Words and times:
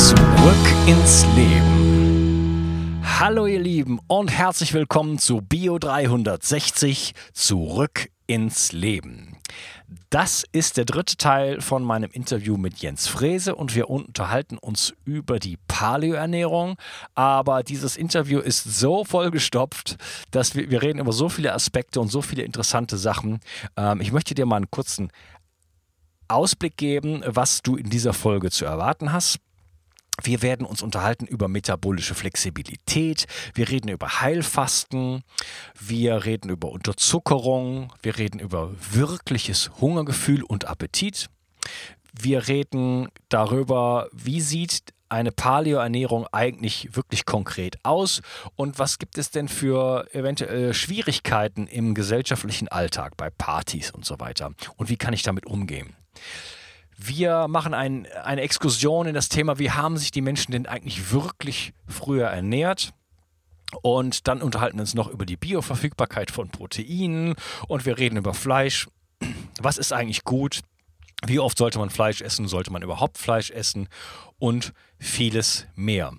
Zurück 0.00 0.16
ins 0.86 1.26
Leben. 1.36 3.02
Hallo 3.04 3.44
ihr 3.46 3.60
Lieben 3.60 4.00
und 4.06 4.30
herzlich 4.30 4.72
willkommen 4.72 5.18
zu 5.18 5.42
Bio 5.42 5.78
360 5.78 7.12
Zurück 7.34 8.08
ins 8.26 8.72
Leben. 8.72 9.36
Das 10.08 10.46
ist 10.52 10.78
der 10.78 10.86
dritte 10.86 11.18
Teil 11.18 11.60
von 11.60 11.84
meinem 11.84 12.10
Interview 12.12 12.56
mit 12.56 12.78
Jens 12.78 13.08
Frese 13.08 13.54
und 13.54 13.74
wir 13.74 13.90
unterhalten 13.90 14.56
uns 14.56 14.94
über 15.04 15.38
die 15.38 15.58
Paleo-Ernährung. 15.68 16.76
Aber 17.14 17.62
dieses 17.62 17.98
Interview 17.98 18.38
ist 18.40 18.64
so 18.64 19.04
vollgestopft, 19.04 19.98
dass 20.30 20.54
wir, 20.54 20.70
wir 20.70 20.80
reden 20.80 21.00
über 21.00 21.12
so 21.12 21.28
viele 21.28 21.52
Aspekte 21.52 22.00
und 22.00 22.08
so 22.08 22.22
viele 22.22 22.44
interessante 22.44 22.96
Sachen. 22.96 23.40
Ähm, 23.76 24.00
ich 24.00 24.12
möchte 24.12 24.34
dir 24.34 24.46
mal 24.46 24.56
einen 24.56 24.70
kurzen 24.70 25.12
Ausblick 26.26 26.78
geben, 26.78 27.22
was 27.26 27.60
du 27.60 27.76
in 27.76 27.90
dieser 27.90 28.14
Folge 28.14 28.50
zu 28.50 28.64
erwarten 28.64 29.12
hast. 29.12 29.40
Wir 30.22 30.42
werden 30.42 30.66
uns 30.66 30.82
unterhalten 30.82 31.26
über 31.26 31.48
metabolische 31.48 32.14
Flexibilität, 32.14 33.26
wir 33.54 33.68
reden 33.68 33.88
über 33.88 34.20
Heilfasten, 34.20 35.22
wir 35.78 36.24
reden 36.24 36.50
über 36.50 36.70
Unterzuckerung, 36.70 37.92
wir 38.02 38.18
reden 38.18 38.38
über 38.38 38.72
wirkliches 38.90 39.70
Hungergefühl 39.80 40.42
und 40.42 40.66
Appetit. 40.66 41.28
Wir 42.12 42.48
reden 42.48 43.08
darüber, 43.28 44.08
wie 44.12 44.40
sieht 44.40 44.82
eine 45.10 45.32
Paleo-Ernährung 45.32 46.26
eigentlich 46.32 46.94
wirklich 46.94 47.26
konkret 47.26 47.76
aus 47.82 48.22
und 48.56 48.78
was 48.78 48.98
gibt 48.98 49.18
es 49.18 49.30
denn 49.30 49.48
für 49.48 50.06
eventuelle 50.14 50.72
Schwierigkeiten 50.72 51.66
im 51.66 51.94
gesellschaftlichen 51.94 52.68
Alltag 52.68 53.16
bei 53.16 53.28
Partys 53.28 53.90
und 53.90 54.04
so 54.04 54.20
weiter 54.20 54.52
und 54.76 54.88
wie 54.88 54.96
kann 54.96 55.12
ich 55.12 55.22
damit 55.22 55.46
umgehen. 55.46 55.94
Wir 57.02 57.48
machen 57.48 57.72
ein, 57.72 58.06
eine 58.24 58.42
Exkursion 58.42 59.06
in 59.06 59.14
das 59.14 59.30
Thema, 59.30 59.58
wie 59.58 59.70
haben 59.70 59.96
sich 59.96 60.10
die 60.10 60.20
Menschen 60.20 60.52
denn 60.52 60.66
eigentlich 60.66 61.12
wirklich 61.12 61.72
früher 61.86 62.26
ernährt? 62.26 62.92
Und 63.82 64.28
dann 64.28 64.42
unterhalten 64.42 64.76
wir 64.76 64.82
uns 64.82 64.94
noch 64.94 65.08
über 65.08 65.24
die 65.24 65.36
Bioverfügbarkeit 65.36 66.30
von 66.30 66.50
Proteinen 66.50 67.36
und 67.68 67.86
wir 67.86 67.96
reden 67.96 68.18
über 68.18 68.34
Fleisch. 68.34 68.88
Was 69.60 69.78
ist 69.78 69.94
eigentlich 69.94 70.24
gut? 70.24 70.60
Wie 71.24 71.38
oft 71.38 71.56
sollte 71.56 71.78
man 71.78 71.88
Fleisch 71.88 72.20
essen? 72.20 72.48
Sollte 72.48 72.70
man 72.70 72.82
überhaupt 72.82 73.16
Fleisch 73.16 73.50
essen? 73.50 73.88
Und 74.38 74.74
vieles 74.98 75.66
mehr. 75.76 76.12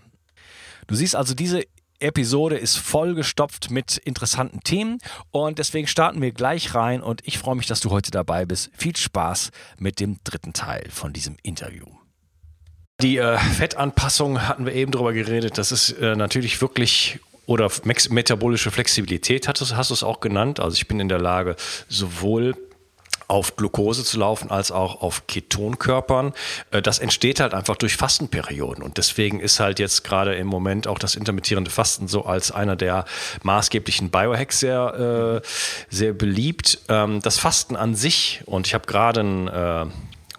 Du 0.87 0.95
siehst 0.95 1.15
also, 1.15 1.35
diese 1.35 1.63
Episode 2.01 2.57
ist 2.57 2.77
vollgestopft 2.77 3.71
mit 3.71 3.97
interessanten 3.97 4.61
Themen 4.61 4.99
und 5.31 5.59
deswegen 5.59 5.87
starten 5.87 6.21
wir 6.21 6.31
gleich 6.31 6.75
rein 6.75 7.01
und 7.01 7.21
ich 7.25 7.37
freue 7.37 7.55
mich, 7.55 7.67
dass 7.67 7.79
du 7.79 7.89
heute 7.89 8.11
dabei 8.11 8.45
bist. 8.45 8.71
Viel 8.73 8.95
Spaß 8.95 9.51
mit 9.77 9.99
dem 9.99 10.17
dritten 10.23 10.53
Teil 10.53 10.87
von 10.89 11.13
diesem 11.13 11.37
Interview. 11.43 11.85
Die 13.01 13.17
äh, 13.17 13.37
Fettanpassung 13.37 14.47
hatten 14.47 14.65
wir 14.65 14.73
eben 14.73 14.91
drüber 14.91 15.13
geredet. 15.13 15.57
Das 15.57 15.71
ist 15.71 15.91
äh, 15.91 16.15
natürlich 16.15 16.61
wirklich 16.61 17.19
oder 17.47 17.69
metabolische 17.83 18.71
Flexibilität 18.71 19.47
hast 19.47 19.61
du, 19.61 19.75
hast 19.75 19.89
du 19.89 19.93
es 19.93 20.03
auch 20.03 20.19
genannt. 20.19 20.59
Also 20.59 20.75
ich 20.75 20.87
bin 20.87 20.99
in 20.99 21.09
der 21.09 21.19
Lage, 21.19 21.55
sowohl 21.89 22.55
auf 23.31 23.55
Glucose 23.55 24.03
zu 24.03 24.19
laufen 24.19 24.51
als 24.51 24.71
auch 24.71 25.01
auf 25.01 25.25
Ketonkörpern. 25.25 26.33
Äh, 26.71 26.81
das 26.81 26.99
entsteht 26.99 27.39
halt 27.39 27.53
einfach 27.53 27.77
durch 27.77 27.95
Fastenperioden. 27.95 28.83
Und 28.83 28.97
deswegen 28.97 29.39
ist 29.39 29.61
halt 29.61 29.79
jetzt 29.79 30.03
gerade 30.03 30.35
im 30.35 30.47
Moment 30.47 30.85
auch 30.85 30.99
das 30.99 31.15
intermittierende 31.15 31.71
Fasten 31.71 32.09
so 32.09 32.25
als 32.25 32.51
einer 32.51 32.75
der 32.75 33.05
maßgeblichen 33.43 34.09
Biohacks 34.09 34.59
sehr, 34.59 35.41
äh, 35.41 35.47
sehr 35.89 36.11
beliebt. 36.11 36.79
Ähm, 36.89 37.21
das 37.21 37.39
Fasten 37.39 37.77
an 37.77 37.95
sich, 37.95 38.41
und 38.45 38.67
ich 38.67 38.73
habe 38.73 38.85
gerade 38.85 39.21
ein 39.21 39.47
äh, 39.47 39.85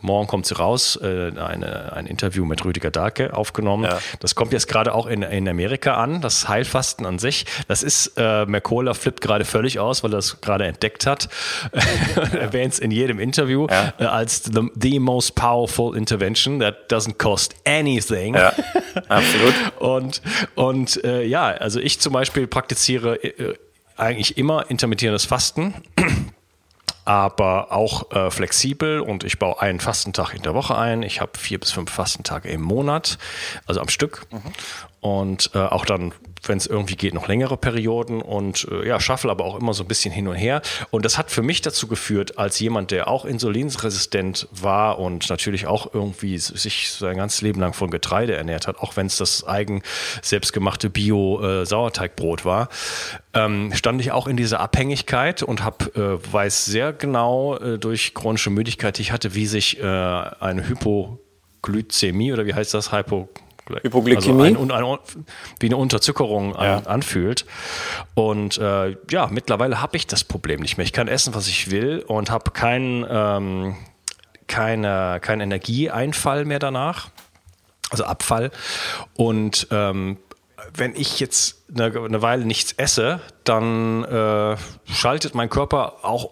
Morgen 0.02 0.26
kommt 0.26 0.46
sie 0.46 0.54
raus, 0.54 0.98
äh, 1.02 1.32
eine, 1.38 1.92
ein 1.92 2.06
Interview 2.06 2.44
mit 2.44 2.64
Rüdiger 2.64 2.90
Dahlke 2.90 3.34
aufgenommen. 3.36 3.84
Ja. 3.84 3.98
Das 4.20 4.34
kommt 4.34 4.52
jetzt 4.52 4.68
gerade 4.68 4.94
auch 4.94 5.06
in, 5.06 5.22
in 5.22 5.48
Amerika 5.48 5.94
an, 5.94 6.20
das 6.20 6.48
Heilfasten 6.48 7.06
an 7.06 7.18
sich. 7.18 7.46
Das 7.68 7.82
ist, 7.82 8.12
äh, 8.16 8.44
Mercola 8.46 8.94
flippt 8.94 9.20
gerade 9.20 9.44
völlig 9.44 9.78
aus, 9.78 10.02
weil 10.02 10.12
er 10.12 10.16
das 10.16 10.40
gerade 10.40 10.66
entdeckt 10.66 11.06
hat. 11.06 11.28
Erwähnt 12.32 12.74
es 12.74 12.78
in 12.78 12.90
jedem 12.90 13.18
Interview 13.18 13.66
ja. 13.70 13.92
äh, 13.98 14.04
als 14.04 14.44
the, 14.44 14.70
the, 14.74 14.98
most 14.98 15.34
powerful 15.34 15.96
intervention 15.96 16.60
that 16.60 16.92
doesn't 16.92 17.18
cost 17.18 17.54
anything. 17.66 18.34
Ja, 18.34 18.52
absolut. 19.08 19.54
und 19.78 20.22
und 20.54 21.04
äh, 21.04 21.24
ja, 21.24 21.48
also 21.48 21.80
ich 21.80 22.00
zum 22.00 22.12
Beispiel 22.12 22.46
praktiziere 22.46 23.16
äh, 23.22 23.54
eigentlich 23.96 24.36
immer 24.36 24.68
intermittierendes 24.68 25.26
Fasten 25.26 25.74
aber 27.04 27.72
auch 27.72 28.10
äh, 28.12 28.30
flexibel 28.30 29.00
und 29.00 29.24
ich 29.24 29.38
baue 29.38 29.60
einen 29.60 29.80
Fastentag 29.80 30.34
in 30.34 30.42
der 30.42 30.54
Woche 30.54 30.76
ein. 30.76 31.02
Ich 31.02 31.20
habe 31.20 31.32
vier 31.36 31.58
bis 31.58 31.72
fünf 31.72 31.90
Fastentage 31.90 32.48
im 32.48 32.62
Monat, 32.62 33.18
also 33.66 33.80
am 33.80 33.88
Stück. 33.88 34.26
Mhm. 34.30 34.52
Und 35.02 35.50
äh, 35.54 35.58
auch 35.58 35.84
dann 35.84 36.14
wenn 36.46 36.58
es 36.58 36.66
irgendwie 36.66 36.96
geht, 36.96 37.14
noch 37.14 37.28
längere 37.28 37.56
Perioden 37.56 38.20
und 38.20 38.66
äh, 38.70 38.86
ja, 38.88 39.00
schaffel 39.00 39.30
aber 39.30 39.44
auch 39.44 39.58
immer 39.58 39.74
so 39.74 39.84
ein 39.84 39.88
bisschen 39.88 40.12
hin 40.12 40.28
und 40.28 40.34
her. 40.34 40.62
Und 40.90 41.04
das 41.04 41.18
hat 41.18 41.30
für 41.30 41.42
mich 41.42 41.60
dazu 41.60 41.86
geführt, 41.86 42.38
als 42.38 42.58
jemand, 42.60 42.90
der 42.90 43.08
auch 43.08 43.24
insulinresistent 43.24 44.48
war 44.50 44.98
und 44.98 45.28
natürlich 45.30 45.66
auch 45.66 45.92
irgendwie 45.94 46.38
sich 46.38 46.90
sein 46.90 47.16
ganzes 47.16 47.42
Leben 47.42 47.60
lang 47.60 47.72
von 47.72 47.90
Getreide 47.90 48.34
ernährt 48.34 48.66
hat, 48.66 48.78
auch 48.78 48.96
wenn 48.96 49.06
es 49.06 49.16
das 49.16 49.46
eigen 49.46 49.82
selbstgemachte 50.20 50.90
Bio-Sauerteigbrot 50.90 52.40
äh, 52.40 52.44
war, 52.44 52.68
ähm, 53.34 53.72
stand 53.74 54.00
ich 54.00 54.12
auch 54.12 54.26
in 54.26 54.36
dieser 54.36 54.60
Abhängigkeit 54.60 55.42
und 55.42 55.64
hab, 55.64 55.96
äh, 55.96 56.32
weiß 56.32 56.64
sehr 56.64 56.92
genau 56.92 57.56
äh, 57.56 57.78
durch 57.78 58.14
chronische 58.14 58.50
Müdigkeit, 58.50 58.98
die 58.98 59.02
ich 59.02 59.12
hatte, 59.12 59.34
wie 59.34 59.46
sich 59.46 59.80
äh, 59.80 59.84
eine 59.84 60.68
Hypoglykämie 60.68 62.32
oder 62.32 62.46
wie 62.46 62.54
heißt 62.54 62.74
das? 62.74 62.92
Hypo 62.92 63.28
Hypoglykämie. 63.68 64.56
Also 64.56 64.72
ein, 64.72 64.84
ein, 64.84 64.98
wie 65.60 65.66
eine 65.66 65.76
Unterzuckerung 65.76 66.52
ja. 66.52 66.78
an, 66.78 66.86
anfühlt. 66.86 67.46
Und 68.14 68.58
äh, 68.58 68.96
ja, 69.10 69.28
mittlerweile 69.28 69.80
habe 69.80 69.96
ich 69.96 70.06
das 70.06 70.24
Problem 70.24 70.60
nicht 70.60 70.76
mehr. 70.76 70.84
Ich 70.84 70.92
kann 70.92 71.08
essen, 71.08 71.34
was 71.34 71.48
ich 71.48 71.70
will 71.70 72.04
und 72.06 72.30
habe 72.30 72.50
keinen 72.50 73.06
ähm, 73.08 73.76
keine, 74.46 75.18
kein 75.20 75.40
Energieeinfall 75.40 76.44
mehr 76.44 76.58
danach. 76.58 77.08
Also 77.90 78.04
Abfall. 78.04 78.50
Und 79.14 79.66
ähm, 79.70 80.18
wenn 80.74 80.94
ich 80.94 81.20
jetzt 81.20 81.64
eine, 81.74 81.86
eine, 81.86 82.22
Weile 82.22 82.44
nichts 82.44 82.72
esse, 82.72 83.20
dann 83.44 84.04
äh, 84.04 84.56
schaltet 84.90 85.34
mein 85.34 85.50
Körper 85.50 86.04
auch 86.04 86.30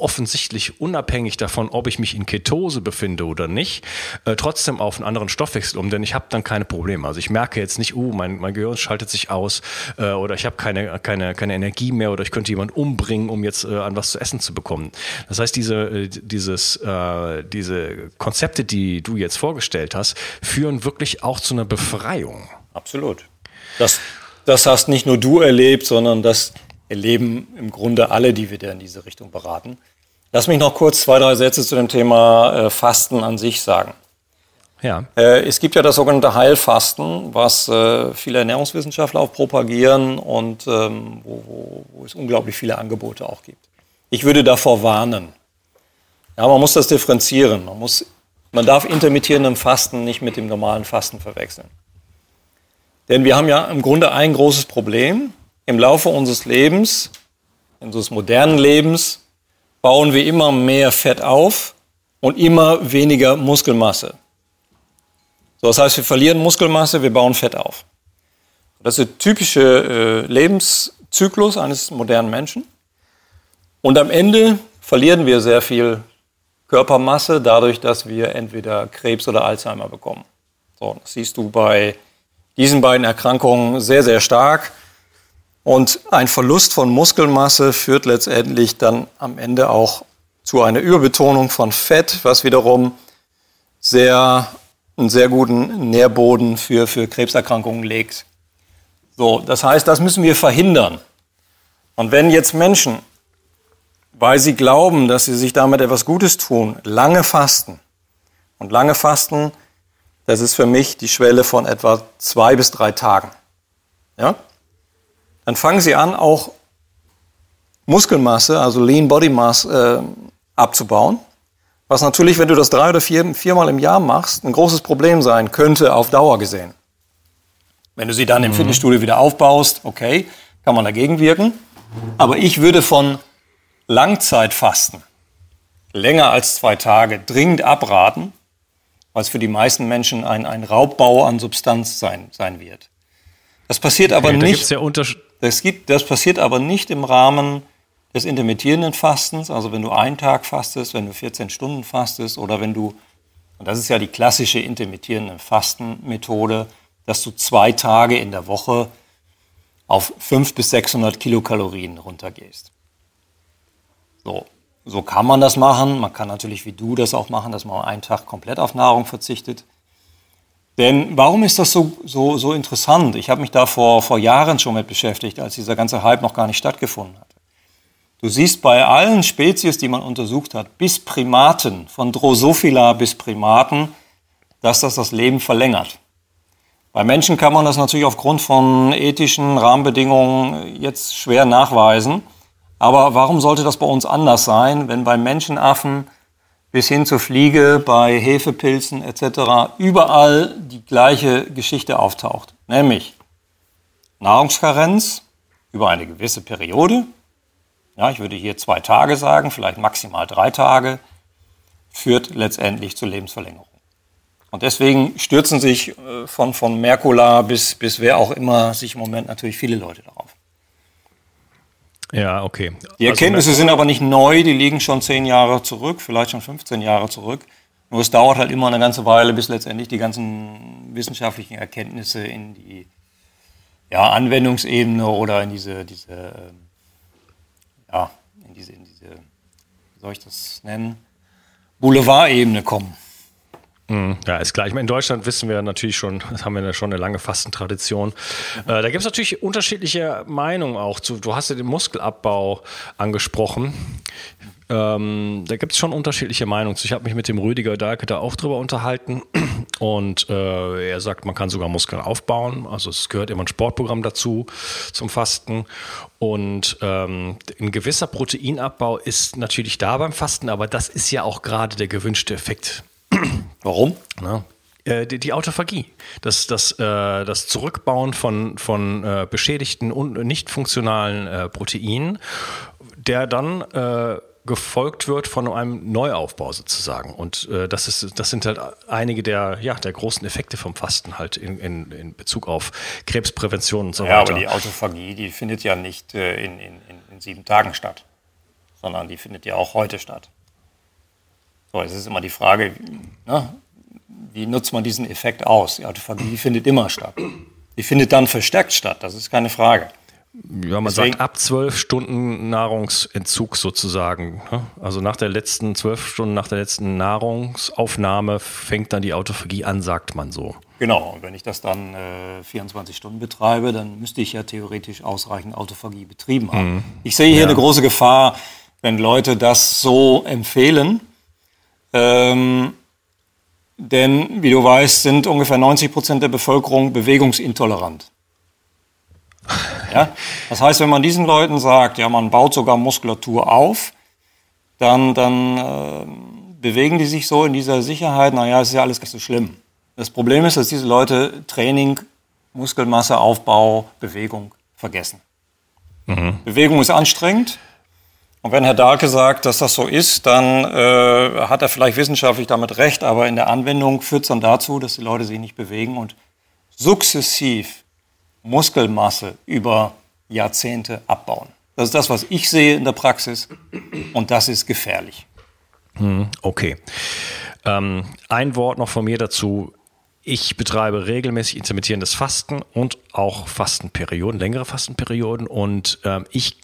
offensichtlich 0.00 0.80
unabhängig 0.80 1.36
davon, 1.36 1.68
ob 1.68 1.86
ich 1.86 1.98
mich 1.98 2.14
in 2.14 2.26
Ketose 2.26 2.80
befinde 2.80 3.26
oder 3.26 3.48
nicht, 3.48 3.84
äh, 4.24 4.36
trotzdem 4.36 4.80
auf 4.80 4.96
einen 4.96 5.06
anderen 5.06 5.28
Stoffwechsel 5.28 5.78
um, 5.78 5.90
denn 5.90 6.02
ich 6.02 6.14
habe 6.14 6.26
dann 6.28 6.44
keine 6.44 6.64
Probleme. 6.64 7.06
Also 7.06 7.18
ich 7.18 7.30
merke 7.30 7.60
jetzt 7.60 7.78
nicht, 7.78 7.94
uh, 7.94 8.12
mein, 8.12 8.38
mein 8.38 8.54
Gehirn 8.54 8.76
schaltet 8.76 9.10
sich 9.10 9.30
aus 9.30 9.62
äh, 9.98 10.10
oder 10.12 10.34
ich 10.34 10.46
habe 10.46 10.56
keine, 10.56 10.98
keine, 10.98 11.34
keine 11.34 11.54
Energie 11.54 11.92
mehr 11.92 12.10
oder 12.10 12.22
ich 12.22 12.30
könnte 12.30 12.52
jemanden 12.52 12.74
umbringen, 12.74 13.28
um 13.28 13.44
jetzt 13.44 13.64
äh, 13.64 13.76
an 13.76 13.96
was 13.96 14.10
zu 14.12 14.20
essen 14.20 14.40
zu 14.40 14.54
bekommen. 14.54 14.92
Das 15.28 15.38
heißt, 15.38 15.54
diese, 15.54 15.74
äh, 15.74 16.08
dieses, 16.08 16.76
äh, 16.76 17.44
diese 17.44 18.10
Konzepte, 18.18 18.64
die 18.64 19.02
du 19.02 19.16
jetzt 19.16 19.36
vorgestellt 19.36 19.94
hast, 19.94 20.16
führen 20.42 20.84
wirklich 20.84 21.22
auch 21.22 21.40
zu 21.40 21.54
einer 21.54 21.64
Befreiung. 21.64 22.48
Absolut. 22.72 23.24
Das, 23.78 24.00
das 24.44 24.66
hast 24.66 24.88
nicht 24.88 25.06
nur 25.06 25.18
du 25.18 25.40
erlebt, 25.40 25.86
sondern 25.86 26.22
das 26.22 26.52
erleben 26.90 27.48
im 27.56 27.70
Grunde 27.70 28.10
alle, 28.10 28.34
die 28.34 28.50
wir 28.50 28.58
da 28.58 28.72
in 28.72 28.80
diese 28.80 29.06
Richtung 29.06 29.30
beraten. 29.30 29.78
Lass 30.32 30.48
mich 30.48 30.58
noch 30.58 30.74
kurz 30.74 31.02
zwei, 31.02 31.18
drei 31.18 31.34
Sätze 31.34 31.64
zu 31.64 31.76
dem 31.76 31.88
Thema 31.88 32.66
äh, 32.66 32.70
Fasten 32.70 33.24
an 33.24 33.38
sich 33.38 33.62
sagen. 33.62 33.94
Ja. 34.82 35.04
Äh, 35.16 35.46
es 35.46 35.60
gibt 35.60 35.74
ja 35.74 35.82
das 35.82 35.96
sogenannte 35.96 36.34
Heilfasten, 36.34 37.34
was 37.34 37.68
äh, 37.68 38.12
viele 38.14 38.40
Ernährungswissenschaftler 38.40 39.20
auch 39.20 39.32
propagieren 39.32 40.18
und 40.18 40.66
ähm, 40.66 41.20
wo, 41.24 41.42
wo, 41.46 41.84
wo, 41.92 42.04
es 42.04 42.14
unglaublich 42.14 42.56
viele 42.56 42.78
Angebote 42.78 43.28
auch 43.28 43.42
gibt. 43.42 43.68
Ich 44.10 44.24
würde 44.24 44.42
davor 44.42 44.82
warnen. 44.82 45.32
Ja, 46.36 46.48
man 46.48 46.60
muss 46.60 46.72
das 46.72 46.88
differenzieren. 46.88 47.64
Man, 47.64 47.78
muss, 47.78 48.06
man 48.52 48.66
darf 48.66 48.84
intermittierendem 48.84 49.56
Fasten 49.56 50.04
nicht 50.04 50.22
mit 50.22 50.36
dem 50.36 50.46
normalen 50.46 50.84
Fasten 50.84 51.20
verwechseln. 51.20 51.68
Denn 53.08 53.24
wir 53.24 53.36
haben 53.36 53.48
ja 53.48 53.66
im 53.66 53.82
Grunde 53.82 54.12
ein 54.12 54.32
großes 54.32 54.64
Problem 54.64 55.32
im 55.70 55.78
Laufe 55.78 56.08
unseres 56.08 56.44
Lebens, 56.44 57.10
unseres 57.78 58.10
modernen 58.10 58.58
Lebens, 58.58 59.20
bauen 59.80 60.12
wir 60.12 60.26
immer 60.26 60.52
mehr 60.52 60.92
Fett 60.92 61.22
auf 61.22 61.74
und 62.20 62.36
immer 62.36 62.92
weniger 62.92 63.36
Muskelmasse. 63.36 64.14
So, 65.60 65.68
das 65.68 65.78
heißt, 65.78 65.96
wir 65.98 66.04
verlieren 66.04 66.38
Muskelmasse, 66.38 67.02
wir 67.02 67.12
bauen 67.12 67.34
Fett 67.34 67.56
auf. 67.56 67.84
Das 68.82 68.98
ist 68.98 69.08
der 69.08 69.18
typische 69.18 70.24
äh, 70.26 70.32
Lebenszyklus 70.32 71.56
eines 71.56 71.90
modernen 71.90 72.30
Menschen. 72.30 72.66
Und 73.82 73.96
am 73.98 74.10
Ende 74.10 74.58
verlieren 74.80 75.24
wir 75.24 75.40
sehr 75.40 75.62
viel 75.62 76.02
Körpermasse 76.66 77.40
dadurch, 77.40 77.80
dass 77.80 78.06
wir 78.06 78.34
entweder 78.34 78.86
Krebs 78.86 79.28
oder 79.28 79.44
Alzheimer 79.44 79.88
bekommen. 79.88 80.24
So, 80.78 80.96
das 81.00 81.12
siehst 81.12 81.36
du 81.36 81.50
bei 81.50 81.96
diesen 82.56 82.80
beiden 82.80 83.04
Erkrankungen 83.04 83.80
sehr, 83.80 84.02
sehr 84.02 84.20
stark. 84.20 84.72
Und 85.62 86.00
ein 86.10 86.28
Verlust 86.28 86.72
von 86.72 86.90
Muskelmasse 86.90 87.72
führt 87.72 88.06
letztendlich 88.06 88.78
dann 88.78 89.06
am 89.18 89.38
Ende 89.38 89.70
auch 89.70 90.04
zu 90.42 90.62
einer 90.62 90.80
Überbetonung 90.80 91.50
von 91.50 91.70
Fett, 91.70 92.20
was 92.22 92.44
wiederum 92.44 92.92
sehr, 93.78 94.48
einen 94.96 95.10
sehr 95.10 95.28
guten 95.28 95.90
Nährboden 95.90 96.56
für, 96.56 96.86
für 96.86 97.06
Krebserkrankungen 97.06 97.82
legt. 97.82 98.24
So, 99.16 99.40
das 99.40 99.62
heißt, 99.62 99.86
das 99.86 100.00
müssen 100.00 100.22
wir 100.22 100.34
verhindern. 100.34 101.00
Und 101.94 102.10
wenn 102.10 102.30
jetzt 102.30 102.54
Menschen, 102.54 102.98
weil 104.12 104.38
sie 104.38 104.54
glauben, 104.54 105.08
dass 105.08 105.26
sie 105.26 105.36
sich 105.36 105.52
damit 105.52 105.80
etwas 105.80 106.04
Gutes 106.04 106.36
tun, 106.36 106.78
lange 106.84 107.22
fasten, 107.22 107.80
und 108.60 108.70
lange 108.70 108.94
fasten, 108.94 109.50
das 110.26 110.40
ist 110.40 110.54
für 110.54 110.66
mich 110.66 110.96
die 110.96 111.08
Schwelle 111.08 111.42
von 111.42 111.66
etwa 111.66 112.02
zwei 112.18 112.54
bis 112.54 112.70
drei 112.70 112.92
Tagen. 112.92 113.30
Ja? 114.16 114.36
Dann 115.44 115.56
fangen 115.56 115.80
sie 115.80 115.94
an, 115.94 116.14
auch 116.14 116.50
Muskelmasse, 117.86 118.60
also 118.60 118.82
Lean 118.82 119.08
Body 119.08 119.28
Mass, 119.28 119.64
äh, 119.64 119.98
abzubauen. 120.56 121.18
Was 121.88 122.02
natürlich, 122.02 122.38
wenn 122.38 122.46
du 122.46 122.54
das 122.54 122.70
drei 122.70 122.90
oder 122.90 123.00
vier, 123.00 123.34
viermal 123.34 123.68
im 123.68 123.80
Jahr 123.80 123.98
machst, 123.98 124.44
ein 124.44 124.52
großes 124.52 124.82
Problem 124.82 125.22
sein 125.22 125.50
könnte 125.50 125.94
auf 125.94 126.10
Dauer 126.10 126.38
gesehen. 126.38 126.74
Wenn 127.96 128.06
du 128.06 128.14
sie 128.14 128.26
dann 128.26 128.44
im 128.44 128.52
mhm. 128.52 128.56
Fitnessstudio 128.56 129.00
wieder 129.00 129.18
aufbaust, 129.18 129.80
okay, 129.82 130.28
kann 130.64 130.74
man 130.74 130.84
dagegen 130.84 131.18
wirken. 131.18 131.52
Aber 132.16 132.36
ich 132.36 132.60
würde 132.60 132.82
von 132.82 133.18
Langzeitfasten, 133.88 135.02
länger 135.92 136.30
als 136.30 136.54
zwei 136.54 136.76
Tage, 136.76 137.18
dringend 137.18 137.62
abraten, 137.62 138.32
weil 139.12 139.22
es 139.22 139.28
für 139.28 139.40
die 139.40 139.48
meisten 139.48 139.88
Menschen 139.88 140.24
ein, 140.24 140.46
ein 140.46 140.62
Raubbau 140.62 141.24
an 141.24 141.40
Substanz 141.40 141.98
sein, 141.98 142.28
sein 142.30 142.60
wird. 142.60 142.88
Das 143.66 143.80
passiert 143.80 144.12
okay, 144.12 144.18
aber 144.18 144.32
nicht. 144.32 144.70
Ja 144.70 144.78
das, 145.40 145.62
gibt, 145.62 145.90
das 145.90 146.04
passiert 146.04 146.38
aber 146.38 146.58
nicht 146.58 146.90
im 146.90 147.04
Rahmen 147.04 147.62
des 148.14 148.24
intermittierenden 148.24 148.92
Fastens, 148.92 149.50
also 149.50 149.72
wenn 149.72 149.82
du 149.82 149.90
einen 149.90 150.18
Tag 150.18 150.44
fastest, 150.44 150.94
wenn 150.94 151.06
du 151.06 151.12
14 151.12 151.50
Stunden 151.50 151.84
fastest 151.84 152.38
oder 152.38 152.60
wenn 152.60 152.74
du, 152.74 152.94
und 153.58 153.68
das 153.68 153.78
ist 153.78 153.88
ja 153.88 153.98
die 153.98 154.08
klassische 154.08 154.58
intermittierende 154.58 155.38
Fastenmethode, 155.38 156.66
dass 157.06 157.22
du 157.22 157.30
zwei 157.30 157.72
Tage 157.72 158.18
in 158.18 158.30
der 158.30 158.46
Woche 158.46 158.88
auf 159.86 160.12
500 160.18 160.54
bis 160.54 160.70
600 160.70 161.18
Kilokalorien 161.18 161.98
runtergehst. 161.98 162.72
So, 164.24 164.46
so 164.84 165.02
kann 165.02 165.26
man 165.26 165.40
das 165.40 165.56
machen. 165.56 165.98
Man 165.98 166.12
kann 166.12 166.28
natürlich 166.28 166.66
wie 166.66 166.72
du 166.72 166.94
das 166.94 167.14
auch 167.14 167.28
machen, 167.28 167.52
dass 167.52 167.64
man 167.64 167.84
einen 167.84 168.02
Tag 168.02 168.26
komplett 168.26 168.58
auf 168.58 168.74
Nahrung 168.74 169.06
verzichtet. 169.06 169.64
Denn 170.80 171.14
warum 171.14 171.42
ist 171.42 171.58
das 171.58 171.72
so, 171.72 171.92
so, 172.06 172.38
so 172.38 172.54
interessant? 172.54 173.14
Ich 173.14 173.28
habe 173.28 173.42
mich 173.42 173.50
da 173.50 173.66
vor, 173.66 174.00
vor 174.00 174.16
Jahren 174.16 174.58
schon 174.58 174.72
mit 174.72 174.86
beschäftigt, 174.86 175.38
als 175.38 175.54
dieser 175.54 175.76
ganze 175.76 176.02
Hype 176.02 176.22
noch 176.22 176.32
gar 176.32 176.46
nicht 176.46 176.56
stattgefunden 176.56 177.20
hat. 177.20 177.26
Du 178.22 178.30
siehst 178.30 178.62
bei 178.62 178.82
allen 178.82 179.22
Spezies, 179.22 179.76
die 179.76 179.88
man 179.88 180.00
untersucht 180.00 180.54
hat, 180.54 180.78
bis 180.78 180.98
Primaten, 180.98 181.86
von 181.86 182.12
Drosophila 182.12 182.94
bis 182.94 183.14
Primaten, 183.14 183.94
dass 184.62 184.80
das 184.80 184.94
das 184.94 185.12
Leben 185.12 185.38
verlängert. 185.38 185.98
Bei 186.94 187.04
Menschen 187.04 187.36
kann 187.36 187.52
man 187.52 187.66
das 187.66 187.76
natürlich 187.76 188.06
aufgrund 188.06 188.40
von 188.40 188.94
ethischen 188.94 189.58
Rahmenbedingungen 189.58 190.80
jetzt 190.80 191.14
schwer 191.14 191.44
nachweisen. 191.44 192.22
Aber 192.78 193.12
warum 193.12 193.42
sollte 193.42 193.64
das 193.64 193.76
bei 193.76 193.84
uns 193.84 194.06
anders 194.06 194.46
sein, 194.46 194.88
wenn 194.88 195.04
bei 195.04 195.18
Menschenaffen 195.18 196.06
bis 196.72 196.88
hin 196.88 197.06
zur 197.06 197.18
Fliege, 197.18 197.82
bei 197.84 198.18
Hefepilzen 198.18 199.02
etc. 199.02 199.74
überall 199.78 200.54
die 200.58 200.84
gleiche 200.84 201.44
Geschichte 201.50 201.98
auftaucht? 201.98 202.54
Nämlich 202.66 203.14
Nahrungskarenz 204.20 205.22
über 205.72 205.88
eine 205.88 206.06
gewisse 206.06 206.40
Periode, 206.42 207.04
ja, 207.96 208.10
ich 208.10 208.20
würde 208.20 208.36
hier 208.36 208.56
zwei 208.56 208.80
Tage 208.80 209.16
sagen, 209.16 209.50
vielleicht 209.50 209.78
maximal 209.78 210.26
drei 210.26 210.50
Tage, 210.50 211.00
führt 211.90 212.34
letztendlich 212.34 212.96
zur 212.96 213.08
Lebensverlängerung. 213.08 213.66
Und 214.50 214.62
deswegen 214.62 215.18
stürzen 215.18 215.60
sich 215.60 215.96
äh, 215.98 216.26
von, 216.26 216.54
von 216.54 216.80
Merkula 216.80 217.42
bis, 217.42 217.74
bis 217.74 218.00
wer 218.00 218.18
auch 218.18 218.30
immer 218.32 218.74
sich 218.74 218.94
im 218.94 219.00
Moment 219.00 219.28
natürlich 219.28 219.56
viele 219.56 219.76
Leute 219.76 220.02
darauf. 220.02 220.29
Ja, 222.12 222.42
okay. 222.42 222.72
Die 222.80 222.86
also 222.86 223.04
Erkenntnisse 223.06 223.50
also 223.50 223.60
sind 223.60 223.70
aber 223.70 223.84
nicht 223.84 224.00
neu, 224.00 224.42
die 224.42 224.52
liegen 224.52 224.80
schon 224.80 225.00
zehn 225.00 225.26
Jahre 225.26 225.62
zurück, 225.62 226.00
vielleicht 226.00 226.30
schon 226.30 226.40
15 226.40 226.82
Jahre 226.82 227.08
zurück. 227.08 227.46
Nur 227.90 228.00
es 228.00 228.10
dauert 228.10 228.38
halt 228.38 228.50
immer 228.50 228.68
eine 228.68 228.78
ganze 228.78 229.04
Weile, 229.04 229.32
bis 229.32 229.48
letztendlich 229.48 229.88
die 229.88 229.98
ganzen 229.98 230.94
wissenschaftlichen 230.94 231.54
Erkenntnisse 231.54 232.24
in 232.24 232.54
die 232.54 232.86
ja, 233.90 234.10
Anwendungsebene 234.10 235.06
oder 235.06 235.42
in 235.42 235.50
diese, 235.50 235.84
diese 235.84 236.12
ähm, 236.12 236.60
ja, 237.92 238.10
in 238.46 238.54
diese, 238.54 238.72
in 238.72 238.84
diese, 238.84 239.10
wie 239.10 240.00
soll 240.00 240.12
ich 240.12 240.20
das 240.20 240.62
nennen, 240.62 240.96
Boulevardebene 241.80 242.62
kommen. 242.62 242.96
Mhm. 243.90 244.18
Ja, 244.24 244.36
ist 244.36 244.54
klar. 244.54 244.68
Ich 244.68 244.72
meine, 244.72 244.82
in 244.82 244.86
Deutschland 244.86 245.26
wissen 245.26 245.48
wir 245.48 245.60
natürlich 245.62 245.96
schon, 245.96 246.22
das 246.30 246.44
haben 246.44 246.54
wir 246.54 246.62
ja 246.62 246.72
schon 246.72 246.92
eine 246.92 247.00
lange 247.00 247.18
Fastentradition. 247.18 248.12
Äh, 248.60 248.82
da 248.82 248.82
gibt 248.82 249.00
es 249.00 249.04
natürlich 249.04 249.42
unterschiedliche 249.42 250.24
Meinungen 250.28 250.76
auch 250.76 251.00
zu. 251.00 251.18
Du 251.18 251.34
hast 251.34 251.50
ja 251.50 251.56
den 251.56 251.66
Muskelabbau 251.66 252.62
angesprochen. 252.98 253.74
Ähm, 254.68 255.44
da 255.48 255.56
gibt 255.56 255.72
es 255.72 255.78
schon 255.78 255.92
unterschiedliche 255.92 256.46
Meinungen. 256.46 256.76
Ich 256.80 256.92
habe 256.92 257.02
mich 257.02 257.16
mit 257.16 257.26
dem 257.26 257.38
Rüdiger 257.38 257.76
Dahlke 257.76 258.06
da 258.06 258.18
auch 258.18 258.36
drüber 258.36 258.58
unterhalten 258.58 259.22
und 259.80 260.30
äh, 260.30 260.90
er 260.90 261.00
sagt, 261.00 261.24
man 261.24 261.34
kann 261.34 261.50
sogar 261.50 261.68
Muskeln 261.68 262.00
aufbauen. 262.00 262.68
Also 262.70 262.90
es 262.90 263.08
gehört 263.08 263.30
immer 263.30 263.42
ein 263.42 263.48
Sportprogramm 263.48 264.04
dazu 264.04 264.46
zum 264.92 265.08
Fasten 265.08 265.64
und 266.20 266.78
ähm, 266.80 267.38
ein 267.58 267.72
gewisser 267.72 268.06
Proteinabbau 268.06 268.98
ist 268.98 269.36
natürlich 269.36 269.78
da 269.78 269.98
beim 269.98 270.12
Fasten, 270.12 270.48
aber 270.48 270.68
das 270.68 270.88
ist 270.88 271.10
ja 271.10 271.24
auch 271.24 271.42
gerade 271.42 271.74
der 271.74 271.88
gewünschte 271.88 272.34
Effekt. 272.34 272.84
Warum? 273.62 273.96
Na, 274.20 274.44
äh, 274.84 275.06
die, 275.06 275.18
die, 275.18 275.32
Autophagie, 275.32 275.86
das, 276.22 276.46
das, 276.46 276.72
äh, 276.72 276.76
das 276.78 277.46
Zurückbauen 277.46 278.14
von, 278.14 278.58
von 278.58 279.04
äh, 279.04 279.26
beschädigten 279.30 279.92
und 279.92 280.14
nicht 280.24 280.50
funktionalen 280.50 281.26
äh, 281.26 281.48
Proteinen, 281.48 282.18
der 282.96 283.26
dann 283.26 283.64
gefolgt 284.46 285.06
wird 285.06 285.28
von 285.28 285.50
einem 285.52 285.92
Neuaufbau 285.92 286.52
sozusagen. 286.52 287.14
Und 287.14 287.48
das, 287.68 287.88
ist, 287.88 288.18
das 288.18 288.30
sind 288.30 288.46
halt 288.46 288.58
einige 288.88 289.22
der, 289.22 289.58
ja, 289.60 289.74
der 289.74 289.92
großen 289.92 290.26
Effekte 290.26 290.56
vom 290.56 290.74
Fasten 290.74 291.18
halt 291.18 291.36
in, 291.36 291.58
in, 291.58 291.92
in 291.92 292.14
Bezug 292.14 292.48
auf 292.48 292.72
Krebsprävention 293.06 293.86
und 293.86 293.96
so 293.96 294.04
ja, 294.04 294.20
weiter. 294.20 294.32
Ja, 294.32 294.36
aber 294.36 294.38
die 294.40 294.48
Autophagie, 294.48 295.14
die 295.14 295.30
findet 295.30 295.62
ja 295.62 295.76
nicht 295.76 296.14
in, 296.14 296.58
in, 296.58 296.80
in, 297.10 297.20
sieben 297.20 297.44
Tagen 297.44 297.74
statt, 297.74 298.04
sondern 298.80 299.08
die 299.08 299.16
findet 299.16 299.46
ja 299.46 299.54
auch 299.54 299.74
heute 299.74 299.98
statt. 299.98 300.30
So, 301.72 301.82
es 301.82 301.94
ist 301.94 302.06
immer 302.06 302.20
die 302.20 302.30
Frage, 302.30 302.72
ne, 303.26 303.48
wie 304.32 304.46
nutzt 304.46 304.72
man 304.72 304.84
diesen 304.84 305.08
Effekt 305.08 305.46
aus? 305.46 305.76
Die 305.76 305.86
Autophagie 305.86 306.36
findet 306.36 306.66
immer 306.66 306.90
statt. 306.90 307.14
Die 307.76 307.82
findet 307.82 308.12
dann 308.12 308.26
verstärkt 308.26 308.72
statt, 308.72 309.02
das 309.02 309.14
ist 309.14 309.30
keine 309.30 309.50
Frage. 309.50 309.88
Ja, 310.64 310.80
man 310.80 310.92
Deswegen, 310.92 311.12
sagt 311.12 311.20
ab 311.20 311.36
zwölf 311.38 311.76
Stunden 311.76 312.50
Nahrungsentzug 312.50 313.56
sozusagen. 313.56 314.40
Ne? 314.52 314.62
Also 314.80 315.00
nach 315.00 315.16
der 315.16 315.28
letzten 315.28 315.74
zwölf 315.74 316.06
Stunden, 316.06 316.34
nach 316.34 316.46
der 316.46 316.58
letzten 316.58 316.96
Nahrungsaufnahme 316.96 318.38
fängt 318.38 318.92
dann 318.92 319.02
die 319.02 319.12
Autophagie 319.12 319.64
an, 319.64 319.82
sagt 319.82 320.14
man 320.14 320.30
so. 320.30 320.54
Genau, 320.78 321.10
und 321.14 321.22
wenn 321.22 321.34
ich 321.34 321.42
das 321.42 321.60
dann 321.60 321.94
äh, 321.94 322.44
24 322.44 322.96
Stunden 322.96 323.18
betreibe, 323.18 323.72
dann 323.72 323.98
müsste 323.98 324.20
ich 324.20 324.32
ja 324.32 324.44
theoretisch 324.44 325.02
ausreichend 325.02 325.56
Autophagie 325.56 326.04
betrieben 326.04 326.52
haben. 326.52 326.74
Mhm. 326.76 326.84
Ich 327.02 327.16
sehe 327.16 327.28
hier 327.28 327.40
ja. 327.40 327.46
eine 327.46 327.56
große 327.56 327.82
Gefahr, 327.82 328.36
wenn 328.82 328.98
Leute 328.98 329.36
das 329.36 329.82
so 329.82 330.22
empfehlen. 330.26 331.00
Ähm, 331.92 332.74
denn, 333.76 334.42
wie 334.42 334.50
du 334.50 334.62
weißt, 334.62 335.02
sind 335.02 335.26
ungefähr 335.26 335.58
90 335.58 335.92
Prozent 335.92 336.22
der 336.22 336.28
Bevölkerung 336.28 336.92
bewegungsintolerant. 336.92 338.10
Ja? 339.92 340.10
Das 340.48 340.60
heißt, 340.60 340.80
wenn 340.80 340.90
man 340.90 341.02
diesen 341.02 341.24
Leuten 341.24 341.58
sagt, 341.58 341.98
ja, 341.98 342.08
man 342.08 342.30
baut 342.30 342.54
sogar 342.54 342.76
Muskulatur 342.76 343.50
auf, 343.50 343.92
dann, 344.78 345.14
dann 345.14 345.58
äh, 345.58 346.06
bewegen 346.60 346.98
die 346.98 347.06
sich 347.06 347.26
so 347.26 347.44
in 347.44 347.52
dieser 347.52 347.82
Sicherheit, 347.82 348.34
naja, 348.34 348.60
ist 348.60 348.72
ja 348.72 348.82
alles 348.82 349.00
nicht 349.00 349.10
so 349.10 349.18
schlimm. 349.18 349.56
Das 349.96 350.10
Problem 350.10 350.44
ist, 350.44 350.56
dass 350.56 350.68
diese 350.68 350.86
Leute 350.86 351.44
Training, 351.46 352.00
Muskelmasse, 352.52 353.18
Aufbau, 353.18 353.86
Bewegung 353.98 354.54
vergessen. 354.76 355.20
Mhm. 356.06 356.38
Bewegung 356.44 356.80
ist 356.80 356.90
anstrengend 356.90 357.58
Und 358.42 358.52
wenn 358.52 358.64
Herr 358.64 358.74
Dahlke 358.74 359.08
sagt, 359.08 359.44
dass 359.44 359.58
das 359.58 359.74
so 359.74 359.86
ist, 359.86 360.24
dann 360.24 360.64
äh, 360.64 361.46
hat 361.46 361.60
er 361.60 361.68
vielleicht 361.68 361.98
wissenschaftlich 361.98 362.46
damit 362.46 362.78
recht, 362.78 363.04
aber 363.04 363.28
in 363.28 363.36
der 363.36 363.48
Anwendung 363.48 364.00
führt 364.00 364.22
es 364.22 364.28
dann 364.28 364.40
dazu, 364.40 364.78
dass 364.78 364.96
die 364.96 365.02
Leute 365.02 365.24
sich 365.24 365.38
nicht 365.38 365.56
bewegen 365.56 365.98
und 365.98 366.16
sukzessiv 366.70 367.84
Muskelmasse 368.42 369.36
über 369.44 369.92
Jahrzehnte 370.28 371.02
abbauen. 371.06 371.48
Das 371.76 371.86
ist 371.88 371.94
das, 371.94 372.08
was 372.08 372.26
ich 372.30 372.48
sehe 372.48 372.76
in 372.76 372.84
der 372.84 372.92
Praxis 372.92 373.48
und 374.14 374.30
das 374.30 374.48
ist 374.48 374.66
gefährlich. 374.66 375.26
Hm, 375.94 376.28
okay. 376.42 376.76
Ähm, 377.64 378.04
ein 378.28 378.56
Wort 378.56 378.78
noch 378.78 378.88
von 378.88 379.04
mir 379.04 379.18
dazu. 379.18 379.74
Ich 380.22 380.56
betreibe 380.56 381.06
regelmäßig 381.06 381.56
intermittierendes 381.56 382.14
Fasten 382.14 382.62
und 382.72 382.98
auch 383.12 383.48
Fastenperioden, 383.48 384.38
längere 384.38 384.64
Fastenperioden. 384.64 385.46
Und 385.46 385.98
ähm, 386.04 386.26
ich, 386.30 386.58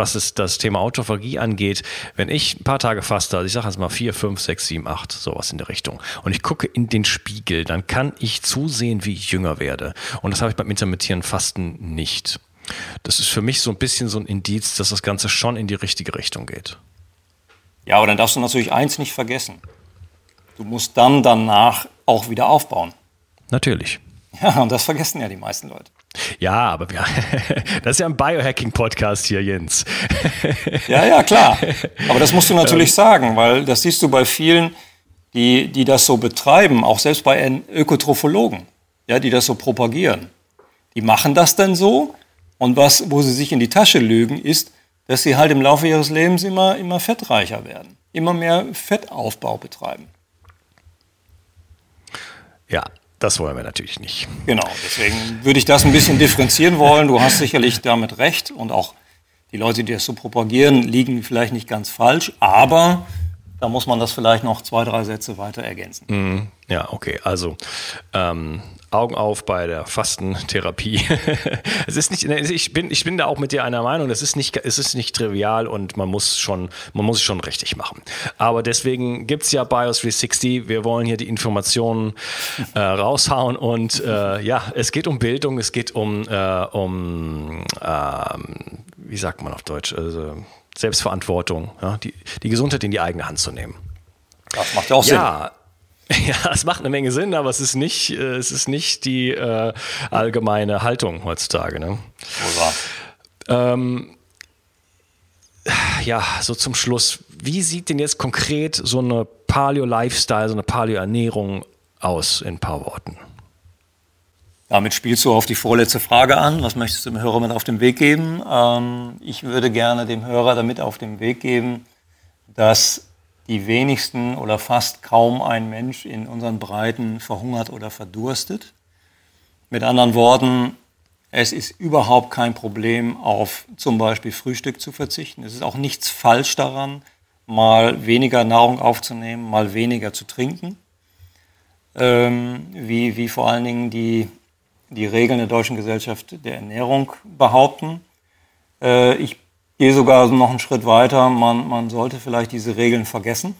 was 0.00 0.14
es 0.14 0.34
das 0.34 0.58
Thema 0.58 0.80
Autophagie 0.80 1.38
angeht, 1.38 1.82
wenn 2.16 2.28
ich 2.30 2.58
ein 2.58 2.64
paar 2.64 2.78
Tage 2.78 3.02
faste, 3.02 3.36
also 3.36 3.46
ich 3.46 3.52
sage 3.52 3.66
jetzt 3.66 3.78
mal 3.78 3.90
vier, 3.90 4.14
fünf, 4.14 4.40
sechs, 4.40 4.66
sieben, 4.66 4.88
acht, 4.88 5.12
sowas 5.12 5.52
in 5.52 5.58
der 5.58 5.68
Richtung, 5.68 6.02
und 6.24 6.34
ich 6.34 6.42
gucke 6.42 6.66
in 6.66 6.88
den 6.88 7.04
Spiegel, 7.04 7.64
dann 7.64 7.86
kann 7.86 8.14
ich 8.18 8.42
zusehen, 8.42 9.04
wie 9.04 9.12
ich 9.12 9.30
jünger 9.30 9.60
werde. 9.60 9.94
Und 10.22 10.32
das 10.32 10.40
habe 10.40 10.50
ich 10.50 10.56
beim 10.56 10.70
intermittierenden 10.70 11.28
Fasten 11.28 11.94
nicht. 11.94 12.40
Das 13.02 13.18
ist 13.18 13.28
für 13.28 13.42
mich 13.42 13.60
so 13.60 13.70
ein 13.70 13.76
bisschen 13.76 14.08
so 14.08 14.18
ein 14.18 14.26
Indiz, 14.26 14.76
dass 14.76 14.88
das 14.88 15.02
Ganze 15.02 15.28
schon 15.28 15.56
in 15.56 15.66
die 15.66 15.74
richtige 15.74 16.14
Richtung 16.14 16.46
geht. 16.46 16.78
Ja, 17.84 17.96
aber 17.98 18.06
dann 18.06 18.16
darfst 18.16 18.36
du 18.36 18.40
natürlich 18.40 18.72
eins 18.72 18.98
nicht 18.98 19.12
vergessen. 19.12 19.60
Du 20.56 20.64
musst 20.64 20.96
dann 20.96 21.22
danach 21.22 21.86
auch 22.06 22.28
wieder 22.28 22.48
aufbauen. 22.48 22.92
Natürlich. 23.50 24.00
Ja, 24.40 24.62
und 24.62 24.70
das 24.70 24.84
vergessen 24.84 25.20
ja 25.20 25.28
die 25.28 25.36
meisten 25.36 25.68
Leute. 25.68 25.90
Ja, 26.38 26.70
aber 26.70 26.92
ja, 26.92 27.04
das 27.82 27.92
ist 27.92 28.00
ja 28.00 28.06
ein 28.06 28.16
Biohacking-Podcast 28.16 29.26
hier, 29.26 29.42
Jens. 29.42 29.84
Ja, 30.88 31.04
ja, 31.04 31.22
klar. 31.22 31.56
Aber 32.08 32.18
das 32.18 32.32
musst 32.32 32.50
du 32.50 32.54
natürlich 32.62 32.92
sagen, 32.94 33.36
weil 33.36 33.64
das 33.64 33.82
siehst 33.82 34.02
du 34.02 34.08
bei 34.08 34.24
vielen, 34.24 34.74
die, 35.34 35.68
die 35.68 35.84
das 35.84 36.06
so 36.06 36.16
betreiben, 36.16 36.84
auch 36.84 36.98
selbst 36.98 37.22
bei 37.22 37.60
Ökotrophologen, 37.72 38.66
ja, 39.06 39.18
die 39.20 39.30
das 39.30 39.46
so 39.46 39.54
propagieren. 39.54 40.30
Die 40.96 41.02
machen 41.02 41.34
das 41.34 41.54
dann 41.54 41.76
so 41.76 42.14
und 42.58 42.76
was, 42.76 43.10
wo 43.10 43.22
sie 43.22 43.32
sich 43.32 43.52
in 43.52 43.60
die 43.60 43.70
Tasche 43.70 44.00
lügen, 44.00 44.40
ist, 44.40 44.72
dass 45.06 45.22
sie 45.22 45.36
halt 45.36 45.50
im 45.52 45.62
Laufe 45.62 45.86
ihres 45.86 46.10
Lebens 46.10 46.42
immer, 46.42 46.76
immer 46.76 47.00
fettreicher 47.00 47.64
werden, 47.64 47.96
immer 48.12 48.34
mehr 48.34 48.66
Fettaufbau 48.72 49.56
betreiben. 49.56 50.08
Ja, 52.68 52.84
das 53.20 53.38
wollen 53.38 53.56
wir 53.56 53.62
natürlich 53.62 54.00
nicht. 54.00 54.26
Genau, 54.46 54.66
deswegen 54.84 55.44
würde 55.44 55.58
ich 55.58 55.66
das 55.66 55.84
ein 55.84 55.92
bisschen 55.92 56.18
differenzieren 56.18 56.78
wollen. 56.78 57.06
Du 57.06 57.20
hast 57.20 57.38
sicherlich 57.38 57.80
damit 57.80 58.18
recht 58.18 58.50
und 58.50 58.72
auch 58.72 58.94
die 59.52 59.58
Leute, 59.58 59.84
die 59.84 59.92
das 59.92 60.04
so 60.04 60.14
propagieren, 60.14 60.82
liegen 60.82 61.22
vielleicht 61.22 61.52
nicht 61.52 61.68
ganz 61.68 61.90
falsch, 61.90 62.32
aber 62.40 63.06
da 63.60 63.68
muss 63.68 63.86
man 63.86 64.00
das 64.00 64.12
vielleicht 64.12 64.42
noch 64.42 64.62
zwei, 64.62 64.84
drei 64.84 65.04
Sätze 65.04 65.36
weiter 65.36 65.62
ergänzen. 65.62 66.06
Mm, 66.08 66.48
ja, 66.72 66.90
okay. 66.92 67.20
Also 67.22 67.56
ähm, 68.14 68.62
Augen 68.90 69.14
auf 69.14 69.44
bei 69.44 69.66
der 69.66 69.86
Fastentherapie. 69.86 71.00
es 71.86 71.96
ist 71.96 72.10
nicht, 72.10 72.24
ich 72.24 72.72
bin, 72.72 72.90
ich 72.90 73.04
bin 73.04 73.16
da 73.18 73.26
auch 73.26 73.38
mit 73.38 73.52
dir 73.52 73.62
einer 73.62 73.82
Meinung. 73.82 74.10
Es 74.10 74.20
ist 74.20 74.34
nicht, 74.34 74.56
es 74.56 74.78
ist 74.78 74.94
nicht 74.94 75.14
trivial 75.14 75.68
und 75.68 75.96
man 75.96 76.08
muss 76.08 76.38
schon, 76.38 76.70
man 76.92 77.04
muss 77.06 77.18
es 77.18 77.22
schon 77.22 77.40
richtig 77.40 77.76
machen. 77.76 78.02
Aber 78.36 78.64
deswegen 78.64 79.28
gibt 79.28 79.44
es 79.44 79.52
ja 79.52 79.62
BIOS 79.62 80.00
360. 80.00 80.68
Wir 80.68 80.84
wollen 80.84 81.06
hier 81.06 81.16
die 81.16 81.28
Informationen 81.28 82.14
äh, 82.74 82.80
raushauen 82.80 83.56
und 83.56 84.02
äh, 84.04 84.40
ja, 84.40 84.72
es 84.74 84.90
geht 84.90 85.06
um 85.06 85.20
Bildung, 85.20 85.58
es 85.58 85.70
geht 85.70 85.92
um, 85.92 86.26
äh, 86.28 86.64
um 86.72 87.64
ähm, 87.80 88.84
wie 88.96 89.16
sagt 89.16 89.42
man 89.42 89.54
auf 89.54 89.62
Deutsch, 89.62 89.94
also 89.94 90.36
Selbstverantwortung, 90.76 91.70
ja, 91.80 91.96
die, 91.98 92.14
die 92.42 92.48
Gesundheit 92.48 92.82
in 92.82 92.90
die 92.90 93.00
eigene 93.00 93.28
Hand 93.28 93.38
zu 93.38 93.52
nehmen. 93.52 93.76
Das 94.52 94.74
macht 94.74 94.90
ja 94.90 94.96
auch 94.96 95.04
Sinn. 95.04 95.14
Ja, 95.14 95.52
Ja, 96.26 96.50
es 96.52 96.64
macht 96.64 96.80
eine 96.80 96.90
Menge 96.90 97.12
Sinn, 97.12 97.34
aber 97.34 97.50
es 97.50 97.60
ist 97.60 97.74
nicht, 97.74 98.10
äh, 98.10 98.36
es 98.36 98.50
ist 98.50 98.68
nicht 98.68 99.04
die 99.04 99.30
äh, 99.30 99.72
allgemeine 100.10 100.82
Haltung 100.82 101.24
heutzutage. 101.24 101.78
Ne? 101.78 101.98
Ähm, 103.48 104.16
ja, 106.04 106.22
so 106.40 106.54
zum 106.54 106.74
Schluss. 106.74 107.20
Wie 107.42 107.62
sieht 107.62 107.88
denn 107.88 107.98
jetzt 107.98 108.18
konkret 108.18 108.74
so 108.74 108.98
eine 108.98 109.24
Paleo-Lifestyle, 109.24 110.48
so 110.48 110.54
eine 110.54 110.62
Paleo-Ernährung 110.62 111.64
aus 112.00 112.40
in 112.40 112.54
ein 112.54 112.58
paar 112.58 112.84
Worten? 112.84 113.16
Damit 114.68 114.94
spielst 114.94 115.24
du 115.24 115.32
auf 115.32 115.46
die 115.46 115.56
vorletzte 115.56 116.00
Frage 116.00 116.36
an. 116.36 116.62
Was 116.62 116.76
möchtest 116.76 117.04
du 117.06 117.10
dem 117.10 117.20
Hörer 117.20 117.40
mit 117.40 117.50
auf 117.50 117.64
den 117.64 117.80
Weg 117.80 117.98
geben? 117.98 118.42
Ähm, 118.48 119.16
ich 119.20 119.42
würde 119.42 119.70
gerne 119.70 120.06
dem 120.06 120.24
Hörer 120.24 120.54
damit 120.54 120.80
auf 120.80 120.98
den 120.98 121.18
Weg 121.18 121.40
geben, 121.40 121.86
dass 122.54 123.09
die 123.50 123.66
wenigsten 123.66 124.36
oder 124.36 124.60
fast 124.60 125.02
kaum 125.02 125.42
ein 125.42 125.70
Mensch 125.70 126.06
in 126.06 126.28
unseren 126.28 126.60
Breiten 126.60 127.18
verhungert 127.18 127.68
oder 127.70 127.90
verdurstet. 127.90 128.72
Mit 129.70 129.82
anderen 129.82 130.14
Worten, 130.14 130.76
es 131.32 131.52
ist 131.52 131.72
überhaupt 131.72 132.30
kein 132.30 132.54
Problem, 132.54 133.16
auf 133.16 133.64
zum 133.76 133.98
Beispiel 133.98 134.30
Frühstück 134.30 134.80
zu 134.80 134.92
verzichten. 134.92 135.42
Es 135.42 135.52
ist 135.52 135.64
auch 135.64 135.74
nichts 135.74 136.08
falsch 136.08 136.54
daran, 136.54 137.02
mal 137.46 138.06
weniger 138.06 138.44
Nahrung 138.44 138.78
aufzunehmen, 138.78 139.42
mal 139.50 139.74
weniger 139.74 140.12
zu 140.12 140.24
trinken. 140.28 140.76
Ähm, 141.96 142.68
wie, 142.70 143.16
wie 143.16 143.28
vor 143.28 143.50
allen 143.50 143.64
Dingen 143.64 143.90
die, 143.90 144.28
die 144.90 145.06
Regeln 145.06 145.38
der 145.38 145.48
Deutschen 145.48 145.74
Gesellschaft 145.74 146.44
der 146.44 146.54
Ernährung 146.54 147.12
behaupten. 147.24 148.00
Äh, 148.80 149.16
ich 149.16 149.38
gehe 149.80 149.94
sogar 149.94 150.28
noch 150.28 150.50
einen 150.50 150.58
Schritt 150.58 150.84
weiter. 150.84 151.30
Man, 151.30 151.66
man 151.66 151.88
sollte 151.88 152.20
vielleicht 152.20 152.52
diese 152.52 152.76
Regeln 152.76 153.06
vergessen 153.06 153.56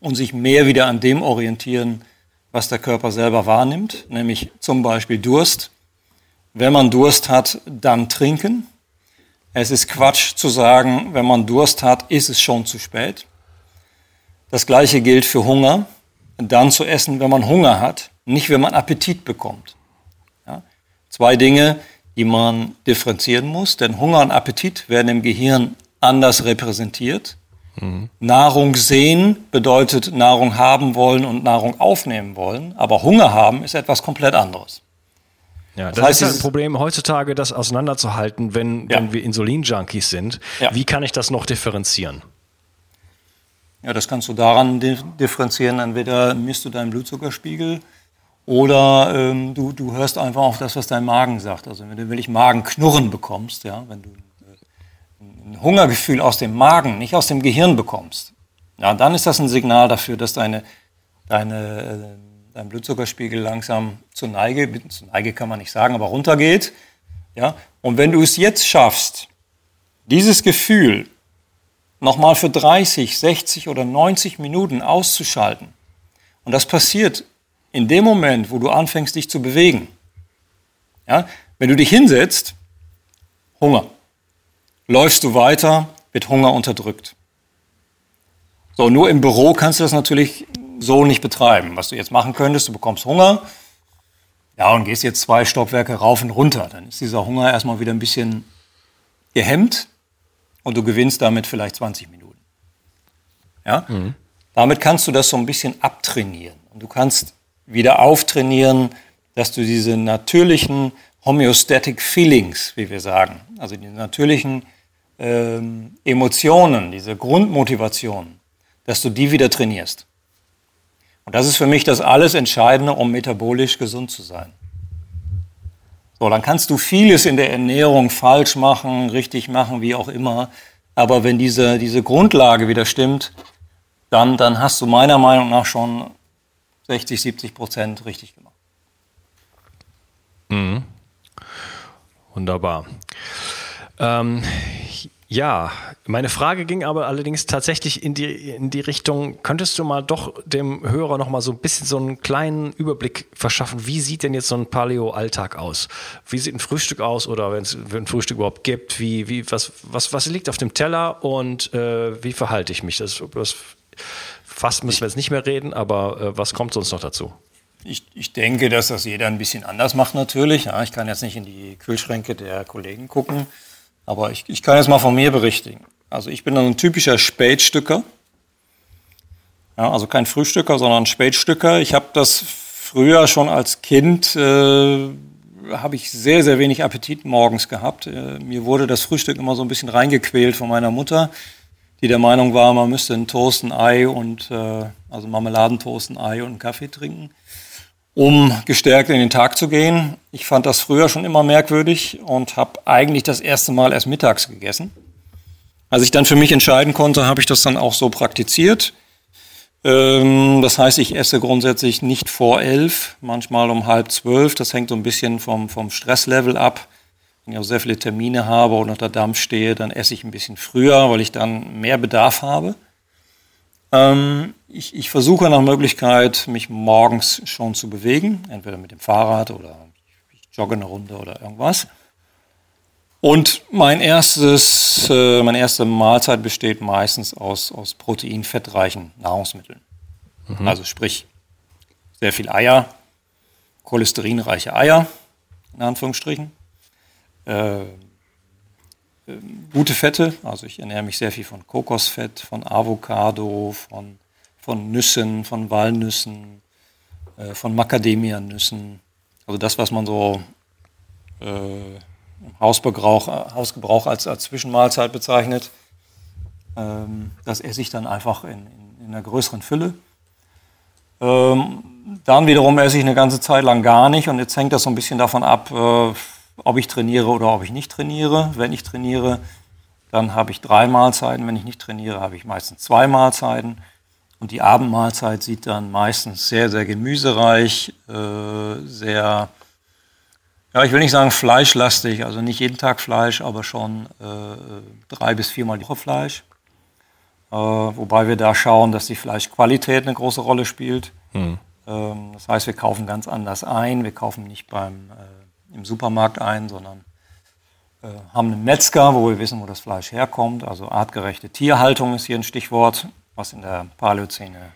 und 0.00 0.16
sich 0.16 0.34
mehr 0.34 0.66
wieder 0.66 0.86
an 0.86 0.98
dem 0.98 1.22
orientieren, 1.22 2.04
was 2.50 2.68
der 2.68 2.80
Körper 2.80 3.12
selber 3.12 3.46
wahrnimmt, 3.46 4.06
nämlich 4.08 4.50
zum 4.58 4.82
Beispiel 4.82 5.18
Durst. 5.18 5.70
Wenn 6.52 6.72
man 6.72 6.90
Durst 6.90 7.28
hat, 7.28 7.60
dann 7.64 8.08
trinken. 8.08 8.66
Es 9.52 9.70
ist 9.70 9.86
Quatsch 9.86 10.34
zu 10.34 10.48
sagen, 10.48 11.10
wenn 11.14 11.26
man 11.26 11.46
Durst 11.46 11.84
hat, 11.84 12.10
ist 12.10 12.28
es 12.28 12.40
schon 12.40 12.66
zu 12.66 12.80
spät. 12.80 13.24
Das 14.50 14.66
gleiche 14.66 15.00
gilt 15.00 15.24
für 15.24 15.44
Hunger. 15.44 15.86
Dann 16.38 16.72
zu 16.72 16.84
essen, 16.84 17.20
wenn 17.20 17.30
man 17.30 17.46
Hunger 17.46 17.78
hat, 17.78 18.10
nicht 18.24 18.50
wenn 18.50 18.60
man 18.60 18.74
Appetit 18.74 19.24
bekommt. 19.24 19.76
Ja? 20.44 20.64
Zwei 21.08 21.36
Dinge, 21.36 21.78
die 22.16 22.24
man 22.24 22.76
differenzieren 22.86 23.46
muss, 23.46 23.76
denn 23.76 23.98
Hunger 24.00 24.20
und 24.20 24.30
Appetit 24.30 24.88
werden 24.88 25.08
im 25.08 25.22
Gehirn 25.22 25.76
anders 26.00 26.44
repräsentiert. 26.44 27.36
Mhm. 27.76 28.08
Nahrung 28.20 28.76
sehen 28.76 29.44
bedeutet 29.50 30.14
Nahrung 30.14 30.56
haben 30.56 30.94
wollen 30.94 31.24
und 31.24 31.42
Nahrung 31.42 31.80
aufnehmen 31.80 32.36
wollen, 32.36 32.74
aber 32.76 33.02
Hunger 33.02 33.32
haben 33.32 33.64
ist 33.64 33.74
etwas 33.74 34.02
komplett 34.02 34.34
anderes. 34.34 34.82
Ja, 35.76 35.88
das, 35.88 35.96
das 35.96 36.04
heißt, 36.04 36.22
ist 36.22 36.34
ein 36.36 36.40
Problem 36.40 36.78
heutzutage, 36.78 37.34
das 37.34 37.52
auseinanderzuhalten, 37.52 38.54
wenn, 38.54 38.88
ja. 38.88 38.98
wenn 38.98 39.12
wir 39.12 39.24
Insulin-Junkies 39.24 40.08
sind. 40.08 40.38
Ja. 40.60 40.72
Wie 40.72 40.84
kann 40.84 41.02
ich 41.02 41.10
das 41.10 41.32
noch 41.32 41.46
differenzieren? 41.46 42.22
Ja, 43.82 43.92
das 43.92 44.06
kannst 44.06 44.28
du 44.28 44.34
daran 44.34 44.80
differenzieren. 45.18 45.80
Entweder 45.80 46.34
misst 46.34 46.64
du 46.64 46.70
deinen 46.70 46.90
Blutzuckerspiegel 46.90 47.80
oder 48.46 49.12
ähm, 49.14 49.54
du, 49.54 49.72
du 49.72 49.92
hörst 49.92 50.18
einfach 50.18 50.42
auf 50.42 50.58
das, 50.58 50.76
was 50.76 50.86
dein 50.86 51.04
Magen 51.04 51.40
sagt. 51.40 51.66
Also 51.66 51.88
wenn 51.88 51.96
du 51.96 52.08
wirklich 52.08 52.28
Magenknurren 52.28 53.10
bekommst, 53.10 53.64
ja, 53.64 53.84
wenn 53.88 54.02
du 54.02 54.10
äh, 54.10 55.24
ein 55.24 55.62
Hungergefühl 55.62 56.20
aus 56.20 56.36
dem 56.36 56.54
Magen, 56.54 56.98
nicht 56.98 57.14
aus 57.14 57.26
dem 57.26 57.40
Gehirn 57.40 57.74
bekommst, 57.74 58.34
ja, 58.78 58.92
dann 58.92 59.14
ist 59.14 59.26
das 59.26 59.38
ein 59.38 59.48
Signal 59.48 59.88
dafür, 59.88 60.16
dass 60.16 60.34
deine, 60.34 60.62
deine, 61.26 61.80
äh, 61.80 62.54
dein 62.54 62.68
Blutzuckerspiegel 62.68 63.40
langsam 63.40 63.98
zur 64.12 64.28
Neige, 64.28 64.88
zur 64.88 65.08
Neige 65.08 65.32
kann 65.32 65.48
man 65.48 65.58
nicht 65.58 65.72
sagen, 65.72 65.94
aber 65.94 66.06
runtergeht. 66.06 66.72
Ja? 67.34 67.54
Und 67.80 67.96
wenn 67.96 68.12
du 68.12 68.20
es 68.20 68.36
jetzt 68.36 68.66
schaffst, 68.66 69.28
dieses 70.06 70.42
Gefühl 70.42 71.08
nochmal 72.00 72.34
für 72.34 72.50
30, 72.50 73.18
60 73.18 73.68
oder 73.68 73.86
90 73.86 74.38
Minuten 74.38 74.82
auszuschalten, 74.82 75.68
und 76.44 76.52
das 76.52 76.66
passiert 76.66 77.24
in 77.74 77.88
dem 77.88 78.04
Moment, 78.04 78.52
wo 78.52 78.60
du 78.60 78.70
anfängst, 78.70 79.16
dich 79.16 79.28
zu 79.28 79.42
bewegen, 79.42 79.88
ja, 81.08 81.28
wenn 81.58 81.68
du 81.68 81.76
dich 81.76 81.88
hinsetzt, 81.88 82.54
Hunger. 83.60 83.86
Läufst 84.86 85.24
du 85.24 85.34
weiter, 85.34 85.88
wird 86.12 86.28
Hunger 86.28 86.52
unterdrückt. 86.52 87.16
So, 88.76 88.90
nur 88.90 89.10
im 89.10 89.20
Büro 89.20 89.54
kannst 89.54 89.80
du 89.80 89.84
das 89.84 89.92
natürlich 89.92 90.46
so 90.78 91.04
nicht 91.04 91.20
betreiben. 91.20 91.76
Was 91.76 91.88
du 91.88 91.96
jetzt 91.96 92.12
machen 92.12 92.32
könntest, 92.32 92.68
du 92.68 92.72
bekommst 92.72 93.06
Hunger, 93.06 93.42
ja, 94.56 94.72
und 94.72 94.84
gehst 94.84 95.02
jetzt 95.02 95.22
zwei 95.22 95.44
Stockwerke 95.44 95.94
rauf 95.94 96.22
und 96.22 96.30
runter. 96.30 96.68
Dann 96.70 96.88
ist 96.88 97.00
dieser 97.00 97.26
Hunger 97.26 97.50
erstmal 97.50 97.80
wieder 97.80 97.92
ein 97.92 97.98
bisschen 97.98 98.44
gehemmt 99.34 99.88
und 100.62 100.76
du 100.76 100.84
gewinnst 100.84 101.20
damit 101.20 101.48
vielleicht 101.48 101.74
20 101.74 102.08
Minuten. 102.08 102.38
Ja? 103.66 103.84
Mhm. 103.88 104.14
Damit 104.52 104.80
kannst 104.80 105.08
du 105.08 105.12
das 105.12 105.28
so 105.28 105.36
ein 105.36 105.46
bisschen 105.46 105.74
abtrainieren. 105.82 106.58
Und 106.72 106.80
du 106.80 106.86
kannst 106.86 107.34
wieder 107.66 108.00
auftrainieren, 108.00 108.90
dass 109.34 109.52
du 109.52 109.62
diese 109.62 109.96
natürlichen 109.96 110.92
Homeostatic 111.24 112.02
Feelings, 112.02 112.72
wie 112.76 112.90
wir 112.90 113.00
sagen, 113.00 113.40
also 113.58 113.76
die 113.76 113.88
natürlichen 113.88 114.64
ähm, 115.18 115.96
Emotionen, 116.04 116.92
diese 116.92 117.16
Grundmotivation, 117.16 118.38
dass 118.84 119.00
du 119.00 119.10
die 119.10 119.30
wieder 119.30 119.48
trainierst. 119.48 120.06
Und 121.24 121.34
das 121.34 121.46
ist 121.46 121.56
für 121.56 121.66
mich 121.66 121.84
das 121.84 122.00
alles 122.00 122.34
Entscheidende, 122.34 122.92
um 122.92 123.10
metabolisch 123.10 123.78
gesund 123.78 124.10
zu 124.10 124.22
sein. 124.22 124.52
So, 126.18 126.28
dann 126.28 126.42
kannst 126.42 126.70
du 126.70 126.78
vieles 126.78 127.26
in 127.26 127.36
der 127.36 127.50
Ernährung 127.50 128.10
falsch 128.10 128.56
machen, 128.56 129.10
richtig 129.10 129.48
machen, 129.48 129.80
wie 129.80 129.94
auch 129.94 130.08
immer. 130.08 130.50
Aber 130.94 131.24
wenn 131.24 131.38
diese, 131.38 131.78
diese 131.78 132.02
Grundlage 132.02 132.68
wieder 132.68 132.84
stimmt, 132.84 133.32
dann, 134.10 134.36
dann 134.36 134.58
hast 134.58 134.80
du 134.80 134.86
meiner 134.86 135.18
Meinung 135.18 135.50
nach 135.50 135.66
schon 135.66 136.10
60, 136.86 137.20
70 137.20 137.54
Prozent 137.54 138.04
richtig 138.04 138.34
gemacht. 138.34 138.54
Mhm. 140.48 140.84
Wunderbar. 142.34 142.86
Ähm, 143.98 144.42
ja, 145.28 145.72
meine 146.06 146.28
Frage 146.28 146.64
ging 146.64 146.84
aber 146.84 147.06
allerdings 147.06 147.46
tatsächlich 147.46 148.02
in 148.02 148.14
die, 148.14 148.50
in 148.50 148.70
die 148.70 148.80
Richtung, 148.80 149.42
könntest 149.42 149.78
du 149.78 149.84
mal 149.84 150.02
doch 150.02 150.34
dem 150.44 150.88
Hörer 150.88 151.16
noch 151.16 151.28
mal 151.28 151.40
so 151.40 151.52
ein 151.52 151.58
bisschen 151.58 151.86
so 151.86 151.96
einen 151.96 152.20
kleinen 152.20 152.72
Überblick 152.72 153.26
verschaffen, 153.34 153.86
wie 153.86 154.00
sieht 154.00 154.22
denn 154.22 154.34
jetzt 154.34 154.48
so 154.48 154.56
ein 154.56 154.66
Paleo-Alltag 154.66 155.56
aus? 155.56 155.88
Wie 156.28 156.38
sieht 156.38 156.54
ein 156.54 156.60
Frühstück 156.60 157.00
aus 157.00 157.26
oder 157.26 157.52
wenn 157.52 157.62
es 157.62 157.74
ein 157.74 158.06
Frühstück 158.06 158.36
überhaupt 158.36 158.64
gibt, 158.64 159.00
wie, 159.00 159.28
wie, 159.28 159.50
was, 159.50 159.72
was, 159.82 160.12
was 160.12 160.26
liegt 160.26 160.48
auf 160.48 160.58
dem 160.58 160.74
Teller 160.74 161.24
und 161.24 161.72
äh, 161.72 162.22
wie 162.22 162.32
verhalte 162.32 162.72
ich 162.72 162.82
mich? 162.82 162.98
Das, 162.98 163.22
das 163.32 163.56
fast 164.54 164.84
müssen 164.84 165.00
wir 165.00 165.08
jetzt 165.08 165.16
nicht 165.16 165.30
mehr 165.30 165.44
reden, 165.44 165.74
aber 165.74 166.20
äh, 166.20 166.38
was 166.38 166.54
kommt 166.54 166.72
sonst 166.74 166.92
noch 166.92 167.00
dazu? 167.00 167.32
Ich, 167.82 168.04
ich, 168.14 168.32
denke, 168.32 168.70
dass 168.70 168.88
das 168.88 169.04
jeder 169.04 169.26
ein 169.26 169.36
bisschen 169.36 169.64
anders 169.64 169.94
macht 169.94 170.14
natürlich. 170.14 170.64
Ja, 170.64 170.82
ich 170.82 170.92
kann 170.92 171.06
jetzt 171.06 171.22
nicht 171.22 171.36
in 171.36 171.44
die 171.44 171.76
Kühlschränke 171.76 172.34
der 172.34 172.64
Kollegen 172.64 173.08
gucken. 173.08 173.46
Aber 174.06 174.30
ich, 174.30 174.44
ich 174.46 174.62
kann 174.62 174.78
jetzt 174.78 174.88
mal 174.88 174.98
von 174.98 175.14
mir 175.14 175.30
berichten. 175.30 175.80
Also 176.08 176.30
ich 176.30 176.44
bin 176.44 176.56
ein 176.56 176.76
typischer 176.76 177.18
Spätstücker. 177.18 178.02
Ja, 179.76 179.90
also 179.90 180.06
kein 180.06 180.24
Frühstücker, 180.24 180.78
sondern 180.78 181.04
Spätstücker. 181.04 181.80
Ich 181.80 181.92
habe 181.92 182.06
das 182.14 182.42
früher 182.42 183.26
schon 183.26 183.48
als 183.48 183.82
Kind, 183.82 184.36
äh, 184.36 185.08
habe 185.72 185.96
ich 185.96 186.10
sehr, 186.10 186.44
sehr 186.44 186.58
wenig 186.58 186.84
Appetit 186.84 187.24
morgens 187.24 187.68
gehabt. 187.68 188.06
Äh, 188.06 188.38
mir 188.38 188.64
wurde 188.64 188.86
das 188.86 189.02
Frühstück 189.02 189.36
immer 189.36 189.56
so 189.56 189.62
ein 189.62 189.68
bisschen 189.68 189.88
reingequält 189.88 190.54
von 190.56 190.68
meiner 190.68 190.90
Mutter, 190.90 191.30
die 192.00 192.08
der 192.08 192.18
Meinung 192.18 192.54
war, 192.54 192.74
man 192.74 192.90
müsste 192.90 193.14
einen 193.14 193.26
Toast, 193.26 193.64
ein 193.64 193.72
Ei 193.72 194.08
und, 194.08 194.50
äh, 194.50 194.84
also 195.10 195.28
Marmeladentoast, 195.28 196.10
ein 196.10 196.18
Ei 196.18 196.42
und 196.42 196.48
einen 196.48 196.58
Kaffee 196.58 196.88
trinken 196.88 197.30
um 198.14 198.56
gestärkt 198.64 199.10
in 199.10 199.18
den 199.18 199.30
Tag 199.30 199.58
zu 199.58 199.68
gehen. 199.68 200.16
Ich 200.30 200.46
fand 200.46 200.66
das 200.66 200.80
früher 200.80 201.08
schon 201.08 201.24
immer 201.24 201.42
merkwürdig 201.42 202.20
und 202.24 202.56
habe 202.56 202.86
eigentlich 202.86 203.24
das 203.24 203.40
erste 203.40 203.72
Mal 203.72 203.92
erst 203.92 204.06
mittags 204.06 204.48
gegessen. 204.48 204.92
Als 205.90 206.02
ich 206.02 206.10
dann 206.10 206.24
für 206.24 206.36
mich 206.36 206.52
entscheiden 206.52 206.94
konnte, 206.94 207.26
habe 207.26 207.40
ich 207.40 207.46
das 207.46 207.62
dann 207.62 207.76
auch 207.76 207.92
so 207.92 208.08
praktiziert. 208.08 208.94
Ähm, 209.82 210.60
das 210.62 210.78
heißt, 210.78 210.98
ich 210.98 211.14
esse 211.14 211.40
grundsätzlich 211.40 212.02
nicht 212.02 212.30
vor 212.30 212.62
elf, 212.62 213.16
manchmal 213.20 213.70
um 213.70 213.86
halb 213.86 214.10
zwölf. 214.10 214.54
Das 214.54 214.72
hängt 214.72 214.88
so 214.88 214.96
ein 214.96 215.02
bisschen 215.02 215.40
vom, 215.40 215.68
vom 215.68 215.90
Stresslevel 215.90 216.56
ab. 216.56 216.88
Wenn 217.44 217.54
ich 217.54 217.58
auch 217.58 217.64
sehr 217.64 217.80
viele 217.80 217.98
Termine 217.98 218.46
habe 218.46 218.76
und 218.76 218.90
unter 218.90 219.08
Dampf 219.08 219.38
stehe, 219.38 219.74
dann 219.74 219.90
esse 219.90 220.14
ich 220.14 220.24
ein 220.24 220.30
bisschen 220.30 220.56
früher, 220.56 221.10
weil 221.10 221.20
ich 221.20 221.32
dann 221.32 221.80
mehr 221.80 221.98
Bedarf 221.98 222.42
habe. 222.42 222.74
Ähm, 223.92 224.54
ich, 224.68 224.94
ich, 224.94 225.10
versuche 225.10 225.48
nach 225.50 225.60
Möglichkeit, 225.60 226.48
mich 226.48 226.68
morgens 226.68 227.42
schon 227.44 227.74
zu 227.74 227.88
bewegen, 227.90 228.42
entweder 228.48 228.76
mit 228.76 228.90
dem 228.90 228.98
Fahrrad 228.98 229.50
oder 229.50 229.76
ich 230.32 230.56
jogge 230.56 230.74
eine 230.74 230.86
Runde 230.86 231.16
oder 231.16 231.40
irgendwas. 231.42 231.86
Und 233.20 233.62
mein 233.70 234.00
erstes, 234.00 235.08
äh, 235.10 235.42
meine 235.42 235.58
erste 235.58 235.84
Mahlzeit 235.84 236.42
besteht 236.42 236.80
meistens 236.80 237.34
aus, 237.34 237.72
aus 237.72 237.94
proteinfettreichen 237.94 239.12
Nahrungsmitteln. 239.16 239.80
Mhm. 240.48 240.68
Also 240.68 240.84
sprich, 240.84 241.26
sehr 242.20 242.32
viel 242.32 242.48
Eier, 242.48 242.86
cholesterinreiche 243.84 244.74
Eier, 244.74 245.06
in 245.74 245.82
Anführungsstrichen. 245.82 246.52
Äh, 247.44 247.84
gute 249.72 249.94
Fette. 249.94 250.34
Also 250.42 250.66
ich 250.66 250.78
ernähre 250.78 251.02
mich 251.02 251.18
sehr 251.18 251.32
viel 251.32 251.44
von 251.44 251.66
Kokosfett, 251.66 252.40
von 252.40 252.66
Avocado, 252.66 253.72
von, 253.72 254.18
von 254.58 254.90
Nüssen, 254.90 255.44
von 255.44 255.70
Walnüssen, 255.70 256.62
äh, 257.36 257.54
von 257.54 257.74
Macadamianüssen. 257.74 259.00
Also 259.46 259.58
das, 259.58 259.78
was 259.78 259.90
man 259.90 260.06
so 260.06 260.42
äh, 261.40 261.96
im 261.96 262.60
Hausgebrauch, 262.60 263.28
Hausgebrauch 263.54 264.06
als, 264.06 264.26
als 264.26 264.44
Zwischenmahlzeit 264.44 265.12
bezeichnet. 265.12 265.70
Ähm, 266.76 267.30
das 267.44 267.60
esse 267.60 267.80
ich 267.80 267.90
dann 267.90 268.06
einfach 268.06 268.44
in, 268.44 268.50
in, 268.50 268.96
in 269.00 269.06
einer 269.08 269.22
größeren 269.22 269.62
Fülle. 269.62 269.94
Ähm, 271.20 272.20
dann 272.24 272.46
wiederum 272.46 272.78
esse 272.78 272.98
ich 272.98 273.04
eine 273.04 273.14
ganze 273.14 273.40
Zeit 273.40 273.64
lang 273.64 273.82
gar 273.82 274.08
nicht 274.08 274.28
und 274.28 274.38
jetzt 274.38 274.56
hängt 274.56 274.72
das 274.72 274.82
so 274.82 274.90
ein 274.90 274.94
bisschen 274.94 275.18
davon 275.18 275.42
ab, 275.42 275.70
äh, 275.70 276.12
ob 276.56 276.76
ich 276.76 276.86
trainiere 276.86 277.28
oder 277.28 277.48
ob 277.48 277.62
ich 277.62 277.70
nicht 277.70 277.90
trainiere. 277.90 278.52
Wenn 278.54 278.72
ich 278.72 278.82
trainiere, 278.82 279.40
dann 280.10 280.34
habe 280.34 280.52
ich 280.52 280.60
drei 280.60 280.86
Mahlzeiten. 280.86 281.46
Wenn 281.46 281.56
ich 281.56 281.64
nicht 281.64 281.80
trainiere, 281.80 282.20
habe 282.20 282.36
ich 282.36 282.44
meistens 282.44 282.80
zwei 282.80 283.06
Mahlzeiten. 283.06 283.78
Und 284.38 284.50
die 284.50 284.62
Abendmahlzeit 284.62 285.42
sieht 285.42 285.66
dann 285.66 285.90
meistens 285.90 286.48
sehr, 286.48 286.68
sehr 286.68 286.84
gemüsereich, 286.84 287.94
äh, 288.08 288.74
sehr, 288.84 289.48
ja, 290.74 290.84
ich 290.84 290.92
will 290.92 291.00
nicht 291.00 291.12
sagen 291.12 291.30
fleischlastig, 291.30 292.24
also 292.24 292.42
nicht 292.42 292.60
jeden 292.60 292.76
Tag 292.76 293.00
Fleisch, 293.00 293.40
aber 293.40 293.64
schon 293.64 294.06
äh, 294.20 294.56
drei 295.08 295.34
bis 295.34 295.50
viermal 295.50 295.78
die 295.78 295.84
Woche 295.84 295.96
Fleisch. 295.96 296.44
Äh, 297.50 297.56
wobei 297.56 298.26
wir 298.28 298.36
da 298.36 298.54
schauen, 298.54 298.92
dass 298.92 299.06
die 299.06 299.16
Fleischqualität 299.16 300.04
eine 300.04 300.14
große 300.14 300.40
Rolle 300.40 300.64
spielt. 300.64 301.12
Hm. 301.32 301.58
Ähm, 301.86 302.32
das 302.34 302.48
heißt, 302.48 302.66
wir 302.66 302.74
kaufen 302.74 303.06
ganz 303.06 303.28
anders 303.28 303.64
ein. 303.64 304.04
Wir 304.04 304.12
kaufen 304.12 304.44
nicht 304.44 304.66
beim 304.66 305.10
äh, 305.10 305.33
im 305.74 305.84
Supermarkt 305.84 306.40
ein, 306.40 306.68
sondern 306.68 307.04
äh, 308.02 308.08
haben 308.32 308.52
einen 308.52 308.64
Metzger, 308.64 309.14
wo 309.14 309.28
wir 309.28 309.38
wissen, 309.38 309.60
wo 309.60 309.66
das 309.66 309.80
Fleisch 309.80 310.12
herkommt. 310.12 310.64
Also 310.64 310.90
artgerechte 310.90 311.48
Tierhaltung 311.48 312.14
ist 312.14 312.26
hier 312.26 312.36
ein 312.36 312.42
Stichwort, 312.42 313.08
was 313.34 313.52
in 313.52 313.62
der 313.62 313.86
Paläozäne 313.96 314.72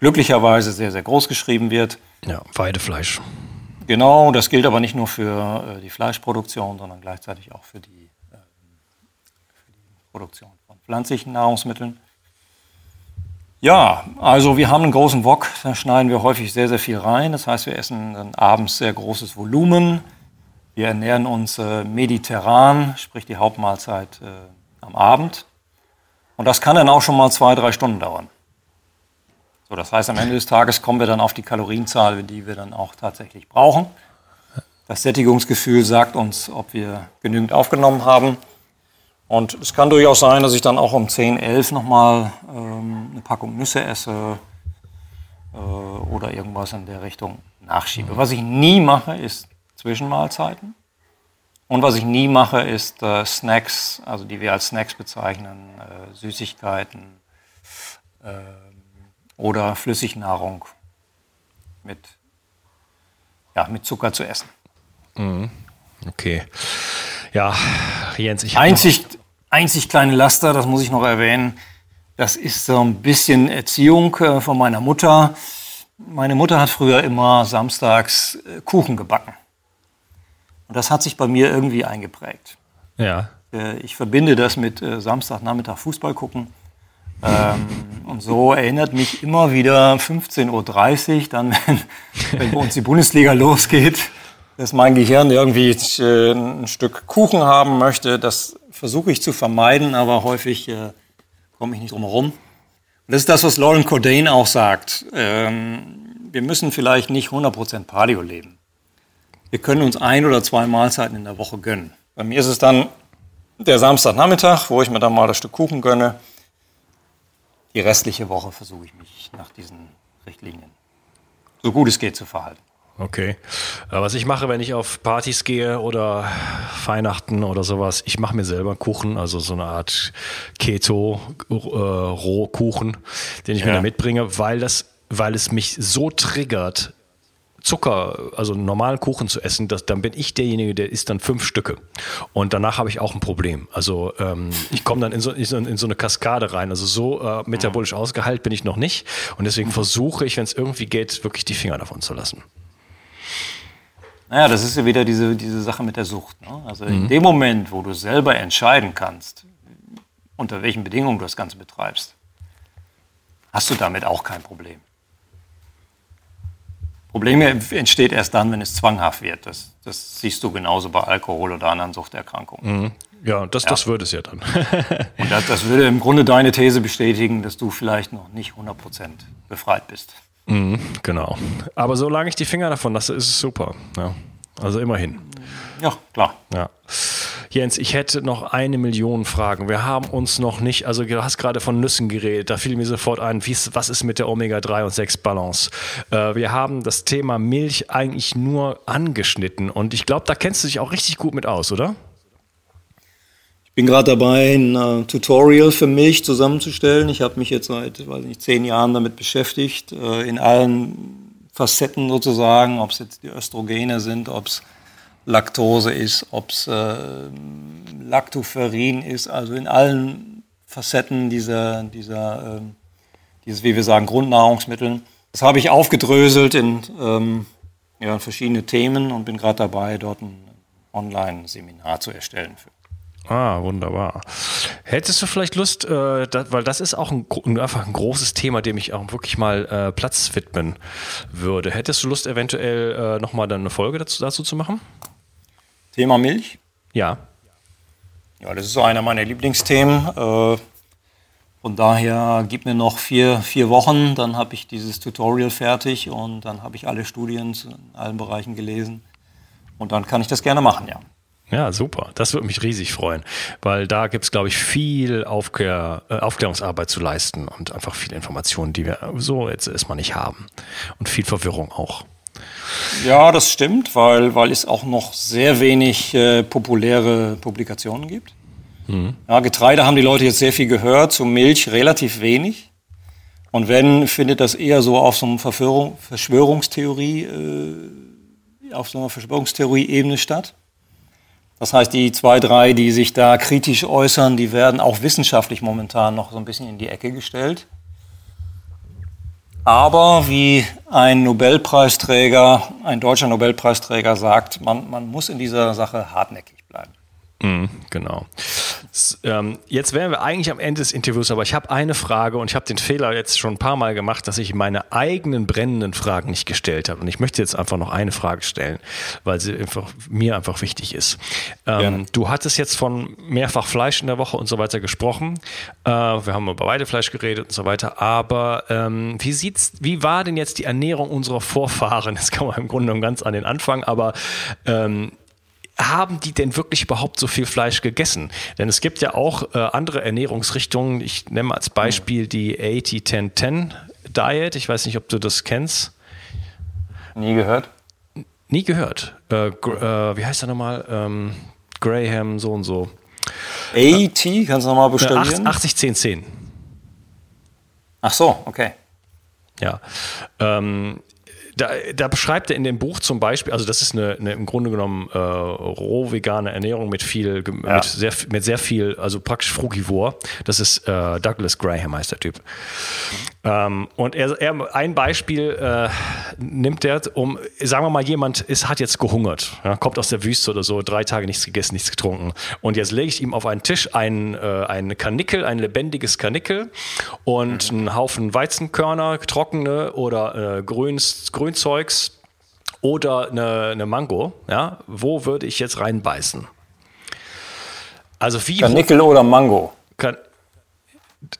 glücklicherweise 0.00 0.72
sehr, 0.72 0.92
sehr 0.92 1.02
groß 1.02 1.28
geschrieben 1.28 1.70
wird. 1.70 1.98
Ja, 2.24 2.42
Weidefleisch. 2.54 3.20
Genau, 3.86 4.30
das 4.30 4.50
gilt 4.50 4.66
aber 4.66 4.80
nicht 4.80 4.94
nur 4.94 5.06
für 5.06 5.76
äh, 5.78 5.80
die 5.80 5.90
Fleischproduktion, 5.90 6.78
sondern 6.78 7.00
gleichzeitig 7.00 7.52
auch 7.52 7.64
für 7.64 7.80
die, 7.80 8.10
äh, 8.30 8.36
für 9.52 9.72
die 9.72 10.10
Produktion 10.12 10.50
von 10.66 10.78
pflanzlichen 10.78 11.32
Nahrungsmitteln. 11.32 11.98
Ja, 13.62 14.04
also 14.18 14.56
wir 14.56 14.70
haben 14.70 14.84
einen 14.84 14.92
großen 14.92 15.24
Wok, 15.24 15.48
da 15.64 15.74
schneiden 15.74 16.08
wir 16.08 16.22
häufig 16.22 16.52
sehr, 16.52 16.68
sehr 16.68 16.78
viel 16.78 16.96
rein. 16.96 17.32
Das 17.32 17.46
heißt, 17.46 17.66
wir 17.66 17.76
essen 17.76 18.14
dann 18.14 18.34
abends 18.34 18.78
sehr 18.78 18.92
großes 18.92 19.36
Volumen. 19.36 20.02
Wir 20.74 20.88
ernähren 20.88 21.26
uns 21.26 21.58
äh, 21.58 21.84
mediterran, 21.84 22.94
sprich 22.96 23.26
die 23.26 23.36
Hauptmahlzeit 23.36 24.20
äh, 24.22 24.26
am 24.80 24.94
Abend. 24.96 25.46
Und 26.36 26.46
das 26.46 26.60
kann 26.60 26.76
dann 26.76 26.88
auch 26.88 27.02
schon 27.02 27.16
mal 27.16 27.30
zwei, 27.30 27.54
drei 27.54 27.72
Stunden 27.72 28.00
dauern. 28.00 28.28
So, 29.68 29.76
das 29.76 29.92
heißt, 29.92 30.10
am 30.10 30.16
Ende 30.18 30.34
des 30.34 30.46
Tages 30.46 30.82
kommen 30.82 30.98
wir 30.98 31.06
dann 31.06 31.20
auf 31.20 31.34
die 31.34 31.42
Kalorienzahl, 31.42 32.22
die 32.22 32.46
wir 32.46 32.54
dann 32.54 32.72
auch 32.72 32.94
tatsächlich 32.94 33.48
brauchen. 33.48 33.86
Das 34.88 35.02
Sättigungsgefühl 35.02 35.84
sagt 35.84 36.16
uns, 36.16 36.50
ob 36.50 36.72
wir 36.72 37.08
genügend 37.20 37.52
aufgenommen 37.52 38.04
haben. 38.04 38.36
Und 39.28 39.54
es 39.54 39.72
kann 39.72 39.88
durchaus 39.88 40.18
sein, 40.18 40.42
dass 40.42 40.54
ich 40.54 40.60
dann 40.60 40.78
auch 40.78 40.92
um 40.92 41.08
10, 41.08 41.38
11 41.38 41.70
nochmal 41.70 42.32
ähm, 42.48 43.10
eine 43.12 43.20
Packung 43.20 43.56
Nüsse 43.56 43.84
esse 43.84 44.38
äh, 45.54 45.56
oder 45.56 46.34
irgendwas 46.34 46.72
in 46.72 46.86
der 46.86 47.02
Richtung 47.02 47.38
nachschiebe. 47.60 48.16
Was 48.16 48.32
ich 48.32 48.42
nie 48.42 48.80
mache, 48.80 49.14
ist 49.14 49.46
Zwischenmahlzeiten. 49.80 50.74
Und 51.68 51.82
was 51.82 51.94
ich 51.94 52.04
nie 52.04 52.28
mache, 52.28 52.60
ist 52.60 53.02
äh, 53.02 53.24
Snacks, 53.24 54.02
also 54.04 54.24
die 54.24 54.40
wir 54.40 54.52
als 54.52 54.66
Snacks 54.66 54.94
bezeichnen, 54.94 55.70
äh, 55.80 56.14
Süßigkeiten 56.14 57.20
äh, 58.22 58.30
oder 59.36 59.76
Flüssignahrung 59.76 60.64
mit, 61.82 61.98
ja, 63.54 63.68
mit 63.68 63.86
Zucker 63.86 64.12
zu 64.12 64.24
essen. 64.24 64.48
Mhm. 65.14 65.50
Okay. 66.06 66.42
Ja, 67.32 67.54
Jens, 68.18 68.42
ich 68.42 68.58
einzig, 68.58 69.06
einzig 69.48 69.88
kleine 69.88 70.14
Laster, 70.14 70.52
das 70.52 70.66
muss 70.66 70.82
ich 70.82 70.90
noch 70.90 71.04
erwähnen, 71.04 71.58
das 72.16 72.36
ist 72.36 72.66
so 72.66 72.80
ein 72.80 72.96
bisschen 72.96 73.48
Erziehung 73.48 74.14
äh, 74.16 74.42
von 74.42 74.58
meiner 74.58 74.80
Mutter. 74.80 75.34
Meine 75.96 76.34
Mutter 76.34 76.60
hat 76.60 76.68
früher 76.68 77.02
immer 77.02 77.46
samstags 77.46 78.34
äh, 78.34 78.60
Kuchen 78.60 78.96
gebacken. 78.96 79.32
Und 80.70 80.76
das 80.76 80.88
hat 80.88 81.02
sich 81.02 81.16
bei 81.16 81.26
mir 81.26 81.50
irgendwie 81.50 81.84
eingeprägt. 81.84 82.56
Ja. 82.96 83.30
Äh, 83.52 83.78
ich 83.78 83.96
verbinde 83.96 84.36
das 84.36 84.56
mit 84.56 84.80
äh, 84.80 85.00
Samstagnachmittag 85.00 85.78
Fußball 85.78 86.14
gucken. 86.14 86.46
Ähm, 87.24 87.66
und 88.06 88.22
so 88.22 88.52
erinnert 88.52 88.92
mich 88.92 89.24
immer 89.24 89.50
wieder 89.50 89.94
15.30 89.94 91.22
Uhr, 91.22 91.28
dann, 91.28 91.56
wenn, 91.66 91.80
wenn 92.38 92.50
bei 92.52 92.60
uns 92.60 92.74
die 92.74 92.82
Bundesliga 92.82 93.32
losgeht, 93.32 94.10
dass 94.58 94.72
mein 94.72 94.94
Gehirn 94.94 95.32
irgendwie 95.32 95.70
äh, 95.70 96.30
ein 96.34 96.68
Stück 96.68 97.08
Kuchen 97.08 97.42
haben 97.42 97.78
möchte. 97.78 98.20
Das 98.20 98.54
versuche 98.70 99.10
ich 99.10 99.22
zu 99.22 99.32
vermeiden, 99.32 99.96
aber 99.96 100.22
häufig 100.22 100.68
äh, 100.68 100.92
komme 101.58 101.74
ich 101.74 101.82
nicht 101.82 101.90
drum 101.90 102.02
herum. 102.02 102.26
Und 102.26 102.34
das 103.08 103.22
ist 103.22 103.28
das, 103.28 103.42
was 103.42 103.56
Lauren 103.56 103.84
Cordain 103.84 104.28
auch 104.28 104.46
sagt. 104.46 105.04
Ähm, 105.12 106.20
wir 106.30 106.42
müssen 106.42 106.70
vielleicht 106.70 107.10
nicht 107.10 107.30
100% 107.30 107.86
Paleo 107.86 108.22
leben. 108.22 108.59
Wir 109.50 109.58
können 109.58 109.82
uns 109.82 109.96
ein 109.96 110.24
oder 110.24 110.42
zwei 110.42 110.66
Mahlzeiten 110.66 111.16
in 111.16 111.24
der 111.24 111.38
Woche 111.38 111.58
gönnen. 111.58 111.92
Bei 112.14 112.24
mir 112.24 112.40
ist 112.40 112.46
es 112.46 112.58
dann 112.58 112.88
der 113.58 113.78
Samstagnachmittag, 113.78 114.70
wo 114.70 114.80
ich 114.82 114.90
mir 114.90 115.00
dann 115.00 115.12
mal 115.12 115.26
das 115.26 115.38
Stück 115.38 115.52
Kuchen 115.52 115.80
gönne. 115.80 116.18
Die 117.74 117.80
restliche 117.80 118.28
Woche 118.28 118.52
versuche 118.52 118.86
ich 118.86 118.94
mich 118.94 119.30
nach 119.36 119.50
diesen 119.50 119.88
Richtlinien 120.26 120.70
so 121.62 121.72
gut 121.72 121.88
es 121.88 121.98
geht 121.98 122.14
zu 122.16 122.26
verhalten. 122.26 122.60
Okay. 122.98 123.36
Was 123.88 124.12
ich 124.14 124.26
mache, 124.26 124.50
wenn 124.50 124.60
ich 124.60 124.74
auf 124.74 125.02
Partys 125.02 125.44
gehe 125.44 125.80
oder 125.80 126.30
Weihnachten 126.84 127.42
oder 127.44 127.64
sowas, 127.64 128.02
ich 128.04 128.18
mache 128.18 128.36
mir 128.36 128.44
selber 128.44 128.76
Kuchen, 128.76 129.16
also 129.16 129.38
so 129.38 129.54
eine 129.54 129.64
Art 129.64 130.12
Keto-Rohkuchen, 130.58 132.90
äh, 132.90 132.96
den 133.46 133.56
ich 133.56 133.62
ja. 133.62 133.68
mir 133.68 133.72
da 133.74 133.80
mitbringe, 133.80 134.36
weil 134.38 134.58
das, 134.58 134.90
weil 135.08 135.34
es 135.34 135.50
mich 135.50 135.76
so 135.78 136.10
triggert, 136.10 136.92
Zucker, 137.62 138.30
also 138.36 138.54
normalen 138.54 139.00
Kuchen 139.00 139.28
zu 139.28 139.40
essen, 139.40 139.68
das, 139.68 139.86
dann 139.86 140.02
bin 140.02 140.12
ich 140.14 140.34
derjenige, 140.34 140.74
der 140.74 140.90
isst 140.90 141.10
dann 141.10 141.20
fünf 141.20 141.44
Stücke. 141.44 141.76
Und 142.32 142.52
danach 142.52 142.78
habe 142.78 142.88
ich 142.88 143.00
auch 143.00 143.14
ein 143.14 143.20
Problem. 143.20 143.68
Also 143.72 144.12
ähm, 144.18 144.50
ich 144.70 144.84
komme 144.84 145.00
dann 145.00 145.12
in 145.12 145.20
so, 145.20 145.32
in 145.32 145.76
so, 145.76 145.86
eine 145.86 145.94
Kaskade 145.94 146.52
rein. 146.52 146.70
Also 146.70 146.86
so 146.86 147.20
äh, 147.20 147.42
metabolisch 147.46 147.92
ausgeheilt 147.92 148.42
bin 148.42 148.52
ich 148.52 148.64
noch 148.64 148.76
nicht. 148.76 149.06
Und 149.36 149.44
deswegen 149.44 149.70
versuche 149.70 150.24
ich, 150.24 150.36
wenn 150.36 150.44
es 150.44 150.52
irgendwie 150.52 150.86
geht, 150.86 151.22
wirklich 151.24 151.44
die 151.44 151.54
Finger 151.54 151.78
davon 151.78 152.00
zu 152.00 152.14
lassen. 152.14 152.42
Naja, 154.28 154.46
das 154.46 154.62
ist 154.62 154.76
ja 154.76 154.84
wieder 154.84 155.04
diese, 155.04 155.34
diese 155.34 155.60
Sache 155.60 155.82
mit 155.82 155.96
der 155.96 156.04
Sucht. 156.04 156.40
Ne? 156.40 156.62
Also 156.66 156.84
mhm. 156.84 156.92
in 156.92 157.08
dem 157.08 157.22
Moment, 157.22 157.72
wo 157.72 157.82
du 157.82 157.92
selber 157.92 158.36
entscheiden 158.36 158.94
kannst, 158.94 159.44
unter 160.36 160.62
welchen 160.62 160.84
Bedingungen 160.84 161.18
du 161.18 161.24
das 161.24 161.36
Ganze 161.36 161.56
betreibst, 161.56 162.14
hast 163.52 163.70
du 163.70 163.74
damit 163.74 164.04
auch 164.04 164.22
kein 164.22 164.40
Problem. 164.40 164.80
Probleme 167.12 167.60
entsteht 167.70 168.12
erst 168.12 168.34
dann, 168.34 168.52
wenn 168.52 168.60
es 168.60 168.74
zwanghaft 168.74 169.22
wird. 169.22 169.46
Das, 169.46 169.72
das 169.84 170.20
siehst 170.20 170.42
du 170.44 170.50
genauso 170.50 170.88
bei 170.90 171.00
Alkohol 171.00 171.52
oder 171.52 171.68
anderen 171.68 171.92
Suchterkrankungen. 171.92 172.82
Mhm. 172.82 172.92
Ja, 173.24 173.46
das, 173.46 173.64
ja. 173.64 173.70
das 173.70 173.86
würde 173.86 174.04
es 174.04 174.12
ja 174.12 174.22
dann. 174.22 174.40
Und 175.18 175.30
das, 175.30 175.46
das, 175.46 175.64
würde 175.64 175.86
im 175.86 176.00
Grunde 176.00 176.24
deine 176.24 176.52
These 176.52 176.80
bestätigen, 176.80 177.42
dass 177.42 177.56
du 177.56 177.70
vielleicht 177.70 178.12
noch 178.12 178.28
nicht 178.32 178.52
100% 178.52 178.74
befreit 179.48 179.88
bist. 179.88 180.14
Mhm, 180.46 180.80
genau. 181.02 181.36
Aber 181.74 181.96
solange 181.96 182.28
ich 182.28 182.34
die 182.34 182.44
Finger 182.44 182.70
davon 182.70 182.94
lasse, 182.94 183.14
ist 183.14 183.28
es 183.28 183.40
super. 183.40 183.74
Ja. 183.96 184.14
Also 184.60 184.80
immerhin. 184.80 185.20
Ja, 185.80 185.92
klar. 186.12 186.34
Ja. 186.54 186.70
Jens, 187.52 187.78
ich 187.78 187.94
hätte 187.94 188.22
noch 188.22 188.44
eine 188.44 188.78
Million 188.78 189.24
Fragen. 189.24 189.68
Wir 189.68 189.84
haben 189.84 190.08
uns 190.08 190.38
noch 190.38 190.60
nicht, 190.60 190.86
also 190.86 191.02
du 191.02 191.24
hast 191.24 191.36
gerade 191.36 191.58
von 191.58 191.80
Nüssen 191.80 192.08
geredet, 192.08 192.48
da 192.48 192.58
fiel 192.58 192.76
mir 192.76 192.86
sofort 192.86 193.18
ein, 193.18 193.42
was 193.42 193.88
ist 193.88 194.04
mit 194.04 194.20
der 194.20 194.28
Omega-3 194.28 194.84
und 194.84 194.94
6 194.94 195.16
Balance? 195.16 195.70
Äh, 196.12 196.36
wir 196.36 196.52
haben 196.52 196.84
das 196.84 197.04
Thema 197.04 197.40
Milch 197.40 197.90
eigentlich 197.90 198.36
nur 198.36 198.78
angeschnitten 198.86 199.68
und 199.68 199.94
ich 199.94 200.06
glaube, 200.06 200.26
da 200.26 200.36
kennst 200.36 200.62
du 200.62 200.68
dich 200.68 200.78
auch 200.78 200.92
richtig 200.92 201.16
gut 201.16 201.34
mit 201.34 201.44
aus, 201.44 201.72
oder? 201.72 201.96
Ich 203.64 203.72
bin 203.74 203.86
gerade 203.86 204.12
dabei, 204.12 204.54
ein 204.54 204.76
uh, 204.76 205.02
Tutorial 205.02 205.72
für 205.72 205.88
Milch 205.88 206.24
zusammenzustellen. 206.24 207.08
Ich 207.08 207.20
habe 207.20 207.36
mich 207.40 207.50
jetzt 207.50 207.66
seit, 207.66 208.06
weiß 208.06 208.26
nicht, 208.26 208.42
zehn 208.42 208.64
Jahren 208.64 208.94
damit 208.94 209.16
beschäftigt, 209.16 209.90
uh, 209.90 210.20
in 210.20 210.38
allen 210.38 211.42
Facetten 211.52 212.10
sozusagen, 212.10 212.78
ob 212.78 212.92
es 212.92 213.00
jetzt 213.00 213.24
die 213.24 213.28
Östrogene 213.28 213.98
sind, 213.98 214.28
ob 214.28 214.46
es 214.46 214.62
Laktose 215.26 215.92
ist, 215.92 216.26
ob 216.30 216.50
es 216.50 216.66
äh, 216.66 216.96
Lactoferrin 218.00 219.02
ist, 219.02 219.28
also 219.28 219.54
in 219.54 219.68
allen 219.68 220.42
Facetten 220.66 221.30
dieser, 221.30 221.84
dieser 221.84 222.56
äh, 222.56 222.60
dieses, 223.46 223.62
wie 223.62 223.74
wir 223.74 223.84
sagen, 223.84 224.06
Grundnahrungsmitteln. 224.06 225.02
Das 225.32 225.42
habe 225.42 225.58
ich 225.58 225.70
aufgedröselt 225.70 226.54
in 226.54 226.82
ähm, 227.00 227.46
ja, 227.98 228.18
verschiedene 228.18 228.64
Themen 228.64 229.12
und 229.12 229.24
bin 229.24 229.36
gerade 229.36 229.56
dabei, 229.56 229.98
dort 229.98 230.22
ein 230.22 230.44
Online-Seminar 230.92 232.00
zu 232.00 232.10
erstellen. 232.10 232.56
Ah, 233.28 233.62
wunderbar. 233.62 234.22
Hättest 234.82 235.22
du 235.22 235.26
vielleicht 235.26 235.54
Lust, 235.54 235.84
äh, 235.84 236.26
da, 236.26 236.50
weil 236.50 236.64
das 236.64 236.80
ist 236.80 236.94
auch 236.94 237.12
ein, 237.12 237.26
einfach 237.60 237.86
ein 237.86 237.92
großes 237.92 238.34
Thema, 238.34 238.60
dem 238.60 238.76
ich 238.76 238.92
auch 238.92 239.12
wirklich 239.12 239.38
mal 239.38 239.66
äh, 239.66 239.92
Platz 239.92 240.34
widmen 240.34 240.76
würde. 241.30 241.70
Hättest 241.70 242.02
du 242.02 242.08
Lust, 242.08 242.26
eventuell 242.26 243.18
äh, 243.18 243.20
nochmal 243.20 243.46
dann 243.46 243.60
eine 243.60 243.70
Folge 243.70 243.98
dazu, 243.98 244.20
dazu 244.22 244.42
zu 244.42 244.56
machen? 244.56 244.80
Thema 246.00 246.16
Milch? 246.16 246.58
Ja. 246.94 247.18
Ja, 248.40 248.54
das 248.54 248.64
ist 248.64 248.72
so 248.72 248.80
einer 248.80 249.02
meiner 249.02 249.22
Lieblingsthemen. 249.22 250.06
Äh, 250.16 250.56
von 251.60 251.76
daher 251.76 252.46
gib 252.48 252.64
mir 252.64 252.74
noch 252.74 252.96
vier, 252.96 253.40
vier 253.40 253.68
Wochen, 253.68 254.14
dann 254.14 254.34
habe 254.34 254.54
ich 254.54 254.66
dieses 254.66 254.98
Tutorial 254.98 255.50
fertig 255.50 256.08
und 256.08 256.40
dann 256.40 256.62
habe 256.62 256.74
ich 256.76 256.88
alle 256.88 257.04
Studien 257.04 257.52
in 257.52 257.90
allen 257.92 258.16
Bereichen 258.16 258.54
gelesen. 258.54 259.02
Und 259.76 259.92
dann 259.92 260.06
kann 260.06 260.22
ich 260.22 260.26
das 260.26 260.42
gerne 260.42 260.62
machen, 260.62 260.88
ja. 260.88 261.00
Ja, 261.50 261.70
super. 261.70 262.12
Das 262.14 262.32
würde 262.32 262.46
mich 262.46 262.62
riesig 262.62 262.94
freuen, 262.94 263.22
weil 263.60 263.86
da 263.86 264.06
gibt 264.06 264.24
es, 264.24 264.30
glaube 264.30 264.48
ich, 264.48 264.56
viel 264.56 265.26
Aufklär, 265.26 266.04
äh, 266.08 266.14
Aufklärungsarbeit 266.14 266.88
zu 266.88 267.00
leisten 267.00 267.46
und 267.46 267.72
einfach 267.72 267.94
viele 267.94 268.16
Informationen, 268.16 268.72
die 268.72 268.86
wir 268.86 269.12
so 269.16 269.50
jetzt 269.50 269.68
erstmal 269.68 269.96
nicht 269.96 270.14
haben. 270.14 270.46
Und 270.98 271.10
viel 271.10 271.26
Verwirrung 271.26 271.70
auch. 271.72 272.06
Ja, 273.04 273.32
das 273.32 273.50
stimmt, 273.50 273.94
weil, 273.94 274.34
weil 274.34 274.50
es 274.50 274.66
auch 274.66 274.84
noch 274.84 275.12
sehr 275.12 275.60
wenig 275.60 276.14
äh, 276.14 276.42
populäre 276.42 277.36
Publikationen 277.40 278.08
gibt. 278.08 278.34
Mhm. 278.86 279.14
Ja, 279.28 279.40
Getreide 279.40 279.84
haben 279.86 279.96
die 279.96 280.02
Leute 280.02 280.24
jetzt 280.24 280.38
sehr 280.38 280.52
viel 280.52 280.66
gehört, 280.66 281.12
zu 281.12 281.24
Milch 281.24 281.70
relativ 281.70 282.20
wenig. 282.20 282.70
Und 283.52 283.68
wenn, 283.68 284.06
findet 284.06 284.40
das 284.40 284.54
eher 284.54 284.82
so 284.82 284.96
auf 284.96 285.16
so 285.16 285.26
einer 285.26 285.38
Verschwörungstheorie, 285.38 287.22
äh, 287.24 288.72
auf 288.72 288.88
so 288.88 288.98
einer 288.98 289.08
Verschwörungstheorie-Ebene 289.10 290.16
statt. 290.18 290.54
Das 291.58 291.72
heißt, 291.72 291.92
die 291.92 292.12
zwei, 292.12 292.40
drei, 292.40 292.72
die 292.72 292.92
sich 292.92 293.12
da 293.12 293.36
kritisch 293.36 293.84
äußern, 293.84 294.36
die 294.36 294.52
werden 294.52 294.80
auch 294.80 295.02
wissenschaftlich 295.02 295.62
momentan 295.62 296.14
noch 296.14 296.30
so 296.32 296.38
ein 296.38 296.44
bisschen 296.44 296.68
in 296.68 296.78
die 296.78 296.88
Ecke 296.88 297.12
gestellt. 297.12 297.66
Aber 299.70 300.26
wie 300.26 300.66
ein 300.90 301.22
Nobelpreisträger, 301.22 302.72
ein 302.82 302.98
deutscher 302.98 303.28
Nobelpreisträger 303.28 304.16
sagt, 304.16 304.60
man, 304.60 304.90
man 304.90 305.06
muss 305.06 305.28
in 305.28 305.38
dieser 305.38 305.74
Sache 305.74 306.12
hartnäckig 306.12 306.66
bleiben. 306.68 306.90
Mhm, 307.40 307.70
genau. 307.88 308.26
Ähm, 309.22 309.58
jetzt 309.66 309.92
wären 309.92 310.10
wir 310.10 310.20
eigentlich 310.20 310.50
am 310.50 310.58
Ende 310.58 310.80
des 310.80 310.92
Interviews, 310.92 311.30
aber 311.30 311.42
ich 311.42 311.54
habe 311.54 311.70
eine 311.70 311.94
Frage 311.94 312.38
und 312.38 312.50
ich 312.50 312.54
habe 312.54 312.66
den 312.66 312.78
Fehler 312.78 313.14
jetzt 313.14 313.38
schon 313.38 313.54
ein 313.54 313.58
paar 313.58 313.76
Mal 313.76 313.94
gemacht, 313.94 314.26
dass 314.26 314.38
ich 314.38 314.52
meine 314.54 314.90
eigenen 314.92 315.46
brennenden 315.46 315.94
Fragen 315.94 316.30
nicht 316.30 316.46
gestellt 316.46 316.88
habe. 316.88 317.00
Und 317.00 317.08
ich 317.08 317.20
möchte 317.20 317.40
jetzt 317.40 317.54
einfach 317.54 317.76
noch 317.76 317.90
eine 317.90 318.10
Frage 318.10 318.42
stellen, 318.42 318.78
weil 319.22 319.40
sie 319.40 319.56
einfach, 319.56 319.88
mir 320.08 320.36
einfach 320.36 320.60
wichtig 320.62 320.94
ist. 320.94 321.18
Ähm, 321.66 322.06
du 322.12 322.28
hattest 322.28 322.58
jetzt 322.58 322.76
von 322.76 323.16
mehrfach 323.18 323.66
Fleisch 323.66 324.00
in 324.00 324.08
der 324.08 324.18
Woche 324.18 324.36
und 324.36 324.48
so 324.48 324.58
weiter 324.58 324.80
gesprochen. 324.80 325.38
Äh, 325.84 325.90
wir 325.90 326.34
haben 326.34 326.48
über 326.48 326.66
Weidefleisch 326.66 327.12
geredet 327.12 327.46
und 327.46 327.52
so 327.52 327.64
weiter. 327.64 328.02
Aber 328.02 328.64
ähm, 328.68 329.16
wie 329.20 329.32
sieht's, 329.32 329.72
wie 329.80 330.02
war 330.02 330.24
denn 330.24 330.36
jetzt 330.36 330.58
die 330.58 330.64
Ernährung 330.64 331.10
unserer 331.10 331.40
Vorfahren? 331.40 332.18
Das 332.20 332.30
kann 332.30 332.46
man 332.46 332.58
im 332.58 332.68
Grunde 332.68 332.86
genommen 332.86 333.00
ganz 333.00 333.22
an 333.22 333.32
den 333.32 333.46
Anfang, 333.46 333.82
aber 333.82 334.12
ähm, 334.66 335.12
haben 335.80 336.20
die 336.20 336.32
denn 336.32 336.56
wirklich 336.56 336.82
überhaupt 336.82 337.18
so 337.18 337.26
viel 337.26 337.46
Fleisch 337.46 337.80
gegessen? 337.80 338.30
Denn 338.58 338.68
es 338.68 338.80
gibt 338.80 339.00
ja 339.00 339.14
auch 339.14 339.54
äh, 339.54 339.58
andere 339.58 340.02
Ernährungsrichtungen. 340.02 341.00
Ich 341.00 341.30
nehme 341.30 341.54
als 341.54 341.70
Beispiel 341.70 342.26
die 342.26 342.58
80-10-10 342.58 343.72
Diet. 344.08 344.56
Ich 344.56 344.68
weiß 344.68 344.86
nicht, 344.86 344.96
ob 344.96 345.08
du 345.08 345.18
das 345.18 345.44
kennst. 345.44 345.92
Nie 347.14 347.34
gehört. 347.34 347.70
Nie 348.48 348.64
gehört. 348.64 349.14
Äh, 349.30 349.48
äh, 349.48 350.16
wie 350.16 350.26
heißt 350.26 350.42
er 350.42 350.48
nochmal? 350.48 350.84
Ähm, 350.88 351.34
Graham, 351.80 352.38
so 352.38 352.52
und 352.52 352.64
so. 352.64 352.90
80, 353.74 354.46
kannst 354.46 354.66
du 354.66 354.70
nochmal 354.70 354.90
bestätigen? 354.90 355.46
80-10-10. 355.46 356.22
Ach 358.02 358.12
so, 358.12 358.42
okay. 358.44 358.72
Ja. 359.60 359.80
Ähm, 360.38 361.00
da, 361.60 361.70
da, 361.94 362.08
beschreibt 362.08 362.50
er 362.50 362.56
in 362.56 362.64
dem 362.64 362.78
Buch 362.78 363.00
zum 363.00 363.20
Beispiel, 363.20 363.52
also 363.52 363.66
das 363.66 363.82
ist 363.82 363.92
eine, 363.92 364.16
eine 364.18 364.32
im 364.32 364.46
Grunde 364.46 364.70
genommen 364.70 365.10
äh, 365.12 365.18
roh 365.18 366.10
vegane 366.10 366.52
Ernährung 366.52 366.88
mit 366.88 367.02
viel, 367.02 367.44
ja. 367.46 367.74
mit, 367.74 367.84
sehr, 367.84 368.12
mit 368.32 368.44
sehr 368.44 368.58
viel, 368.58 368.96
also 368.96 369.20
praktisch 369.20 369.52
frugivor. 369.52 370.18
Das 370.44 370.58
ist 370.58 370.88
äh, 370.88 371.20
Douglas 371.20 371.58
Graham 371.58 371.96
heißt 371.96 372.12
der 372.12 372.20
Typ. 372.20 372.40
Ähm, 373.42 373.88
und 373.96 374.14
er, 374.14 374.38
er, 374.40 374.74
ein 374.74 374.94
Beispiel 374.94 375.50
äh, 375.52 375.88
nimmt 376.38 376.84
er, 376.84 377.00
um, 377.14 377.38
sagen 377.58 377.86
wir 377.86 377.90
mal, 377.90 378.02
jemand 378.02 378.42
ist, 378.42 378.68
hat 378.68 378.80
jetzt 378.80 378.98
gehungert, 378.98 379.52
ja, 379.64 379.76
kommt 379.76 379.98
aus 379.98 380.10
der 380.10 380.22
Wüste 380.24 380.50
oder 380.50 380.62
so, 380.62 380.82
drei 380.82 381.04
Tage 381.04 381.26
nichts 381.26 381.46
gegessen, 381.46 381.74
nichts 381.74 381.90
getrunken. 381.90 382.34
Und 382.60 382.76
jetzt 382.76 382.92
lege 382.92 383.08
ich 383.08 383.22
ihm 383.22 383.32
auf 383.32 383.46
einen 383.46 383.62
Tisch 383.62 383.94
ein, 383.94 384.34
äh, 384.34 384.66
ein 384.68 384.96
Karnickel, 384.98 385.46
ein 385.46 385.58
lebendiges 385.58 386.18
Karnickel 386.18 386.70
und 387.24 387.72
mhm. 387.72 387.78
einen 387.78 387.94
Haufen 387.94 388.34
Weizenkörner, 388.34 389.18
trockene 389.20 389.92
oder 389.94 390.58
äh, 390.58 390.62
grüns, 390.62 391.32
grün 391.32 391.50
Grünzeugs 391.50 392.20
oder 392.80 393.30
eine, 393.30 393.70
eine 393.72 393.86
Mango, 393.86 394.32
ja, 394.48 394.78
wo 394.86 395.24
würde 395.26 395.46
ich 395.46 395.58
jetzt 395.58 395.80
reinbeißen? 395.80 396.46
Also 398.18 398.46
wie. 398.46 398.58
Karnickel 398.58 399.00
oder 399.00 399.22
Mango? 399.22 399.72
Kann, 399.96 400.16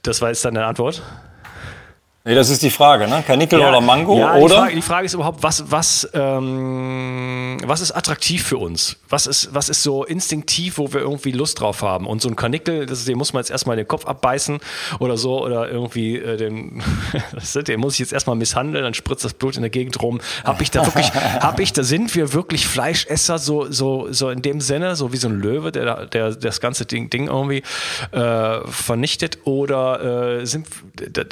das 0.02 0.20
war 0.20 0.30
jetzt 0.30 0.44
deine 0.44 0.66
Antwort? 0.66 1.02
Nee, 2.30 2.36
das 2.36 2.48
ist 2.48 2.62
die 2.62 2.70
Frage, 2.70 3.08
ne? 3.08 3.24
Karnickel 3.26 3.58
ja, 3.58 3.70
oder 3.70 3.80
Mango? 3.80 4.16
Ja, 4.16 4.36
oder? 4.36 4.46
Die, 4.46 4.54
Frage, 4.54 4.74
die 4.76 4.82
Frage 4.82 5.06
ist 5.06 5.14
überhaupt, 5.14 5.42
was, 5.42 5.68
was, 5.68 6.08
ähm, 6.14 7.58
was 7.64 7.80
ist 7.80 7.90
attraktiv 7.90 8.44
für 8.44 8.58
uns? 8.58 8.98
Was 9.08 9.26
ist, 9.26 9.52
was 9.52 9.68
ist 9.68 9.82
so 9.82 10.04
instinktiv, 10.04 10.78
wo 10.78 10.92
wir 10.92 11.00
irgendwie 11.00 11.32
Lust 11.32 11.58
drauf 11.58 11.82
haben? 11.82 12.06
Und 12.06 12.22
so 12.22 12.28
ein 12.28 12.36
Karnickel, 12.36 12.86
das, 12.86 13.04
den 13.04 13.18
muss 13.18 13.32
man 13.32 13.40
jetzt 13.40 13.50
erstmal 13.50 13.74
den 13.74 13.88
Kopf 13.88 14.06
abbeißen 14.06 14.60
oder 15.00 15.16
so, 15.16 15.44
oder 15.44 15.68
irgendwie 15.68 16.18
äh, 16.18 16.36
den, 16.36 16.84
den 17.66 17.80
muss 17.80 17.94
ich 17.94 17.98
jetzt 17.98 18.12
erstmal 18.12 18.36
misshandeln, 18.36 18.84
dann 18.84 18.94
spritzt 18.94 19.24
das 19.24 19.34
Blut 19.34 19.56
in 19.56 19.62
der 19.62 19.70
Gegend 19.70 20.00
rum. 20.00 20.20
Hab 20.44 20.60
ich 20.60 20.70
da 20.70 20.86
wirklich, 20.86 21.12
hab 21.12 21.58
ich, 21.58 21.72
da 21.72 21.82
sind 21.82 22.14
wir 22.14 22.32
wirklich 22.32 22.64
Fleischesser, 22.64 23.38
so, 23.38 23.72
so, 23.72 24.06
so 24.12 24.30
in 24.30 24.40
dem 24.40 24.60
Sinne, 24.60 24.94
so 24.94 25.12
wie 25.12 25.16
so 25.16 25.26
ein 25.26 25.40
Löwe, 25.40 25.72
der, 25.72 26.06
der 26.06 26.30
das 26.36 26.60
ganze 26.60 26.86
Ding, 26.86 27.10
Ding 27.10 27.26
irgendwie 27.26 27.64
äh, 28.12 28.60
vernichtet? 28.68 29.38
Oder 29.42 30.42
äh, 30.42 30.46
sind, 30.46 30.68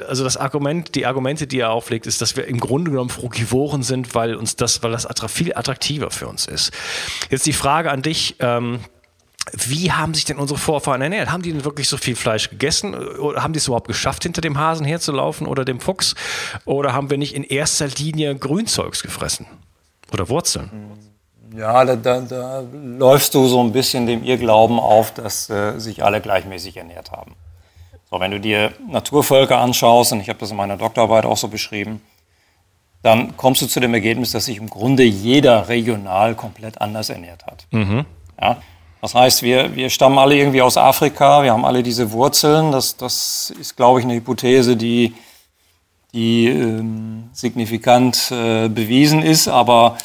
also 0.08 0.24
das 0.24 0.36
Argument, 0.36 0.87
Die 0.94 1.06
Argumente, 1.06 1.46
die 1.46 1.60
er 1.60 1.70
auflegt, 1.70 2.06
ist, 2.06 2.20
dass 2.20 2.36
wir 2.36 2.46
im 2.46 2.60
Grunde 2.60 2.90
genommen 2.90 3.10
Frugivoren 3.10 3.82
sind, 3.82 4.14
weil 4.14 4.34
uns 4.34 4.56
das, 4.56 4.82
weil 4.82 4.92
das 4.92 5.06
viel 5.28 5.54
attraktiver 5.54 6.10
für 6.10 6.28
uns 6.28 6.46
ist. 6.46 6.72
Jetzt 7.30 7.46
die 7.46 7.52
Frage 7.52 7.90
an 7.90 8.02
dich. 8.02 8.36
Ähm, 8.40 8.80
wie 9.52 9.92
haben 9.92 10.14
sich 10.14 10.24
denn 10.24 10.38
unsere 10.38 10.58
Vorfahren 10.58 11.00
ernährt? 11.00 11.30
Haben 11.30 11.42
die 11.42 11.52
denn 11.52 11.64
wirklich 11.64 11.88
so 11.88 11.96
viel 11.96 12.16
Fleisch 12.16 12.50
gegessen? 12.50 12.94
Oder 12.94 13.42
haben 13.42 13.52
die 13.52 13.58
es 13.58 13.66
überhaupt 13.66 13.86
geschafft, 13.86 14.22
hinter 14.22 14.40
dem 14.40 14.58
Hasen 14.58 14.84
herzulaufen 14.84 15.46
oder 15.46 15.64
dem 15.64 15.80
Fuchs? 15.80 16.14
Oder 16.64 16.92
haben 16.92 17.10
wir 17.10 17.18
nicht 17.18 17.34
in 17.34 17.44
erster 17.44 17.88
Linie 17.88 18.36
Grünzeugs 18.36 19.02
gefressen? 19.02 19.46
Oder 20.12 20.28
Wurzeln? 20.28 20.70
Ja, 21.56 21.84
da, 21.84 21.96
da, 21.96 22.20
da 22.20 22.64
läufst 22.72 23.34
du 23.34 23.46
so 23.48 23.62
ein 23.62 23.72
bisschen 23.72 24.06
dem 24.06 24.22
Irrglauben 24.22 24.78
auf, 24.78 25.14
dass 25.14 25.48
äh, 25.48 25.78
sich 25.78 26.04
alle 26.04 26.20
gleichmäßig 26.20 26.76
ernährt 26.76 27.10
haben. 27.10 27.34
So, 28.10 28.20
wenn 28.20 28.30
du 28.30 28.40
dir 28.40 28.72
Naturvölker 28.88 29.58
anschaust, 29.58 30.12
und 30.12 30.20
ich 30.20 30.28
habe 30.28 30.38
das 30.38 30.50
in 30.50 30.56
meiner 30.56 30.76
Doktorarbeit 30.78 31.26
auch 31.26 31.36
so 31.36 31.48
beschrieben, 31.48 32.00
dann 33.02 33.36
kommst 33.36 33.62
du 33.62 33.66
zu 33.66 33.80
dem 33.80 33.94
Ergebnis, 33.94 34.32
dass 34.32 34.46
sich 34.46 34.56
im 34.56 34.70
Grunde 34.70 35.02
jeder 35.04 35.68
regional 35.68 36.34
komplett 36.34 36.80
anders 36.80 37.10
ernährt 37.10 37.46
hat. 37.46 37.66
Mhm. 37.70 38.06
Ja? 38.40 38.60
Das 39.00 39.14
heißt, 39.14 39.42
wir, 39.42 39.76
wir 39.76 39.90
stammen 39.90 40.18
alle 40.18 40.36
irgendwie 40.36 40.62
aus 40.62 40.76
Afrika, 40.76 41.42
wir 41.42 41.52
haben 41.52 41.64
alle 41.64 41.82
diese 41.82 42.10
Wurzeln. 42.10 42.72
Das, 42.72 42.96
das 42.96 43.52
ist, 43.60 43.76
glaube 43.76 44.00
ich, 44.00 44.04
eine 44.04 44.14
Hypothese, 44.14 44.76
die, 44.76 45.14
die 46.12 46.48
ähm, 46.48 47.28
signifikant 47.32 48.32
äh, 48.32 48.68
bewiesen 48.68 49.22
ist, 49.22 49.46
aber 49.46 49.98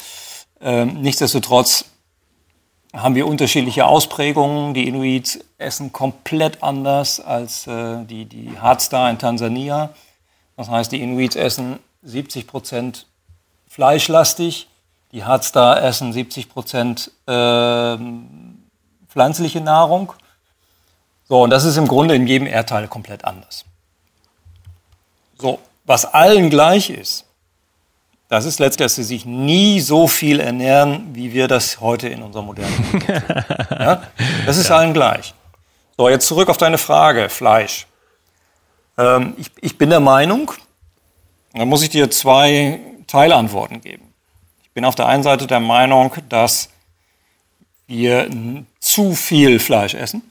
äh, 0.60 0.84
nichtsdestotrotz 0.84 1.86
haben 2.94 3.14
wir 3.14 3.26
unterschiedliche 3.26 3.86
Ausprägungen. 3.86 4.74
Die 4.74 4.86
Inuits 4.86 5.40
essen 5.58 5.92
komplett 5.92 6.62
anders 6.62 7.20
als 7.20 7.66
äh, 7.66 8.04
die, 8.04 8.24
die 8.24 8.58
Hardstar 8.58 9.10
in 9.10 9.18
Tansania. 9.18 9.90
Das 10.56 10.68
heißt, 10.68 10.92
die 10.92 11.02
Inuits 11.02 11.36
essen 11.36 11.80
70 12.02 12.46
Prozent 12.46 13.06
fleischlastig, 13.68 14.68
die 15.12 15.24
Hardstar 15.24 15.82
essen 15.82 16.12
70 16.12 16.48
Prozent 16.48 17.10
äh, 17.26 17.96
pflanzliche 19.08 19.60
Nahrung. 19.60 20.12
So, 21.28 21.42
und 21.42 21.50
das 21.50 21.64
ist 21.64 21.76
im 21.76 21.88
Grunde 21.88 22.14
in 22.14 22.26
jedem 22.26 22.46
Erdteil 22.46 22.86
komplett 22.86 23.24
anders. 23.24 23.64
So, 25.38 25.58
was 25.84 26.04
allen 26.04 26.50
gleich 26.50 26.90
ist, 26.90 27.23
das 28.28 28.46
ist 28.46 28.58
letztlich, 28.58 28.86
dass 28.86 28.94
sie 28.96 29.04
sich 29.04 29.26
nie 29.26 29.80
so 29.80 30.08
viel 30.08 30.40
ernähren, 30.40 31.14
wie 31.14 31.32
wir 31.32 31.46
das 31.46 31.80
heute 31.80 32.08
in 32.08 32.22
unserer 32.22 32.42
modernen 32.42 32.92
Welt 32.92 33.26
tun. 33.28 33.46
Ja? 33.78 34.02
Das 34.46 34.56
ist 34.56 34.68
ja. 34.68 34.76
allen 34.76 34.94
gleich. 34.94 35.34
So, 35.96 36.08
jetzt 36.08 36.26
zurück 36.26 36.48
auf 36.48 36.56
deine 36.56 36.78
Frage, 36.78 37.28
Fleisch. 37.28 37.86
Ähm, 38.96 39.34
ich, 39.36 39.50
ich 39.60 39.78
bin 39.78 39.90
der 39.90 40.00
Meinung, 40.00 40.52
da 41.52 41.64
muss 41.64 41.82
ich 41.82 41.90
dir 41.90 42.10
zwei 42.10 42.80
Teilantworten 43.06 43.80
geben. 43.80 44.12
Ich 44.62 44.70
bin 44.70 44.84
auf 44.84 44.94
der 44.94 45.06
einen 45.06 45.22
Seite 45.22 45.46
der 45.46 45.60
Meinung, 45.60 46.12
dass 46.28 46.70
wir 47.86 48.28
zu 48.80 49.14
viel 49.14 49.60
Fleisch 49.60 49.94
essen. 49.94 50.22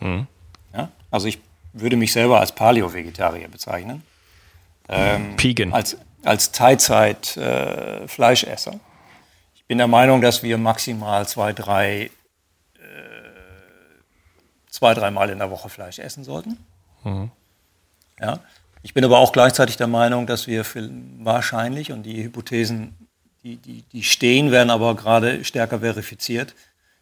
Mhm. 0.00 0.26
Ja? 0.74 0.88
Also 1.10 1.28
ich 1.28 1.38
würde 1.72 1.96
mich 1.96 2.12
selber 2.12 2.40
als 2.40 2.52
Paleo-Vegetarier 2.52 3.48
bezeichnen. 3.48 4.02
Ähm, 4.88 5.36
Pigen. 5.36 5.72
Als, 5.72 5.96
als 6.28 6.52
Teilzeit-Fleischesser. 6.52 8.72
Äh, 8.72 8.78
ich 9.54 9.64
bin 9.64 9.78
der 9.78 9.88
Meinung, 9.88 10.20
dass 10.20 10.42
wir 10.42 10.58
maximal 10.58 11.26
zwei, 11.26 11.54
drei, 11.54 12.10
äh, 12.74 12.80
zwei, 14.68 14.92
dreimal 14.92 15.30
in 15.30 15.38
der 15.38 15.50
Woche 15.50 15.70
Fleisch 15.70 15.98
essen 15.98 16.24
sollten. 16.24 16.58
Mhm. 17.02 17.30
Ja. 18.20 18.40
Ich 18.82 18.92
bin 18.94 19.04
aber 19.04 19.18
auch 19.18 19.32
gleichzeitig 19.32 19.76
der 19.78 19.86
Meinung, 19.86 20.26
dass 20.26 20.46
wir 20.46 20.66
wahrscheinlich, 21.18 21.92
und 21.92 22.02
die 22.04 22.22
Hypothesen, 22.22 23.08
die, 23.42 23.56
die, 23.56 23.82
die 23.82 24.04
stehen, 24.04 24.50
werden 24.50 24.70
aber 24.70 24.96
gerade 24.96 25.44
stärker 25.44 25.80
verifiziert, 25.80 26.54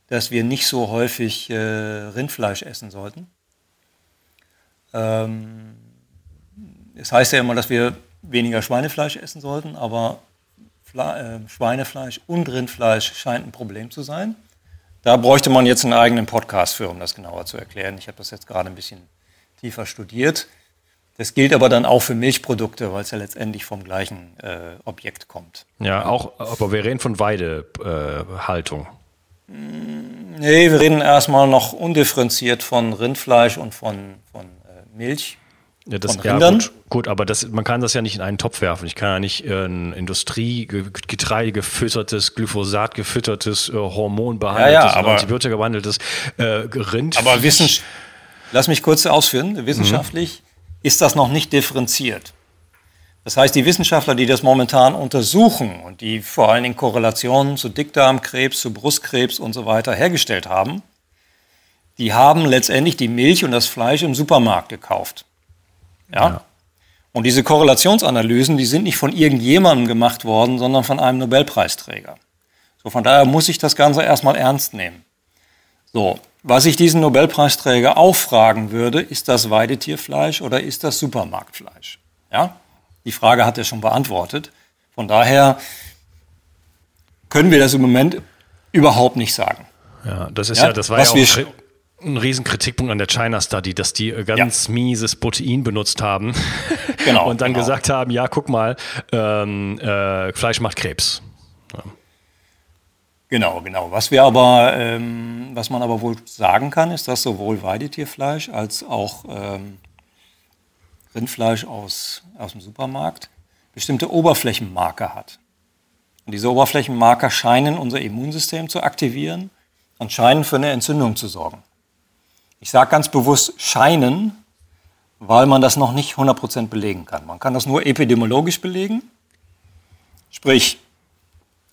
dass 0.07 0.31
wir 0.31 0.45
nicht 0.45 0.69
so 0.69 0.89
häufig 0.89 1.51
äh, 1.51 1.57
Rindfleisch 1.57 2.63
essen 2.63 2.93
sollten. 2.93 3.27
Ähm, 4.95 5.75
es 6.95 7.11
heißt 7.11 7.33
ja 7.33 7.41
immer, 7.41 7.57
dass 7.57 7.69
wir 7.69 7.97
weniger 8.23 8.63
Schweinefleisch 8.63 9.17
essen 9.17 9.41
sollten, 9.41 9.77
aber 9.77 10.19
Fle 10.83 11.43
äh, 11.45 11.49
Schweinefleisch 11.49 12.21
und 12.27 12.49
Rindfleisch 12.49 13.13
scheint 13.15 13.47
ein 13.47 13.53
Problem 13.53 13.91
zu 13.91 14.03
sein. 14.03 14.37
Da 15.03 15.17
bräuchte 15.17 15.51
man 15.51 15.67
jetzt 15.67 15.85
einen 15.85 15.93
eigenen 15.93 16.27
Podcast 16.27 16.75
für, 16.75 16.89
um 16.89 16.99
das 16.99 17.15
genauer 17.15 17.47
zu 17.47 17.57
erklären. 17.57 17.97
Ich 17.99 18.09
habe 18.09 18.19
das 18.19 18.31
jetzt 18.31 18.47
gerade 18.47 18.69
ein 18.69 18.75
bisschen 18.75 19.03
tiefer 19.61 19.87
studiert. 19.87 20.49
Das 21.19 21.33
gilt 21.33 21.55
aber 21.55 21.69
dann 21.69 21.87
auch 21.87 22.01
für 22.01 22.15
Milchprodukte, 22.15 22.93
weil 22.93 23.03
es 23.03 23.11
ja 23.11 23.19
letztendlich 23.19 23.65
vom 23.65 23.85
gleichen 23.85 24.39
äh, 24.41 24.77
Objekt 24.85 25.29
kommt. 25.29 25.65
Ja, 25.79 26.07
auch, 26.07 26.39
aber 26.39 26.73
wir 26.73 26.85
reden 26.85 26.99
von 26.99 27.19
Weidehaltung. 27.19 28.87
Äh, 29.49 29.53
nee, 29.53 30.71
wir 30.71 30.81
reden 30.81 31.01
erstmal 31.01 31.49
noch 31.49 31.73
undifferenziert 31.73 32.63
von 32.63 32.93
Rindfleisch 32.93 33.57
und 33.57 33.75
von, 33.75 34.17
von 34.31 34.45
äh, 34.45 34.97
Milch. 34.97 35.39
Ja, 35.89 35.99
das, 35.99 36.19
ja, 36.25 36.51
gut, 36.51 36.73
gut, 36.89 37.09
aber 37.09 37.25
das, 37.25 37.47
man 37.49 37.63
kann 37.63 37.81
das 37.81 37.95
ja 37.95 38.03
nicht 38.03 38.17
in 38.17 38.21
einen 38.21 38.39
Topf 38.39 38.61
werfen. 38.61 38.87
Ich 38.87 38.97
kann 38.97 39.09
ja 39.09 39.21
nicht 39.21 39.45
äh, 39.45 39.67
ein 39.67 39.93
Industriegetreide 39.93 41.53
gefüttertes, 41.53 42.35
Glyphosat 42.35 42.95
gefüttertes, 42.95 43.69
äh, 43.69 43.73
hormonbehandeltes, 43.75 44.95
ja, 44.95 45.01
ja, 45.01 45.07
Antibiotika 45.07 45.55
behandeltes 45.57 45.99
äh, 46.39 46.43
Rind. 46.43 47.17
Aber 47.19 47.41
Wissens 47.45 47.83
lass 48.51 48.67
mich 48.67 48.83
kurz 48.83 49.07
ausführen. 49.07 49.65
Wissenschaftlich 49.67 50.43
mhm. 50.43 50.79
ist 50.83 51.01
das 51.01 51.15
noch 51.15 51.29
nicht 51.29 51.53
differenziert. 51.53 52.33
Das 53.23 53.37
heißt, 53.37 53.55
die 53.55 53.65
Wissenschaftler, 53.65 54.17
die 54.17 54.27
das 54.27 54.43
momentan 54.43 54.95
untersuchen 54.95 55.81
und 55.81 56.01
die 56.01 56.21
vor 56.21 56.51
allen 56.51 56.65
Dingen 56.65 56.77
Korrelationen 56.77 57.57
zu 57.57 57.69
Dickdarmkrebs, 57.69 58.61
zu 58.61 58.73
Brustkrebs 58.73 59.39
und 59.39 59.53
so 59.53 59.67
weiter 59.67 59.95
hergestellt 59.95 60.49
haben, 60.49 60.83
die 61.99 62.13
haben 62.13 62.45
letztendlich 62.45 62.97
die 62.97 63.09
Milch 63.09 63.45
und 63.45 63.53
das 63.53 63.67
Fleisch 63.67 64.03
im 64.03 64.15
Supermarkt 64.15 64.69
gekauft. 64.69 65.25
Ja? 66.13 66.29
ja. 66.29 66.41
Und 67.13 67.25
diese 67.25 67.43
Korrelationsanalysen, 67.43 68.59
die 68.59 68.67
sind 68.67 68.83
nicht 68.83 68.99
von 68.99 69.13
irgendjemandem 69.13 69.87
gemacht 69.87 70.25
worden, 70.25 70.59
sondern 70.59 70.85
von 70.85 71.01
einem 71.01 71.19
Nobelpreisträger. 71.19 72.17
So, 72.83 72.91
von 72.91 73.03
daher 73.03 73.25
muss 73.25 73.49
ich 73.49 73.59
das 73.59 73.75
Ganze 73.75 74.03
erstmal 74.03 74.37
ernst 74.37 74.75
nehmen. 74.75 75.05
So, 75.93 76.19
was 76.43 76.67
ich 76.67 76.77
diesen 76.77 77.01
Nobelpreisträger 77.01 77.97
auch 77.97 78.15
fragen 78.15 78.71
würde, 78.71 79.01
ist 79.01 79.29
das 79.29 79.49
Weidetierfleisch 79.49 80.43
oder 80.43 80.61
ist 80.61 80.85
das 80.85 80.99
Supermarktfleisch? 80.99 81.99
Ja? 82.31 82.57
Die 83.05 83.13
Frage 83.13 83.47
hat 83.47 83.57
er 83.57 83.65
schon 83.65 83.81
beantwortet. 83.81 84.53
Von 84.95 85.09
daher 85.09 85.59
können 87.29 87.51
wir 87.51 87.59
das 87.59 87.75
im 87.75 87.81
Moment 87.81 88.21
überhaupt 88.73 89.17
nicht 89.17 89.35
sagen. 89.35 89.67
Ja, 90.05 90.29
das 90.31 90.51
ist 90.51 90.59
ja, 90.59 90.67
ja 90.67 90.73
das 90.73 90.91
war 90.91 90.99
was 90.99 91.15
ja 91.15 91.45
auch 91.45 91.66
ein 92.07 92.17
Riesenkritikpunkt 92.17 92.91
an 92.91 92.99
der 92.99 93.07
China 93.07 93.41
Study, 93.41 93.75
dass 93.75 93.93
die 93.93 94.11
äh, 94.11 94.25
ganz 94.25 94.69
ja. 94.69 94.75
mieses 94.75 95.17
Protein 95.17 95.63
benutzt 95.63 96.03
haben 96.03 96.35
genau, 97.05 97.27
und 97.31 97.41
dann 97.41 97.53
genau. 97.53 97.65
gesagt 97.65 97.89
haben, 97.89 98.11
ja, 98.11 98.29
guck 98.29 98.49
mal, 98.49 98.77
ähm, 99.13 99.79
äh, 99.79 100.33
Fleisch 100.33 100.61
macht 100.61 100.77
Krebs. 100.77 101.23
Ja. 101.75 101.83
Genau, 103.29 103.61
genau. 103.61 103.91
Was 103.91 104.11
wir 104.11 104.23
aber, 104.23 104.75
ähm, 104.77 105.51
was 105.55 105.69
man 105.69 105.83
aber 105.83 106.01
wohl 106.01 106.17
sagen 106.25 106.71
kann, 106.71 106.93
ist, 106.93 107.09
dass 107.09 107.23
sowohl 107.23 107.63
Weidetierfleisch 107.63 108.49
als 108.51 108.85
auch 108.85 109.25
ähm, 109.29 109.79
Rindfleisch 111.15 111.65
aus, 111.65 112.23
aus 112.39 112.53
dem 112.53 112.61
Supermarkt 112.61 113.31
bestimmte 113.75 114.13
Oberflächenmarker 114.13 115.15
hat. 115.15 115.41
Und 116.25 116.33
diese 116.33 116.51
Oberflächenmarker 116.51 117.31
scheinen 117.31 117.79
unser 117.79 118.01
Immunsystem 118.01 118.69
zu 118.69 118.83
aktivieren 118.83 119.51
und 119.99 120.13
scheinen 120.13 120.45
für 120.45 120.57
eine 120.57 120.71
Entzündung 120.71 121.17
zu 121.17 121.29
sorgen. 121.29 121.63
Ich 122.61 122.71
sage 122.71 122.91
ganz 122.91 123.09
bewusst 123.11 123.55
scheinen, 123.59 124.45
weil 125.19 125.47
man 125.47 125.61
das 125.61 125.77
noch 125.77 125.93
nicht 125.93 126.15
100% 126.15 126.69
belegen 126.69 127.05
kann. 127.05 127.27
Man 127.27 127.39
kann 127.39 127.55
das 127.55 127.67
nur 127.67 127.87
epidemiologisch 127.87 128.61
belegen. 128.61 129.03
Sprich, 130.31 130.79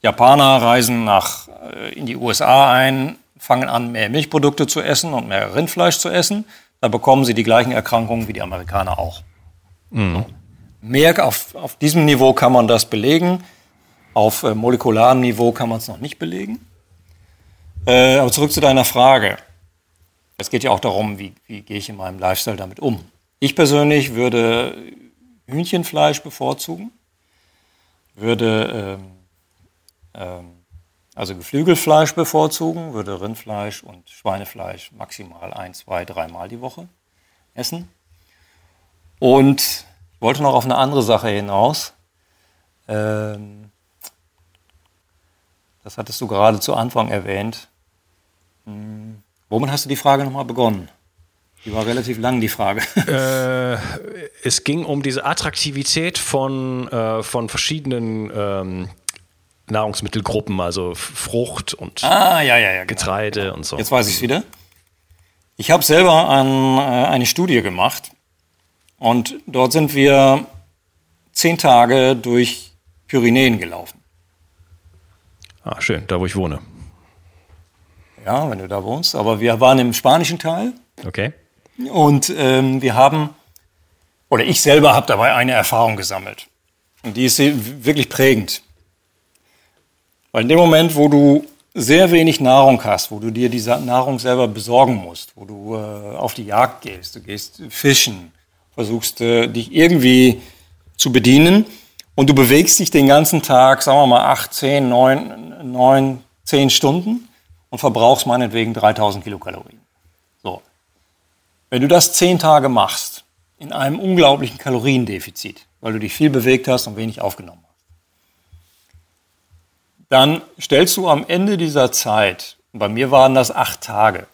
Japaner 0.01 0.61
reisen 0.61 1.05
nach, 1.05 1.47
äh, 1.47 1.93
in 1.93 2.05
die 2.05 2.15
USA 2.15 2.71
ein, 2.71 3.17
fangen 3.37 3.69
an, 3.69 3.91
mehr 3.91 4.09
Milchprodukte 4.09 4.67
zu 4.67 4.81
essen 4.81 5.13
und 5.13 5.27
mehr 5.27 5.55
Rindfleisch 5.55 5.97
zu 5.97 6.09
essen. 6.09 6.45
Da 6.81 6.87
bekommen 6.87 7.25
sie 7.25 7.33
die 7.33 7.43
gleichen 7.43 7.71
Erkrankungen 7.71 8.27
wie 8.27 8.33
die 8.33 8.41
Amerikaner 8.41 8.99
auch. 8.99 9.21
Mhm. 9.89 10.25
Mehr 10.81 11.25
auf, 11.25 11.55
auf 11.55 11.77
diesem 11.77 12.05
Niveau 12.05 12.33
kann 12.33 12.51
man 12.51 12.67
das 12.67 12.85
belegen. 12.85 13.43
Auf 14.13 14.43
äh, 14.43 14.53
molekularem 14.53 15.21
Niveau 15.21 15.51
kann 15.51 15.69
man 15.69 15.79
es 15.79 15.87
noch 15.87 15.99
nicht 15.99 16.19
belegen. 16.19 16.59
Äh, 17.85 18.17
aber 18.17 18.31
zurück 18.31 18.51
zu 18.51 18.61
deiner 18.61 18.85
Frage. 18.85 19.37
Es 20.37 20.49
geht 20.49 20.63
ja 20.63 20.71
auch 20.71 20.79
darum, 20.79 21.19
wie, 21.19 21.33
wie 21.47 21.61
gehe 21.61 21.77
ich 21.77 21.89
in 21.89 21.97
meinem 21.97 22.19
Lifestyle 22.19 22.57
damit 22.57 22.79
um. 22.79 23.03
Ich 23.39 23.55
persönlich 23.55 24.15
würde 24.15 24.75
Hühnchenfleisch 25.47 26.21
bevorzugen, 26.21 26.91
würde 28.15 28.97
ähm, 28.99 29.11
ähm, 30.13 30.63
also 31.15 31.35
Geflügelfleisch 31.35 32.15
bevorzugen, 32.15 32.93
würde 32.93 33.21
Rindfleisch 33.21 33.83
und 33.83 34.09
Schweinefleisch 34.09 34.91
maximal 34.93 35.53
ein, 35.53 35.73
zwei, 35.73 36.05
dreimal 36.05 36.49
die 36.49 36.61
Woche 36.61 36.87
essen. 37.53 37.89
Und 39.19 39.61
ich 39.61 40.21
wollte 40.21 40.41
noch 40.41 40.53
auf 40.53 40.65
eine 40.65 40.75
andere 40.75 41.03
Sache 41.03 41.29
hinaus. 41.29 41.93
Ähm, 42.87 43.71
das 45.83 45.97
hattest 45.97 46.19
du 46.19 46.27
gerade 46.27 46.59
zu 46.59 46.73
Anfang 46.75 47.09
erwähnt. 47.09 47.67
Hm, 48.65 49.22
womit 49.53 49.71
hast 49.71 49.85
du 49.85 49.89
die 49.89 49.95
Frage 49.95 50.23
nochmal 50.23 50.45
begonnen? 50.45 50.89
Die 51.63 51.73
war 51.73 51.85
relativ 51.85 52.17
lang, 52.17 52.41
die 52.41 52.49
Frage. 52.49 52.81
Äh, 53.07 53.77
es 54.43 54.63
ging 54.63 54.83
um 54.83 55.03
diese 55.03 55.25
Attraktivität 55.25 56.17
von, 56.17 56.87
äh, 56.89 57.23
von 57.23 57.49
verschiedenen 57.49 58.31
ähm, 58.35 58.89
Nahrungsmittelgruppen, 59.69 60.59
also 60.59 60.93
Frucht 60.95 61.73
und 61.73 62.03
ah, 62.03 62.41
ja, 62.41 62.57
ja, 62.57 62.71
ja, 62.71 62.83
genau. 62.83 62.87
Getreide 62.87 63.53
und 63.53 63.65
so. 63.65 63.77
Jetzt 63.77 63.91
weiß 63.91 64.07
ich 64.07 64.15
es 64.15 64.21
wieder. 64.21 64.43
Ich 65.55 65.71
habe 65.71 65.83
selber 65.83 66.29
an, 66.29 66.77
äh, 66.77 67.07
eine 67.07 67.25
Studie 67.25 67.61
gemacht 67.61 68.11
und 68.97 69.35
dort 69.45 69.71
sind 69.71 69.93
wir 69.93 70.45
zehn 71.31 71.57
Tage 71.57 72.15
durch 72.15 72.71
Pyrenäen 73.07 73.59
gelaufen. 73.59 74.01
Ah, 75.63 75.79
schön, 75.79 76.03
da 76.07 76.19
wo 76.19 76.25
ich 76.25 76.35
wohne. 76.35 76.59
Ja, 78.25 78.49
wenn 78.49 78.59
du 78.59 78.67
da 78.67 78.83
wohnst. 78.83 79.15
Aber 79.15 79.39
wir 79.39 79.59
waren 79.59 79.79
im 79.79 79.93
spanischen 79.93 80.39
Teil. 80.39 80.73
Okay. 81.05 81.33
Und 81.91 82.31
ähm, 82.37 82.81
wir 82.81 82.95
haben, 82.95 83.29
oder 84.29 84.43
ich 84.43 84.61
selber 84.61 84.93
habe 84.93 85.07
dabei 85.07 85.33
eine 85.33 85.51
Erfahrung 85.51 85.95
gesammelt. 85.95 86.47
Und 87.03 87.17
die 87.17 87.25
ist 87.25 87.39
wirklich 87.39 88.09
prägend. 88.09 88.61
Weil 90.31 90.43
in 90.43 90.49
dem 90.49 90.57
Moment, 90.57 90.95
wo 90.95 91.07
du 91.07 91.45
sehr 91.73 92.11
wenig 92.11 92.39
Nahrung 92.39 92.83
hast, 92.83 93.11
wo 93.11 93.19
du 93.19 93.31
dir 93.31 93.49
diese 93.49 93.77
Nahrung 93.79 94.19
selber 94.19 94.47
besorgen 94.47 94.95
musst, 94.95 95.33
wo 95.35 95.45
du 95.45 95.75
äh, 95.75 96.15
auf 96.15 96.33
die 96.33 96.45
Jagd 96.45 96.83
gehst, 96.83 97.15
du 97.15 97.19
gehst 97.21 97.61
fischen, 97.69 98.31
versuchst 98.75 99.21
äh, 99.21 99.47
dich 99.47 99.73
irgendwie 99.73 100.41
zu 100.97 101.11
bedienen 101.11 101.65
und 102.15 102.29
du 102.29 102.35
bewegst 102.35 102.79
dich 102.79 102.91
den 102.91 103.07
ganzen 103.07 103.41
Tag, 103.41 103.81
sagen 103.81 103.97
wir 103.97 104.07
mal, 104.07 104.25
acht, 104.25 104.53
zehn, 104.53 104.87
neun, 104.87 105.71
neun, 105.71 106.23
zehn 106.43 106.69
Stunden 106.69 107.27
und 107.73 107.79
verbrauchst 107.79 108.27
meinetwegen 108.27 108.75
3000 108.75 109.23
Kilokalorien. 109.23 109.81
So. 110.43 110.61
Wenn 111.71 111.81
du 111.81 111.87
das 111.87 112.13
zehn 112.13 112.37
Tage 112.37 112.69
machst, 112.69 113.23
in 113.57 113.73
einem 113.73 113.99
unglaublichen 113.99 114.59
Kaloriendefizit, 114.59 115.65
weil 115.81 115.93
du 115.93 115.97
dich 115.97 116.13
viel 116.13 116.29
bewegt 116.29 116.67
hast 116.67 116.85
und 116.85 116.97
wenig 116.97 117.19
aufgenommen 117.19 117.63
hast, 117.63 117.73
dann 120.09 120.43
stellst 120.61 120.97
du 120.97 121.09
am 121.09 121.25
Ende 121.27 121.57
dieser 121.57 121.91
Zeit, 121.91 122.57
bei 122.73 122.89
mir 122.89 123.09
waren 123.09 123.33
das 123.33 123.49
acht 123.49 123.81
Tage, 123.81 124.27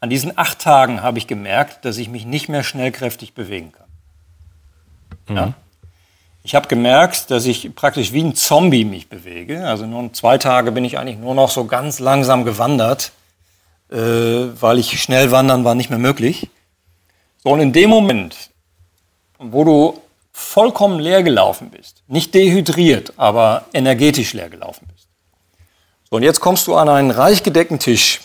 an 0.00 0.08
diesen 0.08 0.38
acht 0.38 0.58
Tagen 0.58 1.02
habe 1.02 1.18
ich 1.18 1.26
gemerkt, 1.26 1.84
dass 1.84 1.98
ich 1.98 2.08
mich 2.08 2.24
nicht 2.24 2.48
mehr 2.48 2.62
schnellkräftig 2.62 3.34
bewegen 3.34 3.72
kann. 3.72 3.88
Mhm. 5.28 5.36
Ja? 5.36 5.52
Ich 6.44 6.54
habe 6.56 6.66
gemerkt, 6.66 7.30
dass 7.30 7.46
ich 7.46 7.74
praktisch 7.74 8.12
wie 8.12 8.22
ein 8.22 8.34
Zombie 8.34 8.84
mich 8.84 9.08
bewege. 9.08 9.66
Also 9.66 9.86
nur 9.86 10.12
zwei 10.12 10.38
Tage 10.38 10.72
bin 10.72 10.84
ich 10.84 10.98
eigentlich 10.98 11.18
nur 11.18 11.34
noch 11.34 11.50
so 11.50 11.66
ganz 11.66 12.00
langsam 12.00 12.44
gewandert, 12.44 13.12
äh, 13.90 13.96
weil 13.96 14.78
ich 14.78 15.00
schnell 15.00 15.30
wandern 15.30 15.64
war 15.64 15.76
nicht 15.76 15.90
mehr 15.90 16.00
möglich. 16.00 16.48
So, 17.44 17.50
und 17.50 17.60
in 17.60 17.72
dem 17.72 17.90
Moment, 17.90 18.50
wo 19.38 19.64
du 19.64 20.00
vollkommen 20.32 20.98
leer 20.98 21.22
gelaufen 21.22 21.70
bist, 21.70 22.02
nicht 22.08 22.34
dehydriert, 22.34 23.12
aber 23.16 23.66
energetisch 23.72 24.32
leer 24.32 24.48
gelaufen 24.48 24.88
bist. 24.92 25.08
So, 26.10 26.16
und 26.16 26.24
jetzt 26.24 26.40
kommst 26.40 26.66
du 26.66 26.74
an 26.74 26.88
einen 26.88 27.12
reich 27.12 27.44
gedeckten 27.44 27.78
Tisch. 27.78 28.20